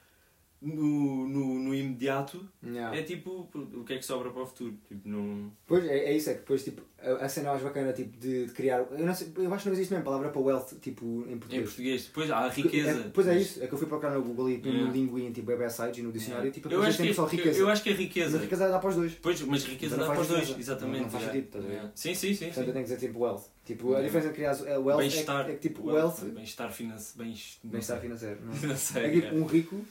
no, 0.61 1.27
no, 1.27 1.59
no, 1.59 1.73
im- 1.75 1.81
imediato, 1.91 2.47
Yeah. 2.63 2.95
é 2.97 3.01
tipo, 3.01 3.49
o 3.53 3.83
que 3.83 3.93
é 3.93 3.97
que 3.97 4.05
sobra 4.05 4.29
para 4.29 4.43
o 4.43 4.45
futuro? 4.45 4.77
Tipo, 4.87 5.09
não... 5.09 5.51
Pois, 5.65 5.83
é, 5.85 5.97
é 6.05 6.15
isso, 6.15 6.29
é 6.29 6.33
que 6.33 6.39
depois, 6.41 6.63
tipo, 6.63 6.81
a, 6.99 7.25
a 7.25 7.29
cena 7.29 7.49
mais 7.49 7.63
bacana, 7.63 7.91
tipo, 7.93 8.15
de, 8.19 8.45
de 8.45 8.51
criar... 8.53 8.85
Eu, 8.91 9.05
não 9.05 9.13
sei, 9.15 9.31
eu 9.35 9.51
acho 9.53 9.63
que 9.63 9.69
não 9.69 9.73
existe 9.75 9.91
mesmo 9.91 10.05
palavra 10.05 10.29
para 10.29 10.39
wealth, 10.39 10.75
tipo, 10.79 11.25
em 11.27 11.33
Em 11.33 11.37
português. 11.39 11.63
português. 11.63 12.05
Depois 12.05 12.29
há 12.31 12.37
a 12.39 12.41
Porque 12.49 12.61
riqueza. 12.61 12.91
É, 12.91 13.09
pois 13.11 13.27
é 13.27 13.39
isso, 13.39 13.63
é 13.63 13.67
que 13.67 13.73
eu 13.73 13.77
fui 13.79 13.87
procurar 13.87 14.13
no 14.13 14.21
Google 14.21 14.49
e 14.51 14.57
no. 14.59 14.91
Linguin, 14.91 15.31
tipo, 15.31 15.49
Web 15.49 15.67
Sites 15.71 15.97
e 15.97 16.01
no 16.03 16.11
dicionário, 16.11 16.45
Yeah. 16.51 16.53
tipo, 16.53 16.69
eu, 16.73 16.83
acho 16.83 17.01
que, 17.01 17.13
só 17.13 17.23
eu, 17.23 17.27
riqueza. 17.27 17.59
eu 17.59 17.69
acho 17.69 17.83
que 17.83 17.89
é 17.89 17.93
riqueza. 17.93 18.31
Mas 18.31 18.39
a 18.39 18.43
riqueza 18.43 18.69
dá 18.69 18.79
para 18.79 18.89
os 18.89 18.95
dois. 18.95 19.13
Pois, 19.15 19.41
mas 19.41 19.63
riqueza 19.65 19.95
Então 19.95 19.97
dá 19.97 20.07
não 20.07 20.13
para 20.13 20.21
os 20.21 20.27
faz 20.27 20.47
dois, 20.47 20.59
exatamente. 20.59 21.01
Não 21.01 21.09
faz 21.09 21.23
yeah. 21.23 21.33
sentido, 21.33 21.45
estás 21.47 21.65
a 21.65 21.67
ver? 21.67 21.73
Yeah. 21.73 21.91
Sim, 21.95 22.13
sim, 22.15 22.33
sim. 22.35 22.45
Portanto, 22.45 22.57
eu 22.57 22.65
sim. 22.65 22.71
tenho 22.73 22.85
que 22.85 22.93
dizer, 22.95 23.07
tipo, 23.07 23.19
wealth. 23.23 23.43
Tipo, 23.65 23.95
a 23.95 24.01
diferença 24.01 24.27
entre 24.27 24.35
criar 24.37 24.51
é 24.71 24.77
wealth 24.77 24.99
é, 24.99 25.07
Bem-estar. 25.09 25.45
que- 25.45 25.51
é 25.51 25.55
que, 25.55 25.69
tipo, 25.69 25.87
Wealth, 25.87 26.19
wealth, 26.21 26.33
Bem-estar 26.35 26.71
financeiro. 26.71 27.17
Bem, 27.17 27.35
bem-estar 27.63 27.99
financeiro, 27.99 28.39
não 28.45 28.53
é? 28.53 28.57
Não. 28.67 29.01
É 29.01 29.09
tipo, 29.21 29.35
um 29.35 29.45
rico 29.45 29.81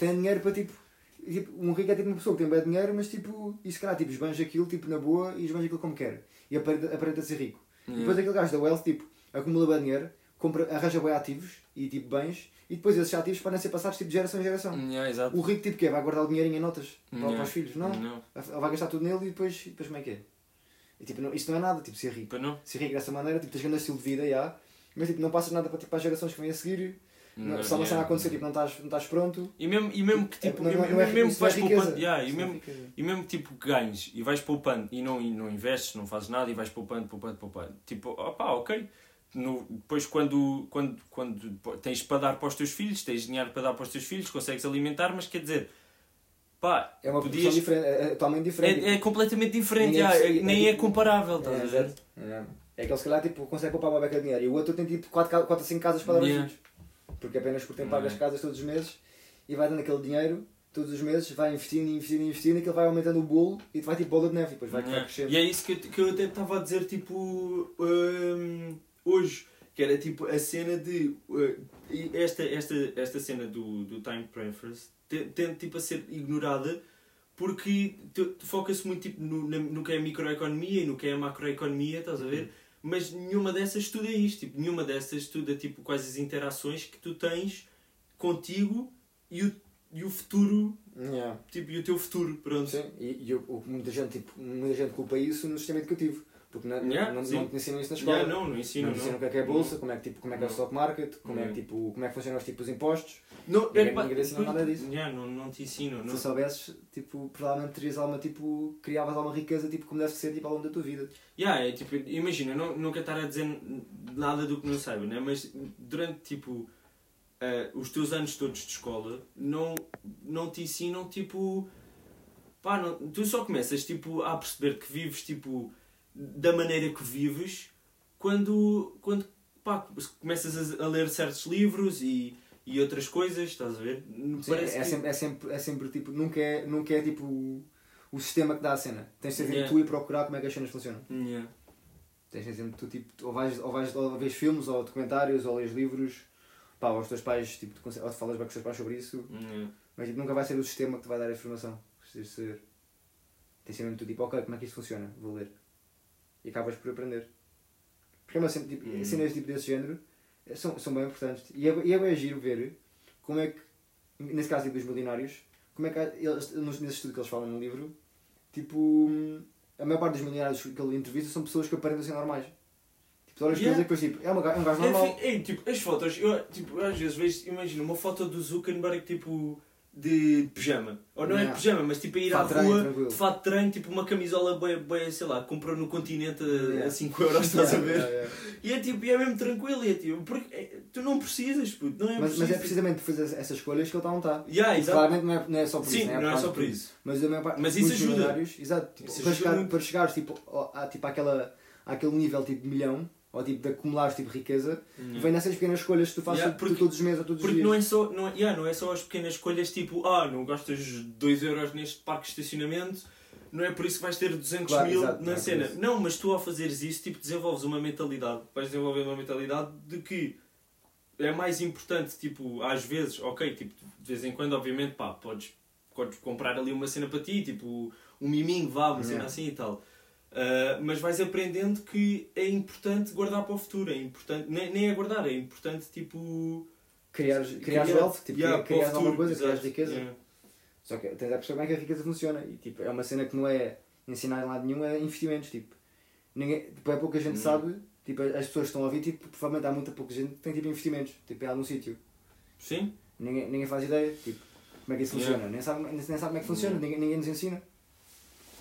tem 0.00 0.16
dinheiro 0.16 0.40
para, 0.40 0.52
tipo, 0.52 0.72
tipo, 1.24 1.52
um 1.62 1.72
rico 1.72 1.90
é 1.92 1.94
tipo 1.94 2.08
uma 2.08 2.16
pessoa 2.16 2.34
que 2.36 2.42
tem 2.42 2.50
bem 2.50 2.62
dinheiro, 2.64 2.94
mas, 2.94 3.08
tipo, 3.08 3.58
e 3.64 3.70
se 3.70 3.78
calhar, 3.78 3.96
tipo, 3.96 4.10
esbanja 4.10 4.42
aquilo, 4.42 4.66
tipo, 4.66 4.88
na 4.88 4.98
boa 4.98 5.34
e 5.36 5.44
esbanja 5.44 5.64
aquilo 5.66 5.78
como 5.78 5.94
quer. 5.94 6.26
E 6.50 6.56
aparenta, 6.56 6.94
aparenta 6.94 7.22
ser 7.22 7.36
rico. 7.36 7.60
E 7.86 7.90
depois 7.92 8.16
Yeah. 8.16 8.20
aquele 8.22 8.34
gajo 8.34 8.52
da 8.52 8.58
wealth, 8.58 8.82
tipo, 8.82 9.04
acumula 9.32 9.66
bem 9.66 9.80
dinheiro, 9.84 10.10
compra, 10.38 10.64
arranja 10.74 10.98
bem 11.00 11.12
ativos 11.12 11.52
e, 11.76 11.88
tipo, 11.88 12.08
bens, 12.16 12.50
e 12.68 12.76
depois 12.76 12.96
esses 12.96 13.12
ativos 13.14 13.40
podem 13.40 13.58
ser 13.58 13.68
passados, 13.68 13.98
tipo, 13.98 14.08
de 14.08 14.14
geração 14.14 14.40
em 14.40 14.42
geração. 14.44 14.74
Yeah. 14.90 15.30
O 15.36 15.40
rico, 15.42 15.62
tipo, 15.62 15.76
que 15.76 15.88
Vai 15.90 16.02
guardar 16.02 16.24
o 16.24 16.28
dinheirinho 16.28 16.56
em 16.56 16.60
notas 16.60 16.98
para, 17.10 17.18
Yeah. 17.18 17.36
para 17.36 17.44
os 17.44 17.52
filhos? 17.52 17.76
Não. 17.76 17.88
Não. 17.92 18.22
Vai 18.34 18.70
gastar 18.70 18.86
tudo 18.86 19.04
nele 19.04 19.26
e 19.26 19.30
depois, 19.30 19.62
depois 19.64 19.88
como 19.88 19.98
é 19.98 20.02
que 20.02 20.10
é? 20.10 20.20
E, 21.00 21.04
tipo, 21.04 21.20
não, 21.20 21.32
isso 21.34 21.50
não 21.50 21.58
é 21.58 21.60
nada, 21.60 21.80
tipo, 21.82 21.96
ser 21.96 22.12
rico. 22.12 22.36
Ser 22.64 22.78
rico 22.78 22.94
dessa 22.94 23.12
maneira, 23.12 23.38
tipo, 23.38 23.52
tens 23.52 23.62
grande 23.62 23.76
estilo 23.78 23.96
de 23.98 24.02
vida, 24.04 24.28
já, 24.28 24.56
mas, 24.96 25.08
tipo, 25.08 25.20
não 25.20 25.30
passas 25.30 25.52
nada 25.52 25.68
para, 25.68 25.78
tipo, 25.78 25.90
para 25.90 25.96
as 25.98 26.02
gerações 26.02 26.34
que 26.34 26.40
vêm 26.40 26.50
a 26.50 26.54
seguir. 26.54 27.00
Não, 27.40 27.56
há 27.56 27.74
uma 27.76 27.86
cena 27.86 28.00
acontecer, 28.02 28.30
tipo, 28.30 28.42
não 28.42 28.50
estás, 28.50 28.78
não 28.78 28.84
estás 28.86 29.06
pronto. 29.06 29.52
E 29.58 29.66
mesmo, 29.66 29.90
e 29.94 30.02
mesmo 30.02 30.28
que 30.28 30.38
tipo, 30.38 30.62
e 30.62 30.64
não, 30.66 30.72
não 30.72 30.84
é, 30.84 30.86
mesmo 30.86 30.86
que 30.86 30.94
não 30.94 31.00
é 31.00 31.34
vais 31.34 31.54
riqueza. 31.54 31.74
poupando, 31.82 31.98
yeah, 31.98 32.22
e 32.24 32.28
é 32.28 32.32
mesmo, 32.32 32.52
riqueza. 32.54 32.78
e 32.96 33.02
mesmo 33.02 33.24
tipo 33.24 33.54
que 33.54 33.68
ganhes 33.68 34.10
e 34.14 34.22
vais 34.22 34.40
poupando 34.40 34.88
e 34.92 35.02
não, 35.02 35.20
e 35.20 35.30
não 35.30 35.50
investes, 35.50 35.94
não 35.94 36.06
fazes 36.06 36.28
nada 36.28 36.50
e 36.50 36.54
vais 36.54 36.68
poupando, 36.68 37.08
poupando, 37.08 37.36
poupando. 37.36 37.74
Tipo, 37.86 38.10
opá, 38.10 38.52
ok. 38.52 38.88
No, 39.34 39.64
depois 39.70 40.06
quando, 40.06 40.66
quando, 40.70 41.00
quando 41.08 41.50
tens 41.80 42.02
para 42.02 42.18
dar 42.18 42.36
para 42.36 42.48
os 42.48 42.54
teus 42.56 42.72
filhos, 42.72 43.02
tens 43.04 43.22
dinheiro 43.26 43.50
para 43.50 43.62
dar 43.62 43.74
para 43.74 43.84
os 43.84 43.88
teus 43.88 44.04
filhos, 44.04 44.28
consegues 44.28 44.64
alimentar, 44.64 45.14
mas 45.14 45.26
quer 45.28 45.38
dizer, 45.40 45.70
pá, 46.60 46.98
É 47.02 47.10
uma 47.10 47.22
podias- 47.22 47.54
diferente, 47.54 47.84
é, 47.86 48.02
é 48.02 48.08
totalmente 48.10 48.44
diferente. 48.44 48.84
é, 48.84 48.94
é 48.94 48.98
completamente 48.98 49.52
diferente, 49.52 49.94
yeah, 49.96 50.14
precisa- 50.16 50.40
é- 50.40 50.42
nem 50.42 50.66
é 50.66 50.70
tipo- 50.72 50.82
comparável, 50.82 51.36
É, 51.36 51.38
estás 51.38 51.62
a 51.62 51.66
ver? 51.82 51.94
É. 52.18 52.42
É 52.76 52.86
que 52.86 52.92
ele 52.92 52.98
se 52.98 53.04
calhar 53.04 53.22
tipo, 53.22 53.46
consegue 53.46 53.72
poupar 53.72 53.90
uma 53.90 54.00
beca 54.00 54.16
de 54.16 54.22
dinheiro 54.22 54.44
e 54.44 54.48
o 54.48 54.54
outro 54.54 54.72
tem 54.74 54.86
tipo 54.86 55.06
4 55.08 55.36
a 55.52 55.58
5 55.58 55.80
casas 55.80 56.02
para 56.02 56.14
dar 56.14 56.20
aos 56.20 56.28
Yeah. 56.28 56.48
filhos. 56.48 56.69
Porque 57.20 57.38
apenas 57.38 57.64
por 57.64 57.76
tempo 57.76 57.90
paga 57.90 58.06
as 58.06 58.12
Yeah. 58.14 58.26
casas 58.26 58.40
todos 58.40 58.58
os 58.58 58.64
meses 58.64 58.98
e 59.48 59.54
vai 59.54 59.68
dando 59.68 59.80
aquele 59.80 60.02
dinheiro 60.02 60.46
todos 60.72 60.92
os 60.92 61.00
meses, 61.02 61.30
vai 61.32 61.52
investindo, 61.54 61.88
investindo, 61.88 62.22
investindo 62.22 62.56
e 62.56 62.58
aquilo 62.60 62.74
vai 62.74 62.86
aumentando 62.86 63.18
o 63.18 63.22
bolo 63.24 63.58
e 63.74 63.80
vai 63.80 63.96
tipo 63.96 64.10
bola 64.10 64.28
de 64.28 64.34
neve 64.36 64.50
e 64.50 64.54
depois 64.54 64.70
vai, 64.70 64.82
vai 64.82 64.90
Yeah. 64.90 65.06
crescendo. 65.06 65.32
E 65.32 65.36
é 65.36 65.42
isso 65.44 65.64
que 65.64 65.72
eu, 65.72 65.76
que 65.78 66.00
eu 66.00 66.10
até 66.10 66.24
estava 66.24 66.58
a 66.58 66.62
dizer, 66.62 66.84
tipo, 66.86 67.74
hum, 67.78 68.76
hoje, 69.04 69.46
que 69.74 69.82
era 69.82 69.96
tipo 69.98 70.26
a 70.26 70.38
cena 70.38 70.76
de. 70.78 71.14
uh, 71.28 71.56
esta, 72.14 72.42
esta, 72.44 72.74
esta 72.96 73.18
cena 73.20 73.46
do, 73.46 73.84
do 73.84 74.00
Time 74.00 74.24
Preference 74.32 74.88
te- 75.08 75.24
tende 75.24 75.56
tipo 75.56 75.76
a 75.76 75.80
ser 75.80 76.04
ignorada 76.08 76.80
porque 77.36 77.96
foca-se 78.40 78.86
muito 78.86 79.00
tipo, 79.02 79.20
no, 79.22 79.42
no 79.48 79.82
que 79.82 79.92
é 79.92 79.96
a 79.96 80.00
microeconomia 80.00 80.82
e 80.82 80.86
no 80.86 80.96
que 80.96 81.08
é 81.08 81.12
a 81.12 81.18
macroeconomia, 81.18 82.00
estás 82.00 82.20
a 82.22 82.26
ver? 82.26 82.52
Mas 82.82 83.12
nenhuma 83.12 83.52
dessas 83.52 83.82
estuda 83.82 84.10
isto, 84.10 84.40
tipo, 84.40 84.58
nenhuma 84.58 84.84
dessas 84.84 85.22
estuda 85.22 85.54
tipo, 85.54 85.82
quais 85.82 86.02
as 86.06 86.16
interações 86.16 86.84
que 86.84 86.98
tu 86.98 87.14
tens 87.14 87.68
contigo 88.16 88.92
e 89.30 89.42
o, 89.42 89.54
e 89.92 90.04
o 90.04 90.10
futuro, 90.10 90.76
Yeah. 90.96 91.38
tipo, 91.50 91.70
e 91.70 91.78
o 91.78 91.84
teu 91.84 91.98
futuro, 91.98 92.36
pronto. 92.38 92.68
Sim, 92.68 92.84
e, 92.98 93.28
e 93.28 93.34
o, 93.34 93.40
o 93.48 93.62
muita 93.66 93.90
gente, 93.90 94.18
tipo, 94.18 94.38
muita 94.38 94.74
gente 94.74 94.92
culpa 94.92 95.16
isso 95.16 95.48
no 95.48 95.56
sistema 95.56 95.78
educativo. 95.78 96.24
Porque 96.50 96.66
não, 96.66 96.78
Yeah, 96.78 97.12
não, 97.12 97.22
não 97.22 97.48
te 97.48 97.54
ensinam 97.56 97.80
isso 97.80 97.90
na 97.92 97.96
escola. 97.98 98.16
Yeah, 98.16 98.34
não, 98.34 98.48
não 98.48 98.58
ensino. 98.58 98.88
não 98.88 98.94
te 98.94 98.98
ensinam 99.00 99.16
o 99.16 99.18
que 99.20 99.24
é 99.24 99.28
que 99.28 99.38
é 99.38 99.42
a 99.42 99.46
bolsa, 99.46 99.78
como 99.78 99.92
é 99.92 99.96
que, 99.96 100.02
tipo, 100.10 100.20
como 100.20 100.34
é 100.34 100.36
que 100.36 100.42
é 100.42 100.46
o 100.48 100.50
stock 100.50 100.74
market, 100.74 101.16
como 101.22 101.38
é 101.38 101.46
que, 101.46 101.54
tipo, 101.54 101.92
como 101.92 102.04
é 102.04 102.08
que 102.08 102.14
funcionam 102.14 102.38
os 102.38 102.44
tipos 102.44 102.66
de 102.66 102.72
impostos. 102.72 103.20
Não, 103.46 103.66
Ninguém- 103.68 103.86
é 103.88 104.02
ninguém 104.02 104.44
nada 104.44 104.66
disso. 104.66 104.86
Yeah, 104.90 105.14
não, 105.16 105.26
não 105.28 105.48
te 105.50 105.62
ensino. 105.62 106.02
Não. 106.02 106.08
Se 106.08 106.18
soubesses, 106.22 106.76
tipo, 106.90 107.28
provavelmente 107.32 107.74
terias 107.74 107.96
alguma, 107.98 108.18
tipo, 108.18 108.76
criavas 108.82 109.16
alguma 109.16 109.34
riqueza, 109.34 109.68
tipo, 109.68 109.86
como 109.86 110.00
deve 110.00 110.12
ser, 110.12 110.34
tipo, 110.34 110.46
ao 110.48 110.54
longo 110.54 110.66
da 110.66 110.72
tua 110.72 110.82
vida. 110.82 111.08
Yeah, 111.38 111.64
é, 111.64 111.70
tipo, 111.70 111.94
imagina, 111.94 112.52
não, 112.54 112.76
não 112.76 112.90
quero 112.90 113.04
estar 113.04 113.16
a 113.16 113.26
dizer 113.26 113.46
nada 114.16 114.44
do 114.44 114.60
que 114.60 114.66
não 114.66 114.76
saiba, 114.76 115.06
né? 115.06 115.20
mas 115.20 115.52
durante 115.78 116.18
tipo, 116.20 116.68
eh, 117.40 117.70
os 117.74 117.90
teus 117.90 118.12
anos 118.12 118.36
todos 118.36 118.58
de 118.66 118.72
escola 118.72 119.22
não, 119.36 119.76
não 120.24 120.50
te 120.50 120.62
ensinam 120.62 121.08
tipo. 121.08 121.68
Pá, 122.60 122.76
não, 122.78 123.08
tu 123.10 123.24
só 123.24 123.44
começas 123.44 123.84
tipo, 123.86 124.22
a 124.22 124.36
perceber 124.36 124.78
que 124.78 124.92
vives 124.92 125.22
tipo, 125.24 125.72
da 126.22 126.52
maneira 126.54 126.92
que 126.94 127.02
vives 127.02 127.70
quando, 128.18 128.98
quando 129.00 129.24
pá, 129.64 129.86
começas 130.20 130.78
a, 130.80 130.86
ler 130.88 131.08
certos 131.08 131.46
livros 131.46 132.02
e, 132.02 132.36
e 132.66 132.80
outras 132.80 133.08
coisas, 133.08 133.48
estás 133.50 133.76
a 133.76 133.82
ver? 133.82 134.04
Sim, 134.42 134.54
é, 134.54 134.58
que- 134.58 134.68
sempre, 134.68 135.08
é, 135.08 135.12
sempre, 135.12 135.52
é 135.52 135.58
sempre, 135.58 135.88
tipo, 135.88 136.12
nunca 136.12 136.38
é, 136.40 136.66
nunca 136.66 136.92
é, 136.94 137.00
tipo, 137.02 137.24
o, 137.24 137.64
o 138.12 138.20
sistema 138.20 138.54
que 138.54 138.62
dá 138.62 138.72
a 138.72 138.76
cena. 138.76 139.10
Tens 139.20 139.36
de 139.36 139.44
ser 139.44 139.48
Yeah. 139.50 139.68
tu 139.70 139.78
e 139.78 139.84
procurar 139.84 140.24
como 140.24 140.36
é 140.36 140.40
que 140.40 140.46
as 140.46 140.52
cenas 140.52 140.70
funcionam. 140.70 141.00
Yeah. 141.10 141.48
Tens 142.30 142.44
de 142.44 142.54
ser 142.54 142.70
tu, 142.72 142.86
tipo, 142.86 143.26
ou 143.26 143.32
vais, 143.32 143.58
ou 143.58 143.72
vais, 143.72 143.96
ou 143.96 144.18
vês 144.18 144.34
filmes, 144.34 144.68
ou 144.68 144.84
documentários, 144.84 145.46
ou 145.46 145.56
lês 145.58 145.72
livros, 145.72 146.20
pá, 146.78 146.90
ou 146.90 147.00
os 147.00 147.08
teus 147.08 147.20
pais, 147.22 147.56
tipo, 147.56 147.74
tu 147.74 147.80
conse- 147.80 148.00
ou 148.00 148.10
te 148.10 148.16
falas 148.16 148.36
bem 148.36 148.44
com 148.44 148.48
os 148.48 148.52
teus 148.54 148.64
pais 148.64 148.76
sobre 148.76 148.96
isso, 148.98 149.24
Yeah. 149.30 149.70
mas 149.96 150.06
tipo, 150.08 150.20
nunca 150.20 150.34
vai 150.34 150.44
ser 150.44 150.58
o 150.58 150.62
sistema 150.64 150.98
que 150.98 151.04
te 151.04 151.08
vai 151.08 151.18
dar 151.18 151.26
a 151.28 151.32
informação. 151.32 151.80
Precisas 152.00 152.28
de 152.28 152.34
saber. 152.34 152.62
Tens 153.64 153.72
de 153.72 153.76
ser 153.78 153.82
mesmo 153.84 153.96
tu, 153.98 154.04
tipo, 154.06 154.22
ok, 154.24 154.42
como 154.42 154.54
é 154.54 154.58
que 154.58 154.64
isto 154.66 154.74
funciona? 154.74 155.10
Vou 155.18 155.34
ler. 155.34 155.50
E 156.44 156.48
acabas 156.50 156.74
por 156.76 156.90
aprender. 156.90 157.26
Porque 158.24 158.38
é 158.38 158.40
uma 158.40 158.48
cena, 158.48 158.66
tipo, 158.66 158.88
Hum. 158.88 159.04
cenas 159.04 159.32
tipo, 159.32 159.46
desse 159.46 159.66
género 159.66 159.98
eh, 160.46 160.54
são, 160.54 160.78
são 160.78 160.94
bem 160.94 161.04
importantes. 161.04 161.44
E 161.54 161.68
é, 161.68 161.74
e 161.84 161.92
é 161.92 161.98
bem 161.98 162.14
giro 162.16 162.40
ver 162.40 162.78
como 163.22 163.38
é 163.40 163.48
que, 163.48 163.60
nesse 164.18 164.48
caso 164.48 164.64
tipo, 164.64 164.76
dos 164.78 164.86
milionários, 164.86 165.42
como 165.74 165.86
é 165.88 165.90
que 165.90 165.98
eles, 166.24 166.50
nesse 166.54 166.94
estudo 166.94 167.12
que 167.14 167.20
eles 167.20 167.28
falam 167.30 167.46
no 167.48 167.58
livro, 167.58 167.94
tipo, 168.52 168.78
hum, 168.78 169.42
a 169.78 169.84
maior 169.84 169.98
parte 169.98 170.14
dos 170.14 170.22
milionários 170.22 170.62
que 170.62 170.80
ele 170.80 170.96
entrevista 170.96 171.30
são 171.32 171.42
pessoas 171.42 171.68
que 171.68 171.74
aparentam 171.74 172.04
ser 172.04 172.12
normais. 172.12 172.46
Tipo, 173.26 173.44
olhas 173.46 173.58
Yeah. 173.60 173.78
depois, 173.82 174.00
tipo, 174.00 174.22
é, 174.26 174.30
uma, 174.30 174.42
é 174.52 174.56
um 174.58 174.64
gajo 174.64 174.80
normal. 174.82 175.06
Enfim, 175.06 175.20
ei, 175.20 175.42
tipo, 175.42 175.68
as 175.70 175.80
fotos, 175.80 176.18
eu 176.18 176.44
tipo, 176.48 176.78
às 176.80 176.98
vezes 176.98 177.16
vejo, 177.16 177.48
imagina, 177.48 177.82
uma 177.82 177.96
foto 177.96 178.26
do 178.28 178.40
Zuckerberg 178.40 179.00
tipo 179.02 179.60
de 179.92 180.48
pijama. 180.54 181.00
Ou 181.16 181.26
não 181.26 181.36
é 181.36 181.40
Yeah. 181.40 181.52
de 181.54 181.60
pijama, 181.62 181.82
mas 181.82 182.00
tipo 182.00 182.16
a 182.16 182.20
ir 182.20 182.30
Fato 182.30 182.44
à 182.44 182.48
treino, 182.48 182.68
rua 182.70 182.82
tranquilo. 182.82 183.08
de 183.08 183.14
fato 183.14 183.36
de 183.38 183.42
treino, 183.42 183.70
tipo 183.72 183.90
uma 183.90 184.04
camisola 184.06 184.58
bem, 184.58 184.78
bem, 184.82 185.10
sei 185.10 185.26
lá, 185.26 185.42
comprou 185.42 185.76
no 185.76 185.88
continente 185.88 186.42
a, 186.44 186.46
Yeah. 186.46 186.86
a 186.86 186.90
5 186.90 187.22
euros, 187.22 187.46
estás 187.46 187.74
a 187.74 187.78
ver? 187.78 187.96
Yeah, 187.96 188.08
yeah. 188.08 188.30
E 188.62 188.72
é 188.72 188.78
tipo, 188.80 189.04
e 189.04 189.10
é 189.10 189.18
mesmo 189.18 189.36
tranquilo, 189.36 189.84
e 189.84 189.90
é 189.90 189.94
tipo, 189.94 190.22
porque 190.22 190.54
é, 190.54 190.80
tu 190.92 191.02
não 191.02 191.18
precisas, 191.18 191.70
puto, 191.72 192.04
não 192.04 192.10
é 192.12 192.18
Mas, 192.20 192.20
preciso. 192.30 192.40
mas 192.42 192.50
é 192.50 192.58
precisamente 192.58 192.94
por 193.02 193.14
fazer 193.14 193.36
essas 193.36 193.56
escolhas 193.56 193.90
que 193.90 193.96
ele 193.96 194.00
está 194.00 194.10
onde 194.10 194.26
está. 194.26 194.44
Yeah, 194.48 194.70
Tipo, 194.74 194.82
exato. 194.84 194.98
Claramente 194.98 195.24
não 195.26 195.34
é, 195.34 195.44
não 195.48 195.58
é 195.58 195.66
só 195.66 195.78
por 195.80 195.86
isso. 195.88 195.96
Sim, 195.98 196.04
né? 196.06 196.20
não 196.20 196.30
é 196.30 196.36
só 196.36 196.48
por 196.52 196.62
isso. 196.62 196.92
Mas, 197.04 197.24
a 197.24 197.40
parte, 197.42 197.60
Mas 197.60 197.76
isso 197.76 197.92
ajuda. 197.92 198.38
Exato. 198.58 198.94
Tipo, 198.94 199.10
Isso 199.10 199.22
para, 199.22 199.30
ajuda 199.32 199.34
chegar, 199.44 199.56
muito. 199.56 199.70
para 199.70 199.80
chegares 199.80 200.14
tipo, 200.14 200.70
a, 200.74 200.86
tipo, 200.86 201.06
àquela, 201.06 201.54
àquele 201.84 202.12
nível 202.12 202.44
tipo 202.44 202.62
de 202.62 202.68
milhão, 202.68 203.08
ou 203.32 203.44
tipo 203.44 203.62
de 203.62 203.68
acumulares 203.68 204.16
tipo, 204.16 204.28
riqueza, 204.30 204.82
Yeah. 204.98 205.20
vem 205.20 205.32
nessas 205.32 205.54
pequenas 205.54 205.80
escolhas 205.80 206.08
que 206.08 206.16
tu 206.16 206.22
fazes 206.22 206.40
Yeah, 206.40 206.58
porque- 206.58 206.74
todos 206.74 206.96
os 206.96 207.00
meses 207.00 207.18
ou 207.20 207.24
todos 207.24 207.40
os 207.42 207.46
Porque 207.48 207.54
dias. 207.62 207.66
não 207.68 207.74
é, 207.74 207.80
só, 207.80 208.10
não, 208.12 208.28
é, 208.28 208.32
yeah, 208.34 208.56
não 208.58 208.66
é 208.66 208.72
só 208.72 208.92
as 208.92 209.02
pequenas 209.02 209.34
escolhas 209.34 209.72
tipo, 209.72 210.04
ah, 210.06 210.26
não 210.28 210.44
gastas 210.44 210.78
2 211.16 211.42
euros 211.42 211.72
neste 211.72 212.00
parque 212.02 212.24
de 212.24 212.40
estacionamento, 212.40 213.02
não 213.52 213.64
é 213.64 213.70
por 213.70 213.86
isso 213.86 213.96
que 213.96 214.02
vais 214.02 214.16
ter 214.16 214.36
200 214.36 214.66
Claro, 214.66 214.88
mil 214.88 215.02
exato, 215.02 215.18
não 215.22 215.26
na 215.30 215.34
por 215.34 215.40
cena. 215.42 215.68
Não, 215.76 216.00
mas 216.00 216.16
tu 216.16 216.32
ao 216.32 216.40
fazeres 216.42 216.82
isso, 216.82 217.02
tipo, 217.04 217.18
desenvolves 217.20 217.62
uma 217.62 217.80
mentalidade, 217.80 218.42
vais 218.54 218.68
desenvolver 218.68 219.02
uma 219.02 219.16
mentalidade 219.16 219.70
de 219.86 219.98
que 219.98 220.36
é 221.18 221.30
mais 221.32 221.60
importante, 221.60 222.16
tipo, 222.18 222.62
às 222.62 222.84
vezes, 222.84 223.20
ok, 223.20 223.54
tipo, 223.54 223.74
de 224.00 224.06
vez 224.06 224.24
em 224.24 224.32
quando, 224.32 224.54
obviamente, 224.54 224.94
pá, 224.94 225.10
podes, 225.12 225.52
podes 225.94 226.18
comprar 226.18 226.58
ali 226.58 226.72
uma 226.72 226.86
cena 226.88 227.06
para 227.06 227.20
ti, 227.20 227.42
tipo, 227.42 227.92
um 228.20 228.28
miminho, 228.28 228.68
vá, 228.68 228.88
uma 228.90 229.02
cena 229.02 229.10
Yeah. 229.14 229.26
assim 229.26 229.46
e 229.48 229.52
tal. 229.52 229.84
Uh, 230.32 230.80
mas 230.82 231.00
vais 231.00 231.20
aprendendo 231.20 231.80
que 231.82 232.30
é 232.36 232.48
importante 232.48 233.12
guardar 233.12 233.44
para 233.44 233.54
o 233.54 233.58
futuro, 233.58 233.90
é 233.90 233.96
importante, 233.96 234.46
nem, 234.48 234.72
nem 234.72 234.88
é 234.88 234.94
guardar, 234.94 235.26
é 235.26 235.32
importante 235.32 235.86
tipo 235.92 236.68
criares 237.12 237.56
criar- 237.60 237.84
wealth, 237.86 238.18
tipo, 238.24 238.38
yeah, 238.38 238.64
o 238.64 238.96
alguma 238.96 239.16
coisa, 239.16 239.32
exato, 239.32 239.60
riqueza. 239.66 239.92
yeah. 239.92 240.14
Só 240.84 240.96
que 240.98 241.08
tens 241.08 241.32
a 241.32 241.36
perceber 241.36 241.54
como 241.54 241.62
é 241.62 241.66
que 241.66 241.72
a 241.72 241.78
riqueza 241.78 242.04
funciona. 242.04 242.44
E 242.48 242.56
tipo, 242.58 242.80
é 242.82 242.90
uma 242.90 243.02
cena 243.02 243.24
que 243.24 243.34
não 243.36 243.46
é 243.46 243.78
ensinada 244.06 244.46
em 244.46 244.48
lado 244.48 244.66
nenhum, 244.66 244.84
é 244.84 244.98
investimentos. 245.00 245.50
Tipo, 245.50 245.74
ninguém, 246.34 246.60
tipo, 246.70 246.90
é 246.92 246.96
pouca 246.96 247.18
gente 247.20 247.36
Hum. 247.38 247.42
sabe, 247.42 247.74
tipo, 248.04 248.22
as 248.22 248.46
pessoas 248.46 248.52
que 248.52 248.60
estão 248.66 248.82
a 248.82 248.84
ouvir, 248.84 249.00
tipo, 249.00 249.28
provavelmente 249.28 249.66
há 249.66 249.72
muita 249.72 249.90
pouca 249.90 250.14
gente 250.14 250.34
que 250.36 250.40
tem 250.42 250.52
tipo 250.52 250.68
investimentos, 250.68 251.12
tipo, 251.26 251.44
em 251.44 251.48
algum 251.48 251.64
sítio. 251.64 251.96
Sim? 252.56 252.94
Ninguém, 253.18 253.50
ninguém 253.50 253.66
faz 253.66 253.82
ideia, 253.84 254.14
tipo, 254.22 254.38
como 254.84 254.94
é 254.94 254.96
que 254.96 255.02
isso 255.02 255.16
Yeah. 255.16 255.32
funciona. 255.34 255.50
Nem, 255.52 255.60
sabe, 255.60 255.82
nem, 255.82 255.92
nem 255.94 256.02
sabe 256.02 256.20
como 256.26 256.36
é 256.38 256.40
que 256.40 256.46
funciona, 256.46 256.76
Yeah. 256.76 256.86
ninguém, 256.86 257.00
ninguém 257.00 257.16
nos 257.18 257.26
ensina. 257.28 257.60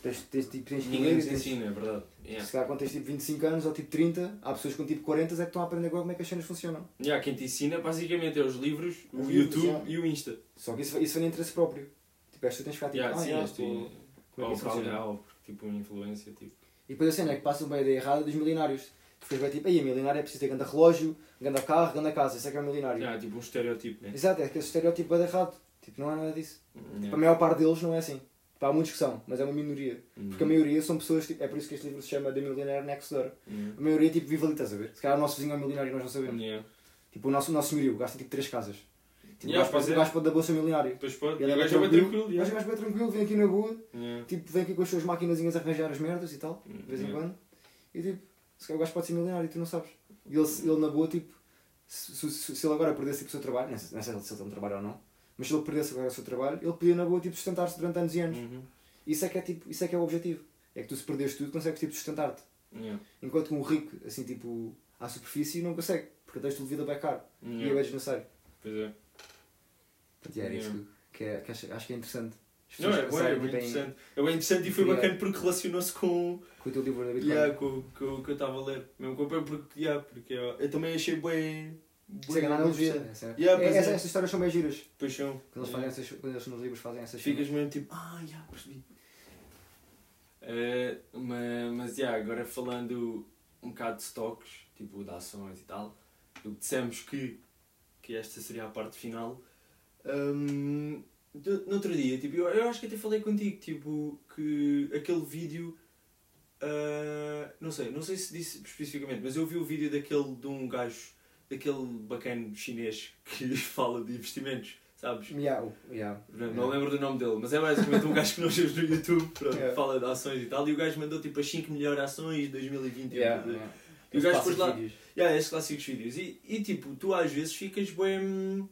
Tens, 0.01 0.21
tens, 0.23 0.47
tipo, 0.47 0.69
tens 0.69 0.85
Ninguém 0.85 1.15
nos 1.15 1.25
tens- 1.25 1.39
ensina, 1.45 1.65
é 1.65 1.69
verdade. 1.71 2.03
Yeah. 2.25 2.45
Se 2.45 2.51
calhar 2.51 2.67
quando 2.67 2.79
tens 2.79 2.91
tipo 2.91 3.05
25 3.05 3.45
anos 3.47 3.65
ou 3.65 3.73
tipo 3.73 3.89
30, 3.89 4.37
há 4.41 4.53
pessoas 4.53 4.75
com 4.75 4.85
tipo 4.85 5.03
40 5.03 5.33
é 5.33 5.37
que 5.37 5.43
estão 5.43 5.61
a 5.61 5.65
aprender 5.65 5.87
agora 5.87 6.01
como 6.03 6.11
é 6.11 6.15
que 6.15 6.21
as 6.21 6.27
cenas 6.27 6.45
funcionam. 6.45 6.87
Yeah, 7.01 7.21
quem 7.23 7.33
te 7.35 7.43
ensina 7.43 7.79
basicamente 7.79 8.39
é 8.39 8.43
os 8.43 8.55
livros, 8.55 8.95
o 9.11 9.21
Os 9.21 9.29
YouTube 9.29 9.81
e 9.87 9.97
o 9.97 10.05
Insta. 10.05 10.37
Só 10.55 10.73
que 10.75 10.81
isso, 10.83 10.97
isso 10.99 11.15
vem 11.15 11.23
de 11.23 11.33
interesse 11.33 11.51
próprio. 11.51 11.89
Tipo, 12.31 12.45
és 12.45 12.55
tu 12.57 12.63
tens 12.63 12.71
que 12.71 12.77
ficar 12.77 12.87
tipo, 12.91 12.97
Yeah, 12.97 13.17
ah, 13.17 13.23
sim, 13.23 13.43
este- 13.43 13.61
pô, 13.61 13.89
como 14.35 14.47
é 14.47 14.49
que 14.51 14.55
isso 14.57 14.65
funciona? 14.69 15.03
ou 15.05 15.23
tipo, 15.45 15.65
uma 15.65 15.79
influência, 15.79 16.31
tipo. 16.33 16.51
E 16.87 16.93
depois 16.93 17.09
a 17.09 17.11
cena 17.11 17.31
é 17.33 17.35
que 17.35 17.41
passa 17.41 17.65
uma 17.65 17.79
ideia 17.81 17.95
errada 17.97 18.23
dos 18.23 18.33
milionários. 18.33 18.87
Ficas 19.19 19.39
bem 19.39 19.49
tipo, 19.49 19.67
aí, 19.67 19.81
milionário 19.81 20.19
é 20.19 20.21
preciso 20.21 20.39
ter 20.39 20.47
grande 20.47 20.63
relógio, 20.63 21.15
grande 21.41 21.61
carro, 21.63 21.91
grande 21.93 22.13
casa, 22.13 22.37
isso 22.37 22.47
é 22.47 22.51
que 22.51 22.57
é 22.57 22.61
um 22.61 22.65
milionário. 22.65 22.99
Yeah, 23.01 23.19
tipo 23.19 23.35
um 23.35 23.39
estereotipo, 23.39 24.03
né? 24.03 24.11
Exato, 24.13 24.41
é 24.41 24.47
que 24.47 24.57
esse 24.59 24.67
estereótipo 24.67 25.13
é 25.15 25.21
errado. 25.23 25.59
Tipo, 25.81 26.01
não 26.01 26.11
é 26.11 26.15
nada 26.15 26.31
disso. 26.31 26.61
Yeah. 26.95 27.13
A 27.13 27.17
maior 27.17 27.37
parte 27.37 27.59
deles 27.59 27.81
não 27.81 27.93
é 27.93 27.97
assim. 27.97 28.21
Tipo, 28.59 28.65
há 28.65 28.73
muitos 28.73 28.91
que 28.91 28.97
são, 28.97 29.21
mas 29.25 29.39
é 29.39 29.45
uma 29.45 29.53
minoria. 29.53 30.03
Uhum. 30.17 30.29
Porque 30.29 30.43
a 30.43 30.47
maioria 30.47 30.81
são 30.81 30.97
pessoas, 30.97 31.25
tipo, 31.25 31.41
é 31.41 31.47
por 31.47 31.57
isso 31.57 31.69
que 31.69 31.75
este 31.75 31.87
livro 31.87 32.01
se 32.01 32.09
chama 32.09 32.29
The 32.33 32.41
Millionaire 32.41 32.85
Next 32.85 33.13
Door. 33.13 33.31
Uhum. 33.47 33.73
A 33.77 33.81
maioria, 33.81 34.09
tipo, 34.09 34.27
vive 34.27 34.43
ali, 34.43 34.51
estás 34.51 34.73
a 34.73 34.75
ver? 34.75 34.91
Se 34.93 35.01
calhar 35.01 35.17
o 35.17 35.21
nosso 35.21 35.37
vizinho 35.37 35.53
é 35.53 35.55
um 35.57 35.61
milionário 35.61 35.89
e 35.91 35.93
nós 35.93 36.01
não 36.03 36.09
sabemos. 36.09 36.41
Yeah. 36.41 36.65
Tipo, 37.09 37.29
o 37.29 37.31
nosso, 37.31 37.51
o 37.51 37.53
nosso 37.53 37.69
senhorio 37.69 37.95
gasta 37.95 38.17
tipo 38.17 38.29
três 38.29 38.49
casas. 38.49 38.75
Tipo, 38.75 39.53
Yeah, 39.53 39.59
o 39.59 39.61
gajo 39.61 39.71
pois 39.71 39.83
pode- 39.85 39.91
é. 39.91 39.95
o 39.95 39.99
gajo 39.99 40.11
pode 40.11 40.25
dar 40.25 40.31
bolsa 40.31 40.51
milionário. 40.51 40.91
Depois 40.91 41.15
pode. 41.15 41.41
Ele 41.41 41.51
o 41.53 41.55
é 41.55 41.57
gajo 41.57 41.75
é 41.77 41.79
bem 41.79 41.89
tranquilo, 41.89 42.25
o 42.25 42.35
gajo 42.35 42.51
é 42.57 42.63
bem 42.65 42.75
tranquilo, 42.75 43.11
vem 43.11 43.21
aqui 43.23 43.35
na 43.37 43.47
boa, 43.47 43.77
Yeah. 43.95 44.25
tipo, 44.25 44.51
vem 44.51 44.63
aqui 44.63 44.73
com 44.73 44.81
as 44.81 44.89
suas 44.89 45.03
maquinazinhas 45.05 45.55
a 45.55 45.59
arranjar 45.59 45.89
as 45.91 45.99
merdas 45.99 46.33
e 46.33 46.37
tal, 46.37 46.61
de 46.67 46.73
vez 46.83 46.99
em 47.01 47.11
quando. 47.13 47.33
E 47.95 48.01
tipo, 48.01 48.19
se 48.57 48.67
calhar 48.67 48.77
o 48.77 48.79
gajo 48.81 48.91
pode 48.91 49.05
ser 49.07 49.13
milionário 49.13 49.45
e 49.45 49.49
tu 49.49 49.57
não 49.57 49.65
sabes. 49.65 49.89
E 50.29 50.35
ele, 50.35 50.45
ele 50.69 50.79
na 50.81 50.89
boa, 50.89 51.07
tipo, 51.07 51.33
se, 51.87 52.13
se, 52.13 52.29
se- 52.29 52.55
se 52.57 52.67
ele 52.67 52.73
agora 52.73 52.93
perdesse 52.93 53.19
tipo, 53.19 53.29
o 53.29 53.31
seu 53.31 53.39
trabalho, 53.39 53.71
não 53.71 53.77
sei, 53.77 53.95
não 53.95 54.03
sei 54.03 54.13
se 54.21 54.29
ele 54.33 54.37
tem 54.37 54.47
um 54.47 54.51
trabalho 54.51 54.75
ou 54.75 54.81
não, 54.81 54.99
mas 55.39 55.47
se 55.47 55.53
ele 55.55 55.63
perdesse 55.63 55.91
agora 55.93 56.07
o 56.07 56.11
seu 56.11 56.23
trabalho, 56.23 56.59
ele 56.61 56.73
podia 56.73 56.93
na 56.95 57.05
boa 57.05 57.19
tipo, 57.21 57.35
sustentar-se 57.35 57.79
durante 57.79 57.97
anos 57.97 58.13
e 58.13 58.19
anos. 58.19 58.37
Uhum. 58.37 58.61
Isso 59.07 59.25
é 59.25 59.29
que 59.29 59.37
é, 59.39 59.41
tipo, 59.41 59.67
isso 59.71 59.83
é, 59.83 59.87
que 59.87 59.95
é 59.95 59.97
o 59.97 60.03
objetivo. 60.03 60.43
É 60.75 60.83
que 60.83 60.89
tu 60.89 60.95
se 60.95 61.03
perderes 61.03 61.35
tudo, 61.35 61.51
consegues 61.51 61.79
tipo, 61.79 61.93
sustentar-te. 61.93 62.43
Yeah. 62.75 62.99
Enquanto 63.23 63.47
que 63.47 63.53
um 63.55 63.61
rico, 63.63 63.95
assim, 64.05 64.23
tipo, 64.23 64.75
à 64.99 65.09
superfície, 65.09 65.61
não 65.63 65.73
consegue, 65.73 66.09
porque 66.25 66.39
tens 66.39 66.55
de 66.57 66.63
vida 66.65 66.83
bem 66.85 66.99
caro. 66.99 67.21
E 67.41 67.47
é 67.47 67.57
Yeah. 67.63 67.81
desnecessário. 67.81 68.25
Pois 68.61 68.75
é. 68.75 68.91
Portanto, 70.21 70.45
é 70.45 70.55
isso 70.55 70.67
Yeah. 70.69 70.85
que, 71.11 71.17
que, 71.17 71.23
é, 71.23 71.37
que 71.41 71.51
acho, 71.51 71.73
acho 71.73 71.87
que 71.87 71.93
é 71.93 71.95
interessante. 71.95 72.35
Não, 72.77 72.89
é 72.93 73.07
bem, 73.07 73.19
é 73.19 73.23
bem 73.23 73.33
tipo, 73.33 73.45
em- 73.45 73.47
interessante. 73.49 73.95
É 74.15 74.21
bem 74.21 74.29
interessante 74.29 74.67
e 74.67 74.71
foi 74.71 74.85
bacana 74.85 75.15
porque 75.15 75.39
relacionou-se 75.39 75.91
com, 75.93 76.39
Com 76.59 76.69
o 76.69 76.71
teu 76.71 76.83
livro 76.83 77.03
da 77.05 77.13
Bitcoin. 77.13 77.31
yeah, 77.31 77.53
com, 77.55 77.81
com 77.97 78.05
o 78.05 78.23
que 78.23 78.29
eu 78.29 78.33
estava 78.33 78.53
a 78.59 78.65
ler. 78.65 78.85
Mesmo 78.99 79.15
com, 79.15 79.27
porque, 79.27 79.79
yeah, 79.79 80.03
porque 80.03 80.33
eu, 80.33 80.43
eu 80.59 80.69
também 80.69 80.93
achei 80.93 81.15
bem. 81.15 81.79
É 82.27 82.31
grande 82.31 82.45
analogia. 82.47 82.89
interessante. 82.95 83.31
Essa, 83.31 83.41
Yeah, 83.41 83.63
é, 83.63 83.67
é. 83.67 83.77
essas 83.77 84.05
histórias 84.05 84.31
são 84.31 84.39
bem 84.39 84.49
giras. 84.49 84.81
Pois 84.97 85.15
são. 85.15 85.41
Quando 85.51 85.65
eles, 85.65 85.69
Yeah. 85.69 85.71
fazem 85.71 86.03
essas, 86.05 86.19
quando 86.19 86.33
eles 86.33 86.47
nos 86.47 86.61
livros 86.61 86.79
fazem 86.79 87.01
essas 87.03 87.21
Ficas 87.21 87.49
mesmo 87.49 87.69
tipo, 87.69 87.93
ah, 87.93 88.21
já 88.27 88.39
percebi. 88.49 88.83
Eh, 90.41 90.97
mas, 91.13 91.73
mas 91.73 91.97
yeah, 91.97 92.17
agora 92.17 92.45
falando 92.45 93.27
um 93.61 93.69
bocado 93.69 93.97
de 93.97 94.03
stocks, 94.03 94.49
tipo 94.75 95.03
de 95.03 95.09
ações 95.09 95.59
e 95.59 95.63
tal, 95.63 95.97
do 96.43 96.51
que 96.53 96.59
dissemos 96.59 97.01
que, 97.01 97.39
que 98.01 98.15
esta 98.15 98.39
seria 98.41 98.65
a 98.65 98.69
parte 98.69 98.97
final. 98.97 99.41
hum, 100.05 101.03
do- 101.33 101.65
no 101.67 101.73
outro 101.75 101.93
dia, 101.95 102.17
tipo, 102.17 102.35
eu, 102.37 102.47
eu 102.47 102.69
acho 102.69 102.79
que 102.79 102.87
até 102.87 102.97
falei 102.97 103.19
contigo, 103.21 103.59
tipo, 103.59 104.19
que 104.33 104.89
aquele 104.95 105.21
vídeo. 105.25 105.77
ah, 106.61 107.51
não 107.59 107.71
sei, 107.71 107.91
não 107.91 108.01
sei 108.01 108.17
se 108.17 108.33
disse 108.33 108.57
especificamente, 108.63 109.21
mas 109.21 109.35
eu 109.35 109.45
vi 109.45 109.57
o 109.57 109.63
vídeo 109.65 109.91
daquele 109.91 110.35
de 110.35 110.47
um 110.47 110.67
gajo, 110.67 111.11
daquele 111.49 111.85
bacana 112.07 112.51
chinês 112.55 113.09
que 113.25 113.47
fala 113.57 114.03
de 114.03 114.13
investimentos, 114.13 114.75
sabes? 114.95 115.29
Yeah, 115.31 115.65
o- 115.65 115.73
yeah. 115.93 116.19
Pronto, 116.31 116.53
Não 116.53 116.69
lembro 116.69 116.89
do 116.91 116.99
nome 116.99 117.17
dele, 117.17 117.37
mas 117.41 117.51
é 117.53 117.59
basicamente 117.59 118.05
um 118.05 118.13
gajo 118.13 118.35
que 118.35 118.41
nós 118.41 118.55
vemos 118.55 118.75
no 118.75 118.83
YouTube, 118.83 119.27
pronto, 119.33 119.55
Yeah. 119.55 119.75
fala 119.75 119.99
de 119.99 120.05
ações 120.05 120.43
e 120.43 120.45
tal, 120.45 120.67
e 120.69 120.73
o 120.73 120.75
gajo 120.75 120.99
mandou 120.99 121.19
tipo 121.21 121.39
as 121.39 121.49
5 121.49 121.71
melhores 121.71 121.99
ações 121.99 122.43
de 122.43 122.47
2020. 122.49 123.13
Yeah, 123.13 123.41
de- 123.43 123.49
yeah. 123.53 123.73
E 124.13 124.17
o 124.17 124.21
gajo 124.21 124.37
depois 124.39 124.57
lá. 124.57 124.71
vídeos. 124.71 124.93
Yeah, 125.17 125.35
esses 125.37 125.49
clássicos 125.49 125.85
vídeos. 125.85 126.17
E, 126.17 126.39
e 126.47 126.61
tipo, 126.63 126.95
tu 126.95 127.13
às 127.13 127.31
vezes 127.31 127.53
ficas 127.55 127.89
bem. 127.91 128.67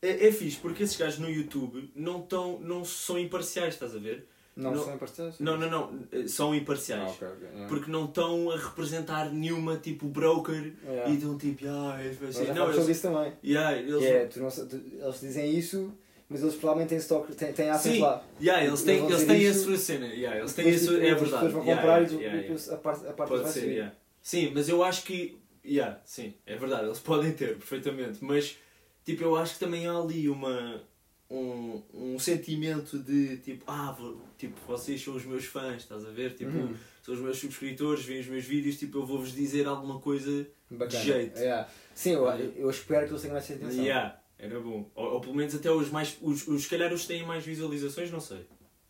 É, 0.00 0.26
é 0.28 0.32
fixe, 0.32 0.56
porque 0.58 0.82
esses 0.82 0.96
gajos 0.96 1.18
no 1.20 1.30
YouTube 1.30 1.90
não, 1.94 2.22
tão, 2.22 2.58
não 2.60 2.84
são 2.84 3.18
imparciais, 3.18 3.74
estás 3.74 3.94
a 3.94 3.98
ver? 3.98 4.26
Não, 4.54 4.72
Não- 4.72 4.84
são 4.84 4.94
imparciais? 4.94 5.34
Não, 5.40 5.56
não, 5.56 5.70
não, 5.70 6.28
são 6.28 6.54
imparciais. 6.54 7.02
Ah, 7.02 7.06
ok, 7.14 7.28
ok. 7.28 7.48
yeah. 7.48 7.68
Porque 7.68 7.90
não 7.90 8.04
estão 8.04 8.50
a 8.50 8.56
representar 8.58 9.32
nenhuma 9.32 9.76
tipo 9.78 10.06
broker 10.06 10.74
Yeah. 10.84 11.10
e 11.10 11.14
estão 11.14 11.38
tipo, 11.38 11.64
ah, 11.66 11.96
é, 11.98 12.10
vai 12.10 12.32
já 12.32 12.52
Não, 12.54 12.70
eles, 12.70 12.88
isso 12.88 13.02
também. 13.02 13.32
yeah, 13.42 13.76
eles, 13.78 13.98
Que 13.98 14.06
é, 14.06 14.26
tu 14.26 14.40
não 14.40 14.48
tu- 14.50 14.76
eles 15.00 15.20
dizem 15.20 15.50
isso, 15.58 15.90
mas 16.28 16.42
eles 16.42 16.54
provavelmente 16.54 16.90
têm 16.90 16.98
stock, 16.98 17.34
têm, 17.34 17.52
têm 17.54 17.70
ações 17.70 17.94
Sim, 17.94 18.00
lá. 18.02 18.22
yeah, 18.40 18.62
eles 18.64 18.82
têm, 18.82 18.98
Eles 18.98 19.10
eles 19.10 19.24
têm 19.26 19.36
a 19.36 19.50
isso, 19.50 19.64
sua 19.64 19.76
cena. 19.78 20.06
Yeah, 20.06 20.38
eles 20.38 20.52
têm 20.52 20.68
a 20.68 20.78
tipo, 20.78 20.92
é 20.92 20.94
as 20.96 21.00
verdade. 21.00 21.30
pessoas 21.30 21.52
vão 21.52 21.62
Yeah, 21.64 21.80
comprar 21.82 21.98
yeah, 22.02 22.12
e 22.12 22.22
yeah, 22.22 22.40
yeah. 22.42 22.74
a 22.74 22.76
parte, 22.76 23.06
a 23.06 23.12
parte 23.14 23.28
Pode 23.30 23.42
vai 23.44 23.52
ser, 23.52 23.60
subir. 23.60 23.72
yeah. 23.72 23.94
Sim, 24.20 24.52
mas 24.54 24.68
eu 24.68 24.84
acho 24.84 25.02
que. 25.04 25.38
Yeah, 25.64 25.98
sim, 26.04 26.34
é 26.44 26.56
verdade, 26.56 26.84
eles 26.86 26.98
podem 26.98 27.32
ter, 27.32 27.56
perfeitamente. 27.56 28.18
Mas, 28.22 28.56
tipo, 29.04 29.22
eu 29.22 29.34
acho 29.36 29.54
que 29.54 29.60
também 29.60 29.86
há 29.86 29.96
ali 29.96 30.28
uma. 30.28 30.82
Um, 31.34 31.82
um 31.94 32.18
sentimento 32.18 32.98
de 32.98 33.38
tipo, 33.38 33.64
ah, 33.66 33.92
vou- 33.98 34.20
tipo, 34.36 34.54
vocês 34.66 35.02
são 35.02 35.14
os 35.16 35.24
meus 35.24 35.44
fãs, 35.46 35.82
estás 35.82 36.04
a 36.04 36.10
ver? 36.10 36.34
Tipo, 36.34 36.50
Uhum. 36.50 36.74
são 37.02 37.14
os 37.14 37.20
meus 37.20 37.38
subscritores, 37.38 38.04
veem 38.04 38.20
os 38.20 38.26
meus 38.26 38.44
vídeos, 38.44 38.78
tipo, 38.78 38.98
eu 38.98 39.06
vou-vos 39.06 39.32
dizer 39.32 39.66
alguma 39.66 39.98
coisa. 39.98 40.46
Bacana. 40.70 41.02
jeito. 41.04 41.38
Yeah. 41.38 41.68
Sim, 41.94 42.12
eu, 42.12 42.26
eu 42.26 42.70
espero 42.70 43.06
que 43.06 43.12
eles 43.12 43.22
tenham 43.22 43.36
essa 43.36 43.52
intenção. 43.54 43.82
Yeah, 43.84 44.18
era 44.38 44.58
bom. 44.60 44.90
Ou, 44.94 45.14
ou 45.14 45.20
pelo 45.20 45.34
menos 45.34 45.54
até 45.54 45.70
os 45.70 45.90
mais. 45.90 46.16
Os, 46.20 46.46
os, 46.48 46.62
se 46.64 46.68
calhar 46.68 46.92
os 46.92 47.06
têm 47.06 47.24
mais 47.26 47.44
visualizações, 47.44 48.10
não 48.10 48.20
sei. 48.20 48.44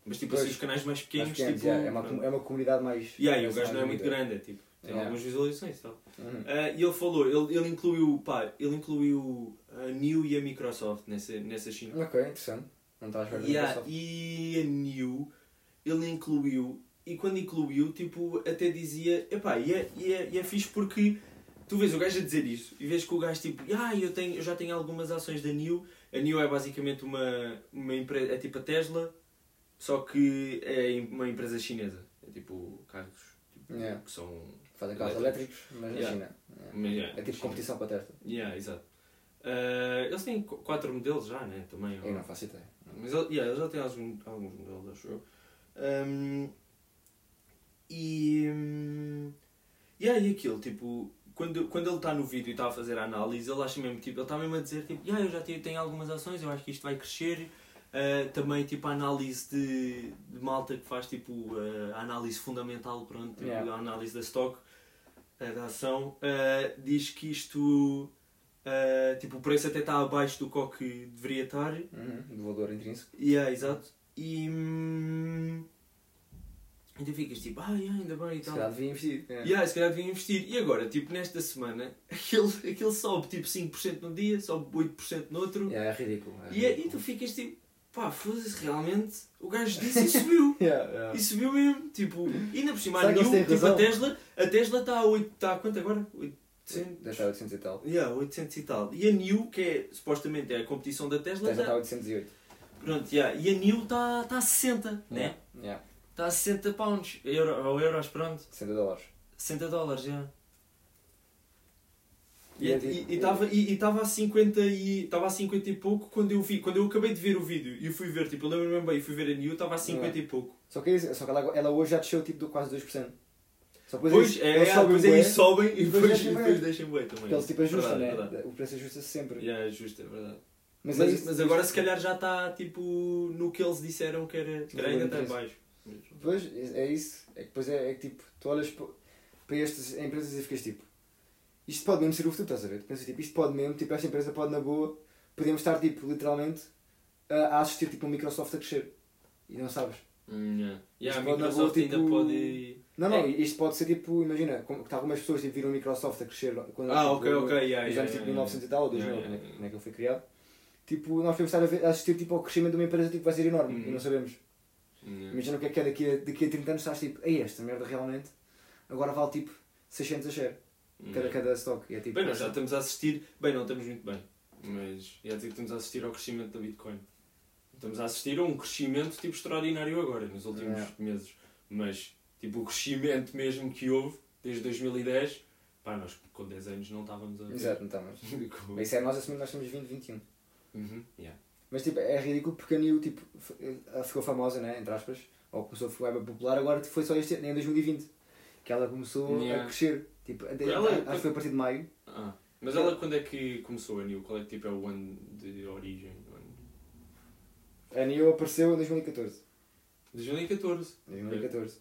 Mas 0.05 0.17
tipo 0.17 0.35
assim, 0.35 0.49
os 0.49 0.57
canais 0.57 0.83
mais 0.83 0.99
Mais 0.99 1.01
pequenos, 1.01 1.29
pequenos, 1.29 1.53
tipo. 1.61 1.65
yeah, 1.67 1.85
é, 1.87 1.91
uma, 1.91 2.25
é 2.25 2.29
uma 2.29 2.39
comunidade 2.41 2.83
mais. 2.83 3.17
Yeah, 3.19 3.41
e 3.41 3.47
o 3.47 3.53
gajo 3.53 3.73
não 3.73 3.81
é 3.81 3.85
muito 3.85 4.03
grande, 4.03 4.33
é 4.35 4.37
tipo, 4.39 4.59
tem 4.81 4.91
Yeah. 4.91 5.01
algumas 5.01 5.21
visualizações 5.23 5.77
e 5.77 5.81
tal. 5.81 6.01
Uhum. 6.19 6.43
Ah, 6.45 6.69
e 6.71 6.83
ele 6.83 6.91
falou, 6.93 7.25
ele, 7.25 7.57
ele 7.57 7.69
incluiu, 7.69 8.21
pá, 8.23 8.51
ele 8.59 8.75
incluiu 8.75 9.57
a 9.81 9.87
New 9.87 10.25
e 10.25 10.37
a 10.37 10.41
Microsoft 10.41 11.03
nessa, 11.07 11.39
nessa 11.39 11.71
China. 11.71 12.03
Ok, 12.03 12.19
interessante. 12.19 12.65
Não 13.01 13.07
estás 13.09 13.33
a 13.33 13.37
ver 13.37 13.49
Yeah, 13.49 13.81
e 13.87 14.61
a 14.61 14.63
New, 14.65 15.31
ele 15.85 16.09
incluiu, 16.09 16.81
e 17.05 17.17
quando 17.17 17.37
incluiu, 17.37 17.91
tipo, 17.91 18.37
até 18.47 18.69
dizia, 18.71 19.27
epá, 19.29 19.59
e 19.59 19.73
é, 19.73 19.91
e 19.97 20.13
é, 20.13 20.29
e 20.31 20.39
é 20.39 20.43
fixe 20.43 20.69
porque 20.69 21.17
tu 21.67 21.77
vês 21.77 21.93
o 21.93 21.99
gajo 21.99 22.19
a 22.19 22.21
dizer 22.23 22.45
isso, 22.45 22.75
e 22.79 22.87
vês 22.87 23.03
que 23.03 23.13
o 23.13 23.19
gajo 23.19 23.41
tipo, 23.41 23.63
ah, 23.75 23.93
eu, 23.95 24.13
tenho, 24.13 24.35
eu 24.35 24.41
já 24.41 24.55
tenho 24.55 24.73
algumas 24.75 25.11
ações 25.11 25.41
da 25.41 25.51
New, 25.51 25.85
a 26.13 26.19
New 26.19 26.39
é 26.39 26.47
basicamente 26.47 27.03
uma, 27.03 27.61
uma 27.73 27.95
empresa, 27.95 28.33
é 28.33 28.37
tipo 28.37 28.57
a 28.59 28.61
Tesla, 28.61 29.13
só 29.77 29.99
que 30.01 30.61
é 30.63 31.05
uma 31.11 31.27
empresa 31.27 31.59
chinesa, 31.59 32.05
é 32.25 32.31
tipo 32.31 32.83
carros 32.87 33.33
tipo, 33.53 33.73
Yeah. 33.73 34.01
que 34.01 34.11
são... 34.11 34.45
Fazem 34.75 34.97
carros 34.97 35.15
Elétricos. 35.15 35.57
mas 35.71 35.81
na 35.81 35.87
Yeah. 35.97 36.09
China. 36.11 36.35
Yeah. 36.49 36.71
mas, 36.73 36.91
yeah, 36.91 37.11
É 37.19 37.23
tipo 37.23 37.37
China. 37.37 37.41
competição 37.49 37.77
com 37.77 37.83
a 37.83 37.87
Tesla. 37.87 38.07
Yeah, 38.25 38.55
exato. 38.57 38.83
Ah, 39.43 40.01
eles 40.05 40.23
têm 40.23 40.41
qu- 40.41 40.57
quatro 40.57 40.93
modelos 40.93 41.25
já, 41.27 41.41
né? 41.45 41.65
Também. 41.69 41.99
Eu 42.03 42.13
não 42.13 42.23
faço 42.23 42.45
ideia. 42.45 42.63
Mas 42.95 43.11
ele- 43.13 43.35
yeah, 43.35 43.45
eles 43.51 43.57
já 43.57 43.67
têm 43.69 43.81
alguns, 43.81 44.27
alguns 44.27 44.53
modelos, 44.53 44.89
acho 44.89 45.07
eu. 45.07 45.23
Ahm, 45.75 46.49
e. 47.89 48.47
hum, 48.49 49.33
yeah, 49.99 50.19
e 50.25 50.31
aquilo, 50.31 50.59
tipo, 50.59 51.11
quando, 51.35 51.67
quando 51.67 51.87
ele 51.87 51.95
está 51.97 52.13
no 52.13 52.23
vídeo 52.25 52.49
e 52.49 52.51
está 52.51 52.67
a 52.67 52.71
fazer 52.71 52.97
a 52.97 53.03
análise, 53.03 53.49
ele 53.51 53.61
acha 53.61 53.81
mesmo, 53.81 53.99
tipo, 53.99 54.17
ele 54.19 54.23
está 54.25 54.37
mesmo 54.37 54.55
a 54.55 54.61
dizer, 54.61 54.85
tipo, 54.85 55.05
yeah, 55.05 55.23
eu 55.25 55.31
já 55.31 55.41
tenho, 55.41 55.61
tenho 55.61 55.79
algumas 55.79 56.09
ações, 56.09 56.41
eu 56.41 56.49
acho 56.49 56.63
que 56.63 56.71
isto 56.71 56.83
vai 56.83 56.95
crescer. 56.95 57.49
Ah, 57.91 58.27
também, 58.33 58.63
tipo, 58.65 58.87
a 58.87 58.91
análise 58.91 59.49
de, 59.49 60.11
de 60.29 60.39
malta 60.39 60.75
que 60.77 60.85
faz, 60.85 61.07
tipo, 61.07 61.51
ah, 61.91 61.97
a 61.97 62.01
análise 62.01 62.39
fundamental, 62.39 63.05
pronto, 63.05 63.35
tipo, 63.35 63.45
Yeah. 63.45 63.71
a 63.73 63.77
análise 63.77 64.13
da 64.13 64.19
stock, 64.21 64.57
ah, 65.39 65.45
da 65.51 65.65
ação, 65.65 66.15
diz 66.77 67.09
que 67.09 67.29
isto. 67.31 68.09
Ah, 68.65 69.15
tipo, 69.19 69.37
o 69.37 69.41
preço 69.41 69.67
até 69.67 69.79
está 69.79 69.99
abaixo 69.99 70.39
do 70.39 70.49
que 70.49 70.57
o 70.57 70.67
que 70.67 71.05
deveria 71.15 71.43
estar. 71.43 71.73
Uhum. 71.73 72.23
Do 72.29 72.43
valor 72.43 72.71
intrínseco. 72.73 73.09
Yeah, 73.19 73.51
exato. 73.51 73.89
E. 74.15 74.47
Hum, 74.49 75.63
então 76.99 77.11
ficas 77.13 77.39
tipo, 77.39 77.59
ah, 77.59 77.71
yeah, 77.71 77.91
ainda 77.99 78.15
bem 78.15 78.37
e 78.37 78.39
Se 78.39 78.45
tal. 78.45 78.53
calhar 78.55 78.71
devia 78.71 78.89
investir. 78.91 79.25
É. 79.27 79.43
Yeah, 79.43 79.65
se 79.65 79.73
calhar 79.73 79.89
devia 79.89 80.05
investir. 80.11 80.45
E 80.47 80.57
agora, 80.59 80.87
tipo, 80.87 81.11
nesta 81.11 81.41
semana, 81.41 81.91
aquele, 82.11 82.47
aquele 82.71 82.91
sobe 82.91 83.27
tipo 83.27 83.47
5% 83.47 84.01
num 84.01 84.13
dia, 84.13 84.39
sobe 84.39 84.77
8% 84.77 85.25
no 85.31 85.39
outro. 85.39 85.69
Yeah, 85.71 85.89
é 85.89 85.93
ridículo. 85.93 86.35
é 86.45 86.53
E, 86.53 86.65
é- 86.65 86.69
e 86.69 86.75
ridículo. 86.75 86.91
tu 86.91 86.99
ficas 86.99 87.33
tipo, 87.33 87.57
pá, 87.91 88.11
foda-se, 88.11 88.63
realmente, 88.63 89.15
o 89.39 89.49
gajo 89.49 89.79
disse 89.79 90.05
e 90.05 90.07
subiu. 90.09 90.55
Yeah, 90.61 90.91
yeah. 90.91 91.17
E 91.17 91.19
subiu 91.19 91.51
mesmo. 91.51 91.89
Tipo, 91.89 92.27
ainda 92.53 92.71
por 92.73 92.79
cima, 92.79 93.01
a 93.01 93.11
New, 93.11 93.23
tipo, 93.45 93.65
a? 93.65 93.73
Tesla, 93.73 94.17
a 94.37 94.47
Tesla 94.47 94.79
está 94.81 94.99
a 94.99 95.05
8, 95.05 95.31
está 95.33 95.53
a 95.55 95.59
quanto 95.59 95.79
agora? 95.79 96.05
800? 96.13 96.42
Deve 96.65 97.09
estar 97.11 97.25
800 97.27 97.53
e 97.53 97.57
tal. 97.57 97.81
Yeah, 97.85 98.13
800 98.15 98.57
e 98.57 98.63
tal. 98.63 98.93
E 98.93 99.07
a 99.07 99.11
New, 99.11 99.47
que 99.47 99.61
é 99.61 99.89
supostamente 99.91 100.53
é 100.53 100.57
a 100.57 100.65
competição 100.65 101.09
da 101.09 101.19
Tesla, 101.19 101.49
Tesla 101.49 101.63
está 101.63 101.65
tá, 101.65 101.71
a 101.73 101.75
808. 101.77 102.31
pronto, 102.83 103.13
yeah, 103.13 103.35
e 103.37 103.49
a 103.49 103.59
New 103.59 103.83
está 103.83 104.21
está 104.23 104.37
a 104.37 104.41
60, 104.41 104.91
né? 104.91 105.01
Yeah. 105.19 105.37
Yeah. 105.61 105.83
Está 106.11 106.25
a 106.27 106.31
60 106.31 106.73
pounds, 106.73 107.19
euro, 107.25 107.67
ou 107.67 107.81
euros, 107.81 108.07
pronto. 108.07 108.43
60 108.51 108.73
dólares. 108.73 109.03
60 109.35 109.67
dólares, 109.67 110.03
já. 110.03 110.27
E 112.59 112.67
E 112.67 112.71
é 112.71 112.79
tipo- 112.79 113.11
estava 113.11 113.45
e, 113.47 113.73
e 113.73 113.77
tava 113.77 114.01
a 114.01 114.05
50 114.05 114.59
e 114.61 115.05
estava 115.05 115.25
a 115.25 115.29
50 115.29 115.69
e 115.69 115.75
pouco 115.75 116.07
quando 116.09 116.31
eu 116.31 116.41
vi, 116.41 116.59
quando 116.59 116.77
eu 116.77 116.85
acabei 116.85 117.13
de 117.13 117.19
ver 117.19 117.35
o 117.35 117.41
vídeo 117.43 117.75
e 117.75 117.87
eu 117.87 117.91
fui 117.91 118.07
ver, 118.09 118.29
tipo, 118.29 118.45
eu 118.45 118.49
lembro-me 118.49 118.85
bem, 118.85 119.01
fui 119.01 119.15
ver 119.15 119.33
a 119.33 119.35
New, 119.37 119.53
estava 119.53 119.75
a 119.75 119.77
50 119.77 120.17
e 120.17 120.27
pouco. 120.27 120.55
Só 120.69 120.81
que, 120.81 120.91
é 120.91 120.99
só 120.99 121.25
que 121.25 121.31
ela, 121.31 121.39
ela 121.57 121.69
hoje 121.71 121.91
já 121.91 121.97
desceu 121.97 122.21
tipo 122.23 122.47
quase 122.49 122.75
2%. 122.75 123.11
Só 123.93 123.99
que 123.99 124.09
Pois, 124.09 124.27
eles- 124.37 124.41
é, 124.41 124.55
eles 124.57 124.69
é, 124.69 124.73
sobem 124.73 124.95
depois 124.97 125.13
aí 125.13 125.23
sobem 125.23 125.67
e 125.67 125.85
depois 125.85 126.19
depois, 126.23 126.59
deixam 126.61 126.85
e 126.85 126.85
depois 126.85 126.89
bem 126.89 127.07
também. 127.07 127.19
Porque 127.21 127.33
eles 127.35 127.45
tipo 127.45 127.61
ajustam, 127.61 127.89
Verdade, 127.99 128.15
né? 128.15 128.23
verdade. 128.23 128.47
O 128.47 128.51
preço 128.53 128.75
ajusta-se 128.75 129.07
sempre. 129.07 129.39
Yeah, 129.39 129.65
é 129.67 129.69
justo, 129.69 130.01
é 130.01 130.05
verdade. 130.05 130.37
Mas, 130.83 130.97
Mas, 130.97 131.07
é 131.07 131.11
isso, 131.11 131.25
mas 131.27 131.39
agora 131.39 131.63
se 131.63 131.73
calhar 131.73 131.99
já 131.99 132.15
está 132.15 132.51
tipo 132.53 132.81
no 133.37 133.51
que 133.51 133.61
eles 133.63 133.81
disseram 133.83 134.25
que 134.25 134.35
era. 134.35 134.65
Calhar 134.65 134.89
ainda 134.89 135.05
está 135.19 135.21
baixo. 135.33 135.55
Pois, 136.19 136.43
é 136.75 136.91
isso. 136.91 137.23
É 137.35 137.41
que 137.41 137.47
depois 137.49 137.69
é, 137.69 137.91
é 137.91 137.93
que 137.93 138.09
tipo, 138.09 138.23
tu 138.39 138.49
olhas 138.49 138.69
pa- 138.71 138.87
para 139.45 139.57
estas 139.57 139.93
empresas 139.95 140.33
e 140.33 140.41
ficas 140.41 140.63
tipo, 140.63 140.83
isto 141.67 141.85
pode 141.85 141.99
mesmo 142.01 142.13
ser 142.13 142.27
o 142.27 142.31
futuro, 142.31 142.55
estás 142.55 142.65
a 142.65 142.67
ver? 142.67 142.81
Tu 142.81 142.85
pensas 142.87 143.05
tipo, 143.05 143.21
isto 143.21 143.33
pode 143.35 143.53
mesmo, 143.53 143.75
tipo, 143.75 143.93
esta 143.93 144.07
empresa 144.07 144.31
pode 144.31 144.51
na 144.51 144.59
boa, 144.59 144.97
podemos 145.35 145.61
estar 145.61 145.79
tipo, 145.79 146.07
literalmente, 146.07 146.63
a, 147.29 147.59
assistir 147.59 147.89
tipo 147.89 148.07
a 148.07 148.09
Microsoft 148.09 148.55
a 148.55 148.57
crescer. 148.57 148.95
E 149.47 149.55
não 149.57 149.69
sabes. 149.69 149.97
Hum, 150.27 150.57
yeah. 150.57 150.81
Yeah, 150.99 151.21
a 151.21 151.23
Microsoft 151.31 151.73
boa, 151.75 151.83
ainda 151.85 151.97
tipo- 151.97 152.09
pode. 152.09 152.82
Não, 152.97 153.09
não, 153.09 153.17
É. 153.17 153.27
isto 153.27 153.57
pode 153.57 153.75
ser 153.75 153.85
tipo, 153.85 154.21
imagina, 154.21 154.59
como 154.67 154.83
que 154.83 154.93
algumas 154.93 155.19
pessoas 155.19 155.41
tipo, 155.41 155.53
viram 155.55 155.69
a 155.69 155.71
Microsoft 155.71 156.21
a 156.21 156.25
crescer 156.25 156.53
quando 156.75 156.91
Ah, 156.91 157.01
tipo, 157.01 157.11
ok, 157.15 157.33
ok, 157.33 157.57
yeah, 157.57 157.87
nos 157.87 157.97
anos 157.97 158.11
tipo 158.11 158.23
yeah, 158.23 158.25
1900 158.25 158.63
e 158.65 158.69
tal, 158.69 158.83
ou 158.83 158.89
2000, 158.89 159.09
Yeah, 159.15 159.25
é 159.27 159.31
yeah, 159.31 159.47
que- 159.47 159.53
como 159.55 159.65
é 159.65 159.69
que 159.69 159.75
ele 159.75 159.83
foi 159.83 159.91
criado. 159.91 160.23
Tipo, 160.85 161.23
nós 161.23 161.35
podemos 161.37 161.53
estar 161.71 161.87
a, 161.87 161.89
assistir 161.89 162.15
tipo, 162.15 162.35
ao 162.35 162.43
crescimento 162.43 162.71
de 162.71 162.77
uma 162.77 162.83
empresa 162.83 163.09
tipo, 163.09 163.23
vai 163.23 163.33
ser 163.33 163.45
enorme 163.47 163.75
Uhum. 163.81 163.87
e 163.87 163.91
não 163.91 163.99
sabemos. 163.99 164.33
Imagina 165.05 165.57
o 165.57 165.59
que 165.59 165.65
é 165.65 165.69
que 165.69 165.79
é 165.79 165.83
daqui 165.83 166.09
a, 166.11 166.15
daqui 166.17 166.45
a 166.45 166.49
30 166.49 166.71
anos, 166.71 166.81
estás 166.81 166.99
tipo, 166.99 167.19
ei, 167.23 167.41
esta 167.41 167.61
merda 167.63 167.85
realmente 167.85 168.29
agora 168.87 169.11
vale 169.11 169.31
tipo 169.31 169.51
600 169.89 170.27
a 170.27 170.31
share, 170.31 170.55
cada, 171.13 171.29
cada 171.29 171.53
stock. 171.53 171.91
E 171.91 171.95
é, 171.95 171.99
tipo, 171.99 172.15
Bem, 172.15 172.25
nós 172.25 172.37
já 172.37 172.47
estamos 172.47 172.73
a 172.73 172.77
assistir. 172.77 173.23
Bem, 173.39 173.53
não 173.53 173.63
estamos 173.63 173.85
muito 173.85 174.05
bem. 174.05 174.21
Mas 174.63 175.19
já 175.25 175.35
dizer 175.35 175.47
que 175.47 175.53
estamos 175.53 175.71
a 175.71 175.75
assistir 175.75 176.03
ao 176.05 176.11
crescimento 176.11 176.51
da 176.53 176.59
Bitcoin. 176.59 176.99
Estamos 177.73 177.99
a 177.99 178.05
assistir 178.05 178.39
a 178.39 178.43
um 178.43 178.55
crescimento 178.55 179.17
tipo 179.19 179.35
extraordinário 179.35 179.99
agora, 179.99 180.25
nos 180.27 180.45
últimos 180.45 180.79
meses. 180.97 181.35
Mas, 181.69 182.15
tipo, 182.47 182.59
o 182.59 182.65
crescimento 182.65 183.35
mesmo 183.37 183.71
que 183.71 183.89
houve 183.89 184.17
desde 184.43 184.61
2010, 184.63 185.45
pá, 185.83 185.95
nós 185.95 186.19
com 186.33 186.45
10 186.45 186.67
anos 186.67 186.91
não 186.91 187.01
estávamos 187.01 187.41
a. 187.41 187.45
Exato, 187.53 187.79
não 187.81 187.87
estamos. 187.87 188.19
Com- 188.67 188.73
Mas 188.73 188.87
isso 188.87 188.95
é 188.97 189.01
nós 189.01 189.17
assumimos 189.17 189.39
nós 189.39 189.51
temos 189.51 189.67
20, 189.67 189.87
21. 189.87 190.19
Uhum, 190.75 191.03
yeah. 191.17 191.39
Mas 191.71 191.83
tipo, 191.83 191.99
é 191.99 192.19
ridículo 192.19 192.55
porque 192.55 192.75
a 192.75 192.79
New 192.79 192.99
tipo, 192.99 193.21
ela 193.87 194.03
ficou 194.03 194.21
famosa, 194.21 194.59
né, 194.61 194.79
entre 194.79 194.93
aspas, 194.93 195.19
ou 195.51 195.63
começou 195.63 195.87
a 195.87 195.91
ficar 195.91 196.11
popular, 196.13 196.57
agora 196.57 196.83
foi 196.83 197.03
só 197.03 197.15
este 197.15 197.35
ano, 197.35 197.47
em 197.47 197.53
2020, 197.53 198.09
que 198.63 198.73
ela 198.73 198.87
começou 198.87 199.39
Yeah. 199.41 199.63
a 199.63 199.65
crescer. 199.65 200.07
Tipo, 200.25 200.45
até- 200.45 200.65
Ela- 200.65 200.89
acho 200.89 201.15
que 201.15 201.17
foi 201.19 201.31
a 201.31 201.33
partir 201.33 201.49
de 201.49 201.55
maio. 201.55 201.89
Ah, 202.07 202.33
mas 202.61 202.75
ela 202.75 202.95
quando 202.95 203.13
é 203.15 203.19
que 203.23 203.59
começou 203.59 203.99
a 204.01 204.03
New? 204.03 204.21
Qual 204.21 204.37
é 204.39 204.43
que 204.43 204.49
tipo, 204.51 204.67
é 204.67 204.71
o 204.71 204.85
ano 204.87 205.17
de 205.37 205.65
origem? 205.67 206.11
Ano- 206.33 208.01
A 208.01 208.05
New 208.05 208.29
apareceu 208.29 208.73
em 208.73 208.75
2014. 208.77 209.41
2014. 210.13 210.93
2014. 211.07 211.77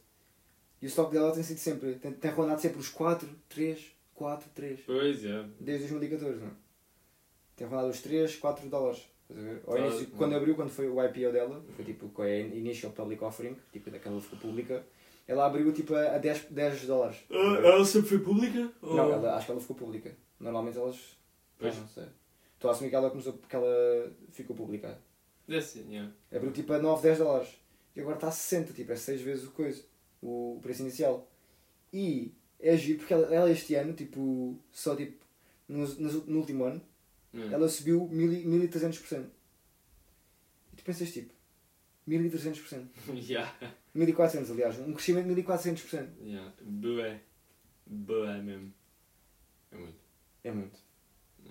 E 0.83 0.87
o 0.87 0.89
stock 0.89 1.12
dela 1.12 1.33
tem 1.33 1.43
sido 1.45 1.59
sempre, 1.59 1.95
tem, 1.95 2.12
tem 2.12 2.30
rondado 2.33 2.61
sempre 2.61 2.80
os 2.80 2.89
4, 2.89 3.28
3, 3.49 3.80
4, 4.14 4.51
3. 4.53 4.80
Pois, 4.85 5.24
é. 5.24 5.45
Desde 5.61 5.87
2014, 5.89 6.41
não 6.41 6.49
é? 6.49 6.51
Tem 7.57 7.66
rondado 7.66 7.89
os 7.89 8.01
3, 8.03 8.37
4 8.37 8.68
dólares. 8.68 9.03
Ao 9.66 9.74
Ah, 9.74 9.78
início, 9.78 10.09
não. 10.11 10.18
quando 10.18 10.35
abriu, 10.35 10.55
quando 10.55 10.68
foi 10.70 10.89
o 10.89 11.03
IPO 11.03 11.33
dela, 11.33 11.64
foi 11.74 11.85
tipo 11.85 12.09
com 12.11 12.22
a 12.22 12.30
Initial 12.30 12.93
Public 12.93 13.22
Offering, 13.24 13.57
tipo 13.72 13.91
daquela 13.91 14.20
ficou 14.20 14.39
pública, 14.39 14.85
ela 15.26 15.47
abriu 15.47 15.72
tipo 15.72 15.95
a 15.95 16.16
a 16.16 16.18
10, 16.18 16.47
10 16.51 16.85
dólares. 16.87 17.18
Ah, 17.30 17.57
ela 17.64 17.85
sempre 17.85 18.09
foi 18.11 18.18
pública? 18.18 18.70
Ou- 18.83 18.95
Não, 18.97 19.11
ela, 19.12 19.37
acho 19.37 19.47
que 19.47 19.53
ela 19.53 19.61
ficou 19.61 19.76
pública. 19.76 20.14
Normalmente 20.39 20.76
elas. 20.76 21.16
Pois. 21.59 21.74
Não, 21.74 21.83
não 21.83 21.89
sei. 21.89 22.05
Estou 22.55 22.68
a 22.70 22.74
assumir 22.74 22.91
que 22.91 22.97
ela 22.97 23.09
começou 23.11 23.33
porque 23.35 23.57
ela 23.57 24.12
ficou 24.33 24.55
pública. 24.57 24.99
Ser, 25.62 25.87
yeah. 25.89 26.12
Abriu 26.35 26.51
tipo 26.53 26.72
a 26.72 26.78
9, 26.78 27.03
10 27.03 27.18
dólares. 27.18 27.49
E 27.97 28.01
agora 28.01 28.16
está 28.16 28.28
a 28.28 28.33
60, 28.33 28.72
tipo, 28.72 28.93
é 28.93 28.97
6 28.97 29.20
vezes 29.22 29.45
o 29.47 29.51
coisa. 29.53 29.83
O 30.23 30.59
preço 30.62 30.83
inicial. 30.83 31.29
E 31.93 32.33
é 32.61 32.77
giro 32.77 32.99
porque 33.01 33.12
ela, 33.12 33.27
ela 33.35 33.51
este 33.51 33.75
ano, 33.75 33.93
tipo, 33.93 34.57
só 34.70 34.95
tipo, 34.95 35.16
no, 35.68 35.87
no, 35.87 36.39
último 36.39 36.64
ano, 36.64 36.81
Yeah. 37.35 37.55
ela 37.57 37.66
subiu 37.66 38.07
1000 38.09 38.31
e- 38.35 38.45
1300%. 38.68 39.25
E 40.73 40.77
tu 40.77 40.85
pensas 40.85 41.11
tipo, 41.11 41.33
1300%. 42.07 42.87
yeah. 43.27 43.51
1400 43.95 44.51
aliás, 44.51 44.79
um 44.81 44.93
crescimento 44.93 45.29
de 45.35 45.43
1400%. 45.43 46.09
Yeah. 46.23 46.53
Bué. 46.61 47.20
Bué 47.87 48.43
mesmo. 48.43 48.73
É 49.73 49.77
muito. 49.79 49.97
É 50.45 50.51
muito. 50.53 50.79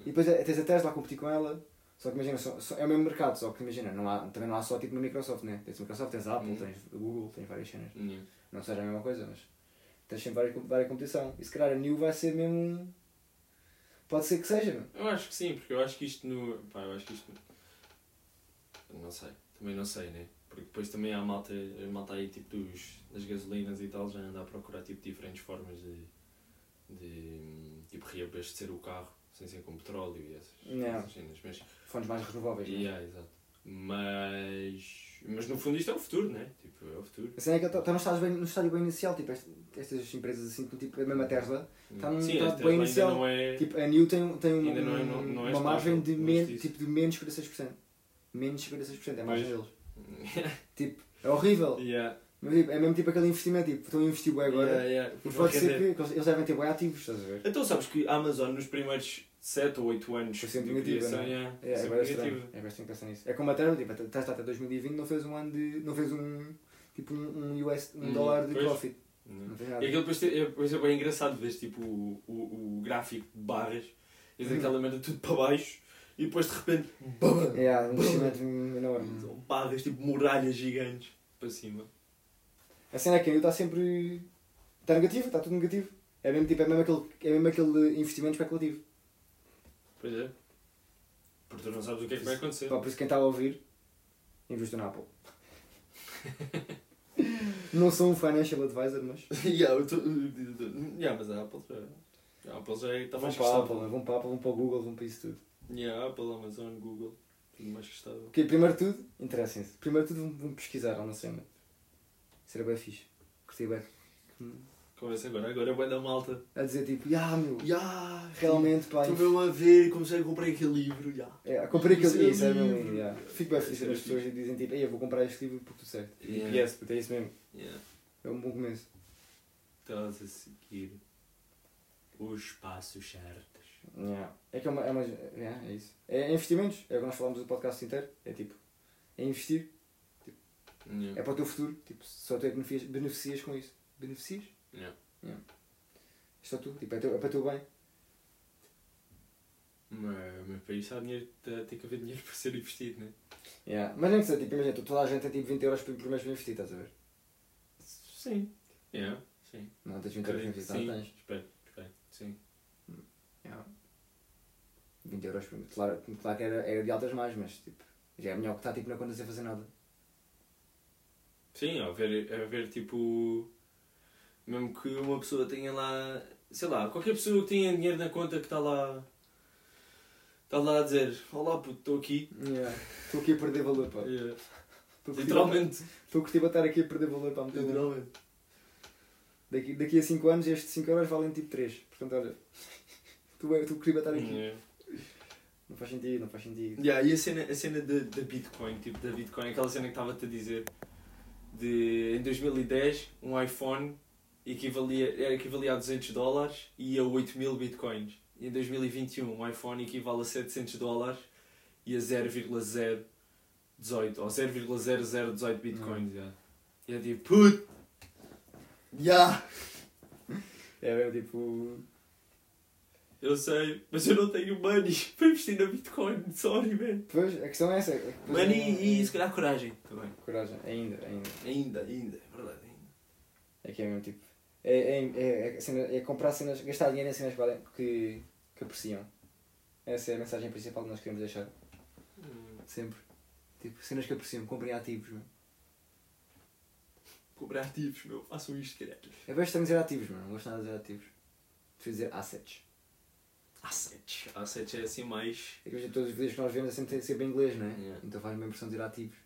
E 0.02 0.06
depois 0.06 0.28
é- 0.28 0.44
tens 0.44 0.60
a 0.60 0.64
Tesla 0.64 0.92
a 0.92 0.94
competir 0.94 1.18
com 1.18 1.28
ela. 1.28 1.66
Só 1.98 2.10
que 2.10 2.16
imagina, 2.16 2.38
só, 2.38 2.60
só- 2.60 2.78
é 2.78 2.86
o 2.86 2.88
mesmo 2.88 3.04
mercado, 3.04 3.36
só 3.38 3.52
que 3.52 3.62
imagina, 3.64 3.92
não 3.92 4.08
há, 4.10 4.28
também 4.30 4.50
não 4.50 4.56
há 4.56 4.62
só 4.62 4.78
tipo 4.80 4.94
uma 4.96 5.02
Microsoft, 5.02 5.44
né? 5.44 5.62
Tens 5.66 5.78
a 5.78 5.82
Microsoft, 5.82 6.12
tens 6.12 6.28
a 6.28 6.36
Apple, 6.38 6.50
Uhum. 6.52 6.56
tens 6.58 6.78
a 6.94 6.98
Google, 6.98 7.32
tens 7.34 7.48
várias 7.48 7.70
cenas. 7.70 7.92
Yeah. 7.96 8.24
Não 8.52 8.62
seja 8.62 8.82
a 8.82 8.86
mesma 8.86 9.02
coisa, 9.02 9.26
mas 9.26 9.40
tens 10.08 10.22
sempre 10.24 10.44
várias, 10.44 10.66
várias 10.68 10.88
competição. 10.90 11.36
E 11.40 11.46
se 11.46 11.52
calhar 11.52 11.72
a 11.72 11.76
New 11.76 11.98
vai 11.98 12.12
ser 12.12 12.36
mesmo. 12.36 12.94
Pode 14.08 14.26
ser 14.26 14.40
que 14.40 14.48
seja, 14.48 14.74
não? 14.74 15.02
Eu 15.02 15.08
acho 15.08 15.30
que 15.30 15.34
sim, 15.36 15.56
porque 15.56 15.74
eu 15.74 15.80
acho 15.80 15.98
que 15.98 16.06
isto 16.06 16.28
no. 16.28 16.58
Pá, 16.66 16.82
eu 16.82 16.92
acho 16.94 17.06
que 17.06 17.14
isto. 17.14 17.32
Não 18.90 19.10
sei. 19.10 19.30
Também 19.58 19.76
não 19.76 19.86
sei, 19.86 20.10
né? 20.10 20.28
Porque 20.50 20.64
depois 20.66 20.90
também 20.90 21.14
há 21.14 21.20
a 21.20 21.26
malta, 21.26 21.54
malta 21.90 22.14
aí 22.16 22.28
tipo 22.28 22.58
dos, 22.58 23.00
das 23.10 23.24
gasolinas 23.24 23.80
e 23.82 23.88
tal, 23.88 24.10
já 24.10 24.20
anda 24.20 24.42
a 24.42 24.46
procurar 24.46 24.82
tipo 24.84 25.02
diferentes 25.02 25.42
formas 25.42 25.80
de. 25.80 26.04
de 26.90 27.84
tipo 27.90 28.06
reabastecer 28.06 28.70
o 28.70 28.80
carro 28.80 29.12
sem 29.32 29.48
ser 29.48 29.62
com 29.64 29.78
petróleo 29.78 30.22
e 30.22 30.36
essas, 30.36 30.56
Não. 30.66 30.86
essas 30.88 31.14
cenas. 31.14 31.38
Mas, 31.42 31.64
Fontes 31.86 32.10
mais 32.10 32.26
renováveis, 32.28 32.68
não 32.68 32.76
é? 32.76 32.80
yeah, 32.80 33.04
exato. 33.04 33.30
Mas. 33.64 35.11
Mas 35.28 35.48
no 35.48 35.58
fundo 35.58 35.78
isto 35.78 35.92
é 35.92 35.94
o 35.94 36.00
futuro, 36.00 36.30
né? 36.30 36.48
Tipo, 36.62 36.86
é 36.94 36.98
o 36.98 37.04
futuro. 37.04 37.34
A 37.38 37.42
cena 37.42 37.56
é 37.58 37.60
que 37.60 37.66
está 37.66 37.92
no 37.92 37.98
estágio 37.98 38.22
bem, 38.22 38.32
no 38.32 38.44
estágio 38.44 38.72
bem 38.72 38.82
inicial, 38.82 39.16
tipo, 39.16 39.32
est- 39.32 39.48
estas 39.78 40.14
empresas 40.14 40.52
assim, 40.52 40.66
tipo, 40.78 41.00
a 41.02 41.06
mesma 41.06 41.26
Tesla, 41.26 41.70
Tá 42.00 42.10
num- 42.10 42.22
Sim, 42.22 42.38
tá 42.40 42.48
a 42.48 42.52
Tesla 42.52 42.58
bem 42.58 42.72
ainda 42.72 42.84
inicial. 42.86 43.12
não 43.12 43.28
é. 43.28 43.56
tipo, 43.58 43.78
a 43.80 43.88
New 43.88 44.08
tem, 44.08 44.38
tem 44.38 44.54
um- 44.54 44.62
não 44.64 44.98
é- 44.98 45.04
não- 45.04 45.24
não 45.24 45.48
é 45.48 45.52
uma 45.52 45.60
margem 45.60 46.00
de, 46.00 46.16
men, 46.16 46.46
tipo, 46.58 46.78
de 46.78 46.88
menos 46.88 47.16
56%. 47.16 47.74
Menos 48.34 48.62
56%, 48.64 49.18
é 49.18 49.22
a 49.22 49.26
margem 49.26 49.46
Pois. 49.54 49.58
deles. 49.58 49.74
Tipo, 50.76 51.04
é 51.24 51.30
horrível. 51.30 51.78
yeah. 51.80 52.18
Mas 52.42 52.54
tipo, 52.56 52.72
é 52.72 52.80
mesmo 52.80 52.96
tipo 52.96 53.10
aquele 53.12 53.28
investimento, 53.28 53.70
tipo, 53.70 53.84
estão 53.84 54.00
a 54.00 54.04
investir 54.04 54.34
bem 54.34 54.46
agora. 54.46 54.68
Yeah, 54.70 54.86
yeah. 54.90 55.16
E 55.24 55.30
pode 55.30 55.54
ser 55.54 55.78
que 55.96 56.02
eles 56.14 56.26
devem 56.26 56.44
ter 56.46 56.56
bem 56.56 56.66
ativos, 56.68 57.00
estás 57.02 57.20
a 57.20 57.28
ver? 57.28 57.42
Então 57.46 57.64
sabes 57.64 57.86
que 57.86 58.08
a 58.08 58.16
Amazon 58.16 58.54
nos 58.54 58.66
primeiros 58.66 59.26
7 59.42 59.80
ou 59.80 59.88
8 59.88 60.16
anos 60.16 60.40
Foi 60.40 60.48
sempre 60.50 60.82
criação, 60.84 61.18
não 61.18 61.26
é? 61.26 61.28
yeah, 61.28 61.58
É, 61.64 61.72
é 61.72 61.76
sempre 61.78 62.02
estranho. 62.02 62.32
negativa. 62.36 62.58
É 62.58 62.62
bastante 62.62 62.88
pensar 62.88 63.06
nisso. 63.08 63.24
É 63.30 63.34
como 63.34 63.50
a 63.50 63.56
Tesla, 63.56 63.76
tipo, 63.76 63.94
Tesla 63.96 64.34
até 64.34 64.44
2020 64.44 64.92
não 64.94 65.06
fez 65.06 65.26
um 65.26 65.36
ano 65.36 65.52
de. 65.52 65.80
não 65.84 65.96
fez 65.96 66.12
um. 66.14 66.54
tipo 66.94 67.14
um, 67.16 67.66
US, 67.68 67.92
um 67.96 68.08
Hum, 68.10 68.14
dólar 68.14 68.46
de 68.48 68.54
profit. 68.54 68.96
Não. 69.26 69.48
Não 69.48 69.82
E 69.82 69.86
aquilo 69.88 70.02
depois, 70.02 70.22
é, 70.24 70.30
depois 70.30 70.74
é 70.74 70.78
bem 70.78 70.96
engraçado, 70.96 71.40
vês 71.40 71.60
tipo 71.60 71.82
o, 71.82 72.22
o, 72.28 72.78
o 72.78 72.82
gráfico 72.84 73.26
de 73.34 73.42
barras, 73.44 73.84
e 74.38 74.46
Uhum. 74.46 74.58
aquela 74.58 74.80
merda 74.80 75.00
tudo 75.00 75.18
para 75.20 75.36
baixo, 75.36 75.80
e 76.18 76.26
depois 76.26 76.48
de 76.48 76.56
repente, 76.58 76.90
BAM! 77.20 77.54
É, 77.56 77.82
um 77.88 77.94
investimento 77.94 78.38
enorme. 78.78 79.20
São 79.22 79.34
barras, 79.48 79.82
tipo 79.82 80.02
muralhas 80.02 80.54
gigantes 80.56 81.14
para 81.40 81.50
cima. 81.50 81.86
A 82.94 82.98
cena 83.00 83.16
é 83.16 83.20
que 83.20 83.30
a 83.30 83.34
New 83.34 83.40
está 83.40 83.52
sempre. 83.52 84.22
está 84.82 84.94
negativo, 84.96 85.28
está 85.28 85.40
tudo 85.40 85.56
negativo. 85.56 85.90
É 86.24 86.32
mesmo, 86.32 86.48
tipo, 86.48 86.62
é 86.62 86.68
mesmo, 86.68 86.82
aquele, 86.82 87.02
é 87.24 87.30
mesmo 87.32 87.48
aquele 87.48 88.00
investimento 88.00 88.34
especulativo. 88.34 88.80
Pois 90.02 90.14
é. 90.14 90.32
Porque 91.48 91.64
tu 91.64 91.72
não 91.72 91.82
sabes 91.82 92.04
o 92.04 92.08
que 92.08 92.16
é 92.16 92.18
que 92.18 92.26
vai 92.26 92.36
acontecer. 92.36 92.68
Pá, 92.70 92.80
por 92.80 92.88
isso 92.88 92.98
quem 92.98 93.06
está 93.06 93.18
a 93.18 93.20
ouvir, 93.20 93.62
invista 94.50 94.76
na 94.78 94.88
Apple. 94.88 95.04
não 97.74 97.92
sou 97.92 98.12
um 98.12 98.16
financial 98.16 98.64
advisor, 98.64 99.04
mas. 99.04 99.28
yeah, 99.46 99.76
eu 99.76 99.86
tô- 99.86 99.98
yeah, 100.98 101.16
mas 101.18 101.30
a 101.30 101.42
Apple 101.44 101.62
já, 102.44 102.54
a 102.54 102.58
Apple 102.58 102.76
já 102.76 102.98
está 103.00 103.18
vão 103.18 103.22
mais 103.28 103.36
para 103.38 103.46
a 103.48 103.60
Apple, 103.60 103.76
né? 103.76 103.88
vão 103.88 104.04
para 104.04 104.14
a 104.14 104.18
Apple, 104.18 104.30
vão 104.30 104.38
para 104.40 104.50
o 104.52 104.56
Google, 104.56 104.84
vão 104.84 104.96
para 104.96 105.06
isso 105.06 105.22
tudo. 105.22 105.40
Yeah, 105.70 106.08
Apple, 106.08 106.34
Amazon, 106.34 106.80
Google, 106.80 107.16
tudo 107.56 107.70
mais 107.70 107.88
que 107.88 107.94
estável. 107.96 108.26
Ok, 108.28 108.46
primeiro 108.46 108.74
de 108.74 108.80
tudo, 108.80 109.06
interessem-se. 109.20 109.78
Primeiro 109.78 110.08
de 110.08 110.14
tudo, 110.16 110.36
vão- 110.38 110.54
pesquisar 110.54 110.96
cena. 111.14 111.44
Isso 112.48 112.58
era 112.58 112.66
bem 112.66 112.76
fixe. 112.78 113.04
Curti 113.46 113.68
bem. 113.68 113.82
Começa 115.02 115.30
agora, 115.30 115.50
agora 115.50 115.72
é 115.72 115.74
bem 115.74 115.90
da 115.90 116.00
malta. 116.00 116.46
A 116.54 116.62
dizer 116.62 116.86
tipo, 116.86 117.10
ah 117.16 117.36
meu, 117.36 117.58
Ya, 117.66 118.30
realmente 118.40 118.86
pá. 118.86 119.02
Estou 119.02 119.18
mesmo 119.18 119.40
a 119.40 119.48
ver, 119.48 119.90
comecei 119.90 120.20
a 120.20 120.24
comprar 120.24 120.46
aquele 120.46 120.74
livro, 120.84 121.12
já. 121.12 121.28
É, 121.44 121.66
comprei 121.66 121.98
aquele 121.98 122.08
Isso 122.08 122.22
é 122.22 122.30
isso, 122.30 122.44
é 122.46 122.52
livro. 122.52 122.68
mesmo. 122.68 122.94
yeah. 122.94 123.20
Fico 123.28 123.50
bem 123.50 123.62
feliz 123.62 123.82
é 123.82 123.86
quando 123.86 123.94
as 123.96 124.02
pessoas 124.02 124.24
dizem 124.32 124.56
tipo, 124.56 124.74
ei, 124.76 124.86
eu 124.86 124.92
vou 124.92 125.00
comprar 125.00 125.26
este 125.26 125.46
livro 125.46 125.60
porque 125.66 125.80
tu 125.80 125.86
certo. 125.88 126.16
Tipo, 126.20 126.32
Yeah. 126.32 126.56
yes, 126.56 126.74
puto, 126.76 126.94
é 126.94 126.98
isso 127.00 127.12
mesmo. 127.14 127.32
Yeah. 127.56 127.82
É 128.24 128.30
um 128.30 128.40
bom 128.40 128.52
começo. 128.52 128.88
Estás 129.82 130.22
a 130.22 130.28
seguir 130.28 131.02
os 132.20 132.52
passos 132.52 133.10
certos. 133.10 133.66
Yeah. 133.98 134.32
É 134.54 134.60
que 134.60 134.68
é 134.68 134.72
uma. 134.72 134.86
É, 134.86 134.92
uma 134.92 135.02
yeah, 135.02 135.68
é 135.68 135.74
isso. 135.74 135.96
É 136.08 136.32
investimentos, 136.32 136.86
é 136.92 136.98
o 136.98 137.00
que 137.00 137.06
nós 137.08 137.16
falamos 137.16 137.40
do 137.40 137.46
podcast 137.46 137.84
inteiro. 137.84 138.08
É 138.24 138.34
tipo, 138.34 138.54
é 139.18 139.26
investir, 139.26 139.68
Yeah. 140.88 141.20
é 141.20 141.24
para 141.24 141.34
o 141.34 141.36
teu 141.36 141.46
futuro. 141.46 141.74
Tipo, 141.88 142.06
só 142.06 142.38
tu 142.38 142.46
é 142.46 142.50
que 142.50 142.56
beneficias, 142.56 142.84
beneficias 142.92 143.42
com 143.42 143.56
isso. 143.56 143.74
Beneficias? 143.98 144.44
Yeah. 144.74 144.96
Isto 146.42 146.56
é 146.56 146.60
tu, 146.60 146.74
tipo, 146.74 146.96
é, 146.96 147.00
teu, 147.00 147.16
é 147.16 147.18
para 147.18 147.28
o 147.28 147.32
teu 147.32 147.44
bem. 147.44 147.62
Mas, 149.90 150.48
mas 150.48 150.64
para 150.64 150.76
isso 150.76 150.96
há 150.96 151.00
dinheiro, 151.00 151.28
tem 151.44 151.66
tem 151.66 151.78
que 151.78 151.86
haver 151.86 152.00
dinheiro 152.00 152.22
para 152.24 152.34
ser 152.34 152.56
investido, 152.56 153.02
né? 153.02 153.12
Yeah. 153.68 153.94
Mas 153.98 154.12
nem 154.12 154.24
seja, 154.24 154.40
tipo, 154.40 154.56
imagina, 154.56 154.86
toda 154.86 155.02
a 155.02 155.06
gente 155.06 155.22
tem 155.22 155.32
tipo 155.32 155.48
20 155.48 155.64
euros 155.64 155.82
por, 155.82 155.96
por 155.96 156.08
mês 156.08 156.22
para 156.22 156.32
investir, 156.32 156.54
estás 156.54 156.74
a 156.74 156.78
ver? 156.78 156.90
Sim. 157.80 158.54
Yeah, 158.94 159.22
sim. 159.50 159.72
Não 159.86 160.00
tens 160.00 160.14
20 160.14 160.28
euros 160.28 160.42
para 160.42 160.50
investir, 160.50 160.76
sim. 160.76 160.86
não 160.86 160.96
tens. 160.96 161.14
Espero, 161.18 161.46
espero, 161.66 161.90
sim. 162.10 162.38
Yeah. 163.44 163.66
20 165.06 165.26
euros, 165.26 165.48
claro, 165.74 166.02
claro 166.22 166.38
que 166.38 166.44
era, 166.44 166.56
era 166.68 166.84
de 166.84 166.92
altas 166.92 167.14
mais, 167.14 167.36
mas 167.36 167.54
tipo, 167.58 167.84
já 168.20 168.32
é 168.32 168.36
melhor 168.36 168.54
que 168.54 168.60
estar 168.60 168.74
tipo, 168.74 168.90
na 168.90 168.98
conta 168.98 169.14
sem 169.14 169.26
fazer 169.26 169.42
nada. 169.42 169.68
Sim, 171.54 171.80
a 171.80 171.90
ver, 171.92 172.32
a 172.34 172.46
ver 172.46 172.70
tipo. 172.70 173.50
Mesmo 174.52 174.74
que 174.74 174.90
uma 174.90 175.18
pessoa 175.18 175.46
tenha 175.46 175.72
lá. 175.72 176.22
Sei 176.52 176.68
lá, 176.68 176.90
qualquer 176.90 177.12
pessoa 177.12 177.42
que 177.44 177.48
tenha 177.48 177.74
dinheiro 177.74 177.98
na 177.98 178.10
conta 178.10 178.38
que 178.38 178.46
está 178.46 178.60
lá. 178.60 179.02
Está 180.44 180.60
lá 180.60 180.82
a 180.82 180.84
dizer: 180.84 181.18
Olá 181.32 181.58
puto, 181.60 181.80
estou 181.80 181.98
aqui. 181.98 182.30
Yeah. 182.44 182.76
Estou 183.06 183.22
aqui 183.22 183.32
a 183.32 183.38
perder 183.38 183.64
valor, 183.64 183.88
pá. 183.88 184.02
Yeah. 184.02 184.36
Literalmente. 185.08 185.84
Estou 186.06 186.20
a 186.20 186.24
curtir 186.26 186.44
a 186.44 186.48
estar 186.48 186.66
aqui 186.66 186.82
a 186.82 186.84
perder 186.84 187.08
valor 187.08 187.30
meter 187.46 187.62
Literalmente. 187.62 188.10
daqui, 189.50 189.74
daqui 189.74 190.00
a 190.00 190.04
5 190.04 190.30
anos 190.30 190.48
estes 190.48 190.70
5 190.72 190.92
euros 190.92 191.08
valem 191.08 191.32
tipo 191.32 191.48
3. 191.48 191.74
Portanto, 191.90 192.14
olha, 192.20 192.36
tu, 193.40 193.66
tu 193.66 193.76
curtir 193.76 193.96
a 193.96 194.00
estar 194.00 194.14
aqui. 194.14 194.34
Yeah. 194.34 194.58
Não 195.70 195.78
faz 195.78 195.92
sentido, 195.92 196.20
não 196.20 196.28
faz 196.28 196.44
sentido. 196.44 196.86
Yeah, 196.86 197.08
e 197.08 197.14
a 197.14 197.18
cena, 197.18 197.44
a 197.44 197.56
cena 197.56 197.80
da, 197.80 198.00
da 198.00 198.22
Bitcoin, 198.22 198.78
tipo, 198.80 199.00
da 199.00 199.14
Bitcoin, 199.14 199.52
aquela 199.52 199.70
cena 199.70 199.86
que 199.86 199.92
estava-te 199.92 200.26
a 200.26 200.28
dizer, 200.28 200.66
de 201.54 202.18
em 202.18 202.22
2010 202.22 203.10
um 203.24 203.42
iPhone 203.42 203.96
equivalia, 204.46 205.14
era 205.24 205.34
equivalia 205.34 205.74
a 205.74 205.78
200 205.78 206.12
dólares 206.12 206.68
e 206.78 206.98
a 206.98 207.04
8 207.04 207.38
mil 207.38 207.56
Bitcoins. 207.56 208.14
E 208.40 208.48
em 208.48 208.52
2021 208.52 209.40
um 209.40 209.48
iPhone 209.48 209.84
equivale 209.84 210.22
a 210.22 210.26
700 210.26 210.76
dólares 210.76 211.20
e 211.86 211.96
a 211.96 212.00
0,018 212.00 214.22
ou 214.22 214.28
0,0018 214.28 215.60
Bitcoins. 215.62 216.14
yeah. 216.14 216.34
E 216.88 216.94
é 216.96 217.00
tipo, 217.00 217.24
puto, 217.24 217.68
Ya! 219.00 219.42
É 220.82 220.96
mesmo 220.96 221.12
tipo. 221.22 221.78
eu 223.22 223.38
sei, 223.38 223.86
mas 223.92 224.08
eu 224.08 224.16
não 224.16 224.30
tenho 224.30 224.60
money 224.60 224.96
para 225.16 225.28
investir 225.28 225.60
na 225.60 225.68
Bitcoin, 225.68 226.24
sorry 226.34 226.74
man. 226.74 227.04
Pois, 227.08 227.36
a 227.44 227.48
questão 227.48 227.72
é 227.72 227.78
essa. 227.78 227.92
é 227.94 228.14
Money 228.28 228.60
é- 228.60 228.84
e 228.84 229.06
se 229.06 229.12
calhar 229.12 229.32
coragem 229.32 229.74
também. 229.88 230.10
Coragem, 230.26 230.58
ainda, 230.66 230.96
ainda. 231.06 231.30
Ainda, 231.46 231.82
ainda, 231.82 232.18
é 232.18 232.36
verdade, 232.36 232.58
ainda. 232.64 232.80
É 233.64 233.72
que 233.72 233.84
é 233.84 233.86
mesmo 233.86 234.02
tipo. 234.02 234.31
É, 234.64 234.74
é, 234.74 235.06
é, 235.06 235.58
é, 235.58 235.98
é 235.98 236.02
comprar 236.02 236.32
cenas, 236.32 236.62
gastar 236.62 236.90
dinheiro 236.90 237.10
em 237.10 237.14
cenas 237.14 237.34
que, 237.76 238.22
que, 238.56 238.64
apreciam. 238.64 239.06
Essa 239.86 240.12
é 240.12 240.16
a 240.16 240.20
mensagem 240.20 240.52
principal 240.52 240.84
que 240.84 240.90
nós 240.90 241.00
queremos 241.00 241.20
deixar. 241.20 241.50
Sempre. 242.68 243.00
Tipo, 243.60 243.84
cenas 243.84 244.06
que 244.06 244.14
apreciam, 244.14 244.46
comprem 244.46 244.74
ativos, 244.74 245.10
meu. 245.10 245.22
Cobrar 247.36 247.62
ativos, 247.62 248.06
meu, 248.06 248.24
façam 248.26 248.56
isto, 248.60 248.78
caralho. 248.78 249.00
É 249.28 249.34
bem 249.34 249.44
estranho 249.44 249.66
dizer 249.66 249.78
ativos, 249.78 250.10
mano. 250.10 250.26
Não 250.26 250.32
gosto 250.32 250.48
nada 250.48 250.62
de 250.62 250.68
dizer 250.68 250.78
ativos. 250.78 251.06
Prefiro 251.76 251.96
dizer 251.96 252.14
assets. 252.14 252.64
Assets. 253.64 254.28
Assets 254.36 254.74
é 254.76 254.82
assim 254.82 255.04
mais. 255.04 255.56
É 255.66 255.70
que 255.70 255.90
todos 255.90 256.10
os 256.10 256.16
vídeos 256.16 256.36
que 256.36 256.42
nós 256.42 256.54
vemos 256.54 256.70
é 256.70 256.76
sempre, 256.76 257.02
sempre 257.02 257.26
em 257.26 257.30
inglês, 257.30 257.58
não 257.58 257.66
é? 257.66 257.74
Yeah. 257.80 258.02
Então 258.04 258.22
faz-me 258.22 258.44
a 258.44 258.48
impressão 258.48 258.68
de 258.68 258.76
dizer 258.76 258.84
ativos. 258.84 259.18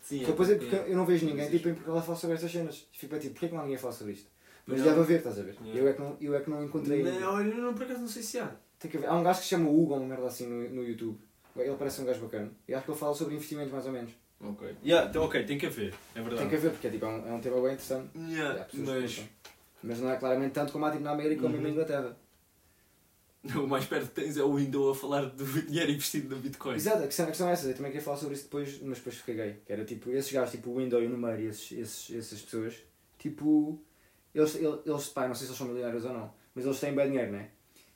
Sim, 0.00 0.20
Só 0.20 0.26
depois 0.32 0.50
é 0.50 0.56
porque 0.56 0.74
eu 0.74 0.96
não 0.96 1.06
vejo 1.06 1.26
ninguém 1.26 1.50
tipo, 1.50 1.68
em 1.68 1.74
porque 1.74 1.88
ela 1.88 2.02
fala 2.02 2.16
sobre 2.16 2.34
estas 2.36 2.52
cenas. 2.52 2.86
Fico 2.92 3.10
para 3.10 3.18
tipo, 3.18 3.34
porquê 3.34 3.48
que 3.48 3.54
não 3.54 3.60
há 3.60 3.64
ninguém 3.64 3.76
a 3.76 3.80
falar 3.80 3.94
sobre 3.94 4.12
isto? 4.12 4.30
Mas 4.66 4.78
Não. 4.80 4.86
deve 4.86 5.00
haver, 5.00 5.18
estás 5.18 5.38
a 5.38 5.42
ver? 5.42 5.56
Yeah. 5.62 5.80
Eu, 5.80 5.88
é 5.88 5.92
que 5.92 6.00
não, 6.00 6.16
eu 6.20 6.34
é 6.34 6.40
que 6.40 6.50
não 6.50 6.64
encontrei. 6.64 7.02
Não, 7.02 7.34
olha, 7.34 7.54
não, 7.54 7.74
por 7.74 7.82
acaso 7.82 8.00
não 8.00 8.08
sei 8.08 8.22
se 8.22 8.38
há. 8.38 8.50
Tem 8.78 8.90
que 8.90 8.96
haver. 8.96 9.08
Há 9.08 9.14
um 9.14 9.22
gajo 9.22 9.38
que 9.38 9.44
se 9.44 9.50
chama 9.50 9.68
Hugo, 9.68 9.94
uma 9.94 10.06
merda 10.06 10.26
assim 10.26 10.46
no, 10.46 10.68
no 10.70 10.82
YouTube. 10.88 11.18
Ele 11.56 11.76
parece 11.76 12.00
um 12.00 12.04
gajo 12.06 12.20
bacana. 12.20 12.50
E 12.66 12.74
acho 12.74 12.84
que 12.84 12.90
ele 12.90 12.98
fala 12.98 13.14
sobre 13.14 13.34
investimentos 13.34 13.72
mais 13.72 13.86
ou 13.86 13.92
menos. 13.92 14.10
Ok. 14.40 14.74
Yeah, 14.84 15.08
então, 15.08 15.22
ok, 15.24 15.44
tem 15.44 15.56
que 15.58 15.66
haver. 15.66 15.94
É 16.14 16.20
verdade. 16.20 16.40
Tem 16.40 16.48
que 16.48 16.56
haver, 16.56 16.70
porque 16.72 16.86
é, 16.86 16.90
tipo, 16.90 17.04
é, 17.04 17.08
um, 17.08 17.28
é 17.28 17.32
um 17.32 17.40
tema 17.40 17.56
bem 17.56 17.72
interessante. 17.74 18.08
Yeah, 18.18 18.66
mas. 18.74 19.22
Mas 19.82 20.00
não 20.00 20.10
é 20.10 20.16
claramente 20.16 20.52
tanto 20.52 20.72
como 20.72 20.84
há 20.86 20.90
tipo, 20.90 21.04
na 21.04 21.10
América 21.12 21.42
ou 21.44 21.50
mesmo 21.50 21.62
na 21.62 21.68
Uhum. 21.68 21.74
Inglaterra. 21.74 22.16
o 23.62 23.66
mais 23.66 23.84
perto 23.84 24.08
que 24.08 24.14
tens 24.22 24.38
é 24.38 24.42
o 24.42 24.54
Window 24.54 24.90
a 24.90 24.94
falar 24.94 25.26
do 25.26 25.44
dinheiro 25.68 25.92
investido 25.92 26.34
no 26.34 26.40
Bitcoin. 26.40 26.74
Exato, 26.76 27.02
a 27.02 27.06
questão, 27.06 27.26
a 27.26 27.28
questão 27.28 27.48
é 27.48 27.52
essa. 27.52 27.68
Eu 27.68 27.74
também 27.74 27.92
queria 27.92 28.02
falar 28.04 28.16
sobre 28.16 28.34
isso 28.34 28.44
depois, 28.44 28.80
mas 28.80 28.96
depois 28.98 29.20
caguei. 29.20 29.60
Que 29.66 29.72
era 29.72 29.84
tipo, 29.84 30.10
esses 30.10 30.32
gajos, 30.32 30.50
tipo 30.52 30.70
o 30.70 30.78
Window 30.78 31.02
e 31.02 31.06
o 31.06 31.10
Número 31.10 31.40
e 31.42 31.46
esses, 31.48 31.70
esses, 31.72 32.16
essas 32.16 32.40
pessoas, 32.40 32.74
tipo, 33.18 33.78
eles, 34.34 34.54
eles, 34.56 35.08
pá, 35.08 35.28
não 35.28 35.34
sei 35.34 35.46
se 35.46 35.52
eles 35.52 35.58
são 35.58 35.66
milionários 35.68 36.04
ou 36.04 36.12
não, 36.12 36.32
mas 36.54 36.64
eles 36.64 36.80
têm 36.80 36.94
bem 36.94 37.08
dinheiro, 37.10 37.32
né? 37.32 37.50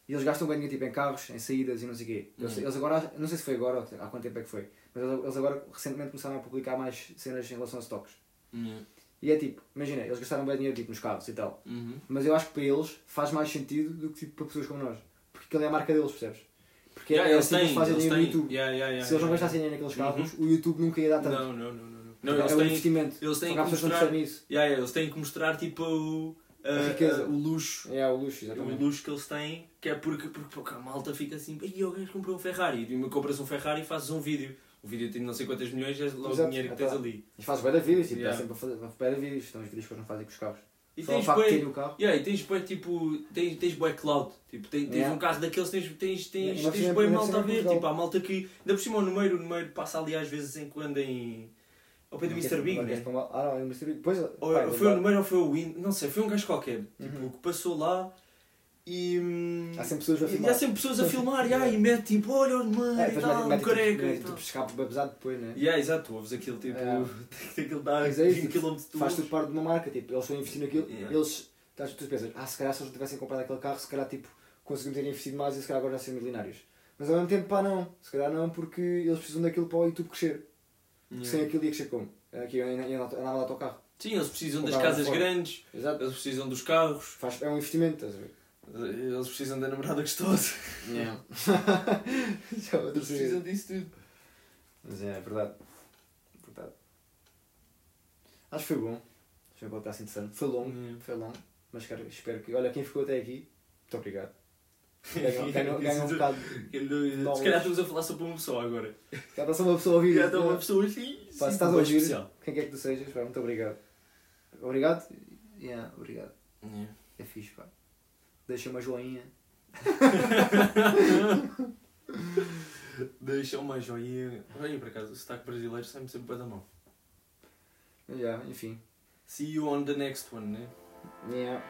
E 0.09 0.13
eles 0.13 0.25
gastam 0.25 0.47
bem 0.49 0.57
dinheiro 0.57 0.75
tipo, 0.75 0.85
em 0.89 0.93
carros, 0.93 1.29
em 1.31 1.39
saídas 1.39 1.83
e 1.83 1.87
não 1.87 1.95
sei 1.95 2.05
o 2.05 2.09
quê. 2.09 2.31
Eles, 2.39 2.57
Uhum. 2.57 2.63
eles 2.63 2.77
agora, 2.77 3.13
não 3.19 3.29
sei 3.29 3.37
se 3.37 3.45
foi 3.45 3.55
agora, 3.57 3.79
ou 3.81 3.83
há 4.01 4.07
quanto 4.07 4.23
tempo 4.23 4.39
é 4.39 4.43
que 4.43 4.49
foi, 4.49 4.69
mas 4.95 5.05
eles, 5.05 5.37
agora 5.37 5.65
recentemente 5.73 6.11
começaram 6.11 6.37
a 6.37 6.41
publicar 6.41 6.79
mais 6.79 7.13
cenas 7.17 7.51
em 7.51 7.55
relação 7.55 7.79
a 7.79 7.83
stocks. 7.83 8.13
Yeah. 8.55 8.85
E 9.21 9.33
é 9.33 9.37
tipo, 9.37 9.61
imagina, 9.77 10.03
eles 10.03 10.19
gastaram 10.19 10.47
bem 10.47 10.57
dinheiro 10.57 10.77
tipo, 10.77 10.91
nos 10.91 11.01
carros 11.01 11.27
e 11.29 11.33
tal. 11.35 11.61
Uhum. 11.67 11.95
Mas 12.09 12.25
eu 12.25 12.35
acho 12.35 12.47
que 12.47 12.53
para 12.55 12.63
eles 12.63 12.97
faz 13.07 13.33
mais 13.33 13.51
sentido 13.51 13.91
do 13.93 14.09
que 14.11 14.21
tipo, 14.21 14.33
para 14.37 14.47
pessoas 14.47 14.67
como 14.67 14.83
nós. 14.83 14.99
Porque 15.33 15.47
aquilo 15.49 15.65
é 15.65 15.67
a 15.67 15.71
marca 15.71 15.93
deles, 15.93 16.11
percebes? 16.13 16.39
Porque 16.95 17.15
Yeah, 17.15 17.31
é 17.31 17.35
eles 17.35 17.45
assim 17.47 17.55
que 17.57 17.61
eles 17.63 17.69
têm, 17.69 17.75
fazem 17.79 17.93
eles 17.95 18.03
dinheiro 18.05 18.23
no 18.23 18.27
têm. 18.27 18.33
YouTube. 18.35 18.55
Yeah, 18.55 18.73
yeah, 18.73 19.05
Se 19.05 19.13
eles 19.13 19.23
não 19.23 19.31
gastassem 19.31 19.61
dinheiro 19.61 19.75
naqueles 19.83 19.97
Uhum. 19.99 20.13
carros, 20.13 20.39
o 20.39 20.45
YouTube 20.47 20.81
nunca 20.83 21.01
ia 21.01 21.09
dar 21.11 21.21
tanto. 21.21 21.39
Não, 21.39 21.53
não, 21.53 21.73
não, 21.75 21.85
não. 21.91 21.98
Não. 22.23 22.33
Não, 22.35 22.41
é 22.41 22.43
eles 22.43 22.53
um 22.53 22.57
têm, 22.59 22.67
investimento. 22.67 23.17
eles 23.23 23.39
têm 23.39 23.55
que 23.55 23.61
mostrar. 23.71 24.15
isso. 24.15 24.45
Yeah, 24.51 24.65
yeah, 24.67 24.79
eles 24.79 24.93
têm 24.93 25.11
que 25.11 25.19
mostrar 25.19 25.57
tipo 25.57 25.83
o, 25.85 26.37
a- 26.65 27.23
A 27.23 27.25
o 27.29 27.31
luxo. 27.39 27.93
É 27.93 28.07
o 28.11 28.17
luxo, 28.17 28.45
O 28.45 28.49
exatamente. 28.49 28.83
luxo 28.83 29.03
que 29.05 29.11
eles 29.11 29.27
têm, 29.27 29.67
que 29.81 29.89
é 29.89 29.95
porque, 29.95 30.29
porque, 30.29 30.49
porque 30.55 30.75
a 30.75 30.79
malta 30.79 31.15
fica 31.15 31.37
assim, 31.37 31.59
e 31.63 31.69
gajo 31.69 32.07
comprou 32.13 32.37
um 32.37 32.39
Ferrari, 32.39 32.83
e 32.83 33.09
compras 33.09 33.39
um 33.41 33.47
Ferrari 33.47 33.83
e 33.83 33.85
fazes 33.85 34.11
um 34.11 34.21
vídeo. 34.21 34.55
O 34.83 34.87
vídeo 34.87 35.11
tem 35.11 35.21
não 35.23 35.33
sei 35.35 35.45
quantas 35.47 35.71
milhões, 35.71 36.01
é 36.01 36.05
logo 36.05 36.29
o 36.29 36.33
Exato, 36.33 36.51
dinheiro 36.51 36.69
que 36.71 36.77
tens 36.77 36.93
ali. 36.93 37.25
E 37.37 37.43
fazes 37.43 37.65
bem 37.65 37.81
vídeos, 37.81 38.07
tipo, 38.09 38.21
Yeah. 38.21 38.37
é 38.37 38.41
sempre 38.41 38.53
a 38.53 38.57
fazer 38.57 38.77
bem 39.11 39.21
vídeos. 39.21 39.45
Estão 39.45 39.61
os 39.61 39.67
vídeos 39.69 39.87
que 39.87 39.93
eles 39.93 40.01
não 40.01 40.07
fazem 40.07 40.25
com 40.25 40.31
os 40.31 40.37
carros. 40.39 40.59
E 40.97 41.03
Só 41.05 41.13
o 41.19 41.23
tens 41.25 41.37
terem 41.47 41.65
o 41.67 41.71
carro. 41.73 41.95
yeah, 42.01 42.21
e 42.21 42.25
tens 42.25 42.43
bué 42.43 42.61
tipo, 42.61 43.19
tens, 43.33 43.57
tens 43.57 43.75
bué 43.75 43.93
cloud, 43.93 44.33
tipo, 44.51 44.67
tens, 44.69 44.85
tens 44.89 44.95
Yeah. 44.97 45.15
um 45.15 45.19
carro 45.19 45.41
daqueles, 45.41 45.71
tens, 45.71 45.85
tens, 45.97 46.27
tens, 46.29 46.59
Yeah, 46.59 46.71
tens 46.73 46.93
por 46.93 47.09
malta 47.11 47.39
a 47.39 47.43
ver, 47.43 47.65
tipo, 47.69 47.87
há 47.87 47.93
malta 47.95 48.21
que, 48.21 48.33
ainda 48.35 48.75
por 48.75 48.79
cima 48.79 48.99
o 48.99 49.03
número, 49.03 49.37
o 49.37 49.41
número 49.41 49.69
passa 49.71 50.01
ali 50.01 50.15
às 50.17 50.29
vezes 50.29 50.57
em 50.57 50.69
quando 50.69 50.99
em, 50.99 51.51
ao 52.11 52.19
pé 52.19 52.27
do 52.27 52.33
Mr. 52.35 52.61
Big, 52.63 52.81
né? 52.83 53.03
Ah, 53.33 53.45
não, 53.45 53.59
é 53.59 53.63
o 53.63 53.67
Mr. 53.67 53.85
Big. 53.87 54.01
Pois, 54.01 54.19
Ou 54.41 54.55
pá, 54.55 54.69
foi 54.69 54.87
o 54.93 54.97
número 54.97 55.19
ou 55.19 55.25
foi 55.25 55.39
o 55.39 55.53
Win, 55.53 55.75
não 55.79 55.93
sei, 55.93 56.09
foi 56.11 56.23
um 56.23 56.29
gajo 56.29 56.47
qualquer, 56.47 56.81
tipo, 57.01 57.19
Uhum. 57.19 57.29
que 57.31 57.39
passou 57.39 57.77
lá 57.77 58.11
e... 58.87 59.19
hum, 59.21 59.73
Há 59.77 59.85
sempre 59.85 59.99
pessoas 60.07 60.23
a 60.23 60.27
E 60.27 60.29
filmar. 60.31 60.51
há 60.51 60.55
sempre 60.55 60.75
pessoas 60.77 61.01
a 61.01 61.05
filmar, 61.05 61.45
yeah, 61.47 61.69
e 61.69 61.77
mete 61.77 62.03
tipo, 62.05 62.33
olha 62.33 62.57
o 62.57 62.65
número 62.65 62.99
É, 62.99 63.13
e 63.15 63.21
tal, 63.21 63.47
mete- 63.47 63.55
um 63.55 63.59
tipo- 63.59 63.69
careca 63.71 64.07
e 64.07 64.19
tipo 64.19 64.39
escape 64.39 64.73
bem 64.73 64.87
pesado 64.87 65.11
depois, 65.13 65.39
né? 65.41 65.53
Yeah, 65.57 65.79
exato, 65.79 66.15
ouves 66.15 66.33
aquilo 66.33 66.57
tipo, 66.59 66.79
É. 66.79 67.05
aquilo 67.61 67.83
dá 67.83 68.01
Mas 68.01 68.19
é 68.19 68.29
isso, 68.31 68.41
20 68.43 68.53
km 68.53 68.75
de 68.77 68.99
Faz 68.99 69.15
tudo 69.15 69.29
parte 69.29 69.47
de 69.49 69.53
uma 69.53 69.63
marca, 69.63 69.91
tipo, 69.91 70.13
eles 70.13 70.25
estão 70.25 70.37
a 70.37 70.41
investir 70.41 70.63
naquilo, 70.63 70.89
Yeah. 70.89 71.15
eles, 71.15 71.51
estás- 71.71 71.93
tu 71.93 72.07
pensas, 72.07 72.31
ah, 72.35 72.47
se 72.47 72.57
calhar 72.57 72.73
se 72.73 72.83
eles 72.83 72.93
tivessem 72.93 73.19
comprado 73.19 73.41
aquele 73.41 73.59
carro, 73.59 73.79
se 73.79 73.87
calhar, 73.87 74.09
tipo, 74.09 74.29
conseguiam 74.65 74.95
ter 74.95 75.07
investido 75.07 75.37
mais 75.37 75.55
e 75.57 75.61
se 75.61 75.69
calhar 75.69 75.81
agora 75.81 75.99
já 75.99 76.05
ser 76.05 76.13
milionários. 76.13 76.57
Mas 76.99 77.09
ao 77.11 77.17
mesmo 77.17 77.29
tempo, 77.29 77.47
pá, 77.47 77.63
não, 77.63 77.87
se 78.03 78.11
calhar 78.11 78.33
não, 78.33 78.49
porque 78.51 78.81
eles 78.81 79.19
precisam 79.19 79.43
daquilo 79.43 79.67
para 79.67 79.79
o 79.79 79.85
YouTube 79.85 80.09
crescer. 80.09 80.48
Yeah. 81.11 81.31
Sem 81.31 81.45
aquilo 81.47 81.65
ia 81.65 81.71
crescer 81.71 81.89
como? 81.89 82.13
Aqui 82.33 82.59
eu 82.59 82.69
andava 82.69 83.09
de 83.09 83.17
autocarro. 83.17 83.81
Sim, 83.99 84.15
eles 84.15 84.29
precisam 84.29 84.63
das 84.63 84.77
casas 84.77 85.07
fora. 85.07 85.19
grandes, 85.19 85.65
Exato. 85.75 86.03
eles 86.05 86.13
precisam 86.15 86.49
dos 86.49 86.63
carros, 86.63 87.05
Faz, 87.05 87.43
é 87.43 87.49
um 87.49 87.57
investimento, 87.57 88.05
estás 88.05 88.15
a 88.15 88.19
ver? 88.19 88.35
eles 88.99 89.27
precisam 89.27 89.59
da 89.59 89.69
namorada 89.69 90.03
gostosa. 90.03 90.53
Yeah. 90.89 91.19
Já 92.59 92.79
vou 92.79 92.91
Eles 92.91 93.07
precisam 93.09 93.41
disso 93.41 93.69
tudo. 93.69 93.91
Mas 94.85 95.03
é, 95.03 95.07
é 95.17 95.21
verdade. 95.21 95.55
verdade. 96.47 96.73
Acho 98.51 98.67
que 98.67 98.75
foi 98.75 98.83
bom. 98.83 99.03
Foi 99.57 99.69
um 99.69 99.71
podcast 99.71 100.03
interessante. 100.03 100.37
Foi 100.37 100.49
longo, 100.49 100.71
Yeah. 100.79 101.01
foi 101.01 101.15
longo. 101.17 101.37
Mas 101.73 101.83
espero 102.09 102.41
que. 102.41 102.55
Olha, 102.55 102.71
quem 102.71 102.85
ficou 102.85 103.03
até 103.03 103.19
aqui, 103.19 103.49
muito 103.83 103.97
obrigado. 103.97 104.33
Ganhou 105.15 106.05
um 106.05 106.09
bocado. 106.09 106.37
Se 106.39 107.43
calhar 107.45 107.59
estamos 107.59 107.79
a 107.79 107.85
falar 107.85 108.03
só 108.03 108.15
para 108.15 108.25
uma 108.27 108.35
pessoa 108.35 108.65
agora. 108.65 108.95
Já 109.13 109.43
está 109.43 109.55
só 109.55 109.63
uma 109.63 109.77
pessoa 109.77 109.95
a 109.95 109.97
ouvir. 109.99 110.15
Já 110.15 110.27
está 110.27 110.39
uma 110.41 110.57
pessoa 110.57 110.85
assim, 110.85 111.17
Pá, 111.39 111.47
se 111.47 111.53
estás 111.53 111.63
a 111.73 111.77
ouvir, 111.77 111.97
especial. 111.97 112.31
quem 112.45 112.55
quer 112.55 112.65
que 112.65 112.71
tu 112.73 112.77
sejas, 112.77 113.09
pá, 113.13 113.23
muito 113.23 113.41
obrigado. 113.41 113.79
Obrigado? 114.61 115.09
Yeah, 115.61 115.93
obrigado. 115.97 116.33
Yeah. 116.63 116.91
É 117.19 117.25
fixe, 117.25 117.51
pá. 117.53 117.67
Deixa 118.47 118.69
uma 118.71 118.81
joinha. 118.81 119.23
Deixa 123.21 123.59
uma 123.59 123.81
joinha. 123.81 124.45
Olha, 124.61 124.79
por 124.79 124.89
acaso, 124.89 125.13
o 125.13 125.17
sotaque 125.17 125.45
brasileiro 125.47 125.85
sai-me 125.85 126.09
sempre 126.09 126.27
para 126.29 126.39
da 126.39 126.45
mão. 126.45 126.65
Yeah, 128.09 128.45
enfim. 128.49 128.81
See 129.27 129.53
you 129.53 129.69
on 129.69 129.85
the 129.85 129.95
next 129.95 130.35
one, 130.35 130.47
né? 130.59 130.69
Yeah. 131.31 131.63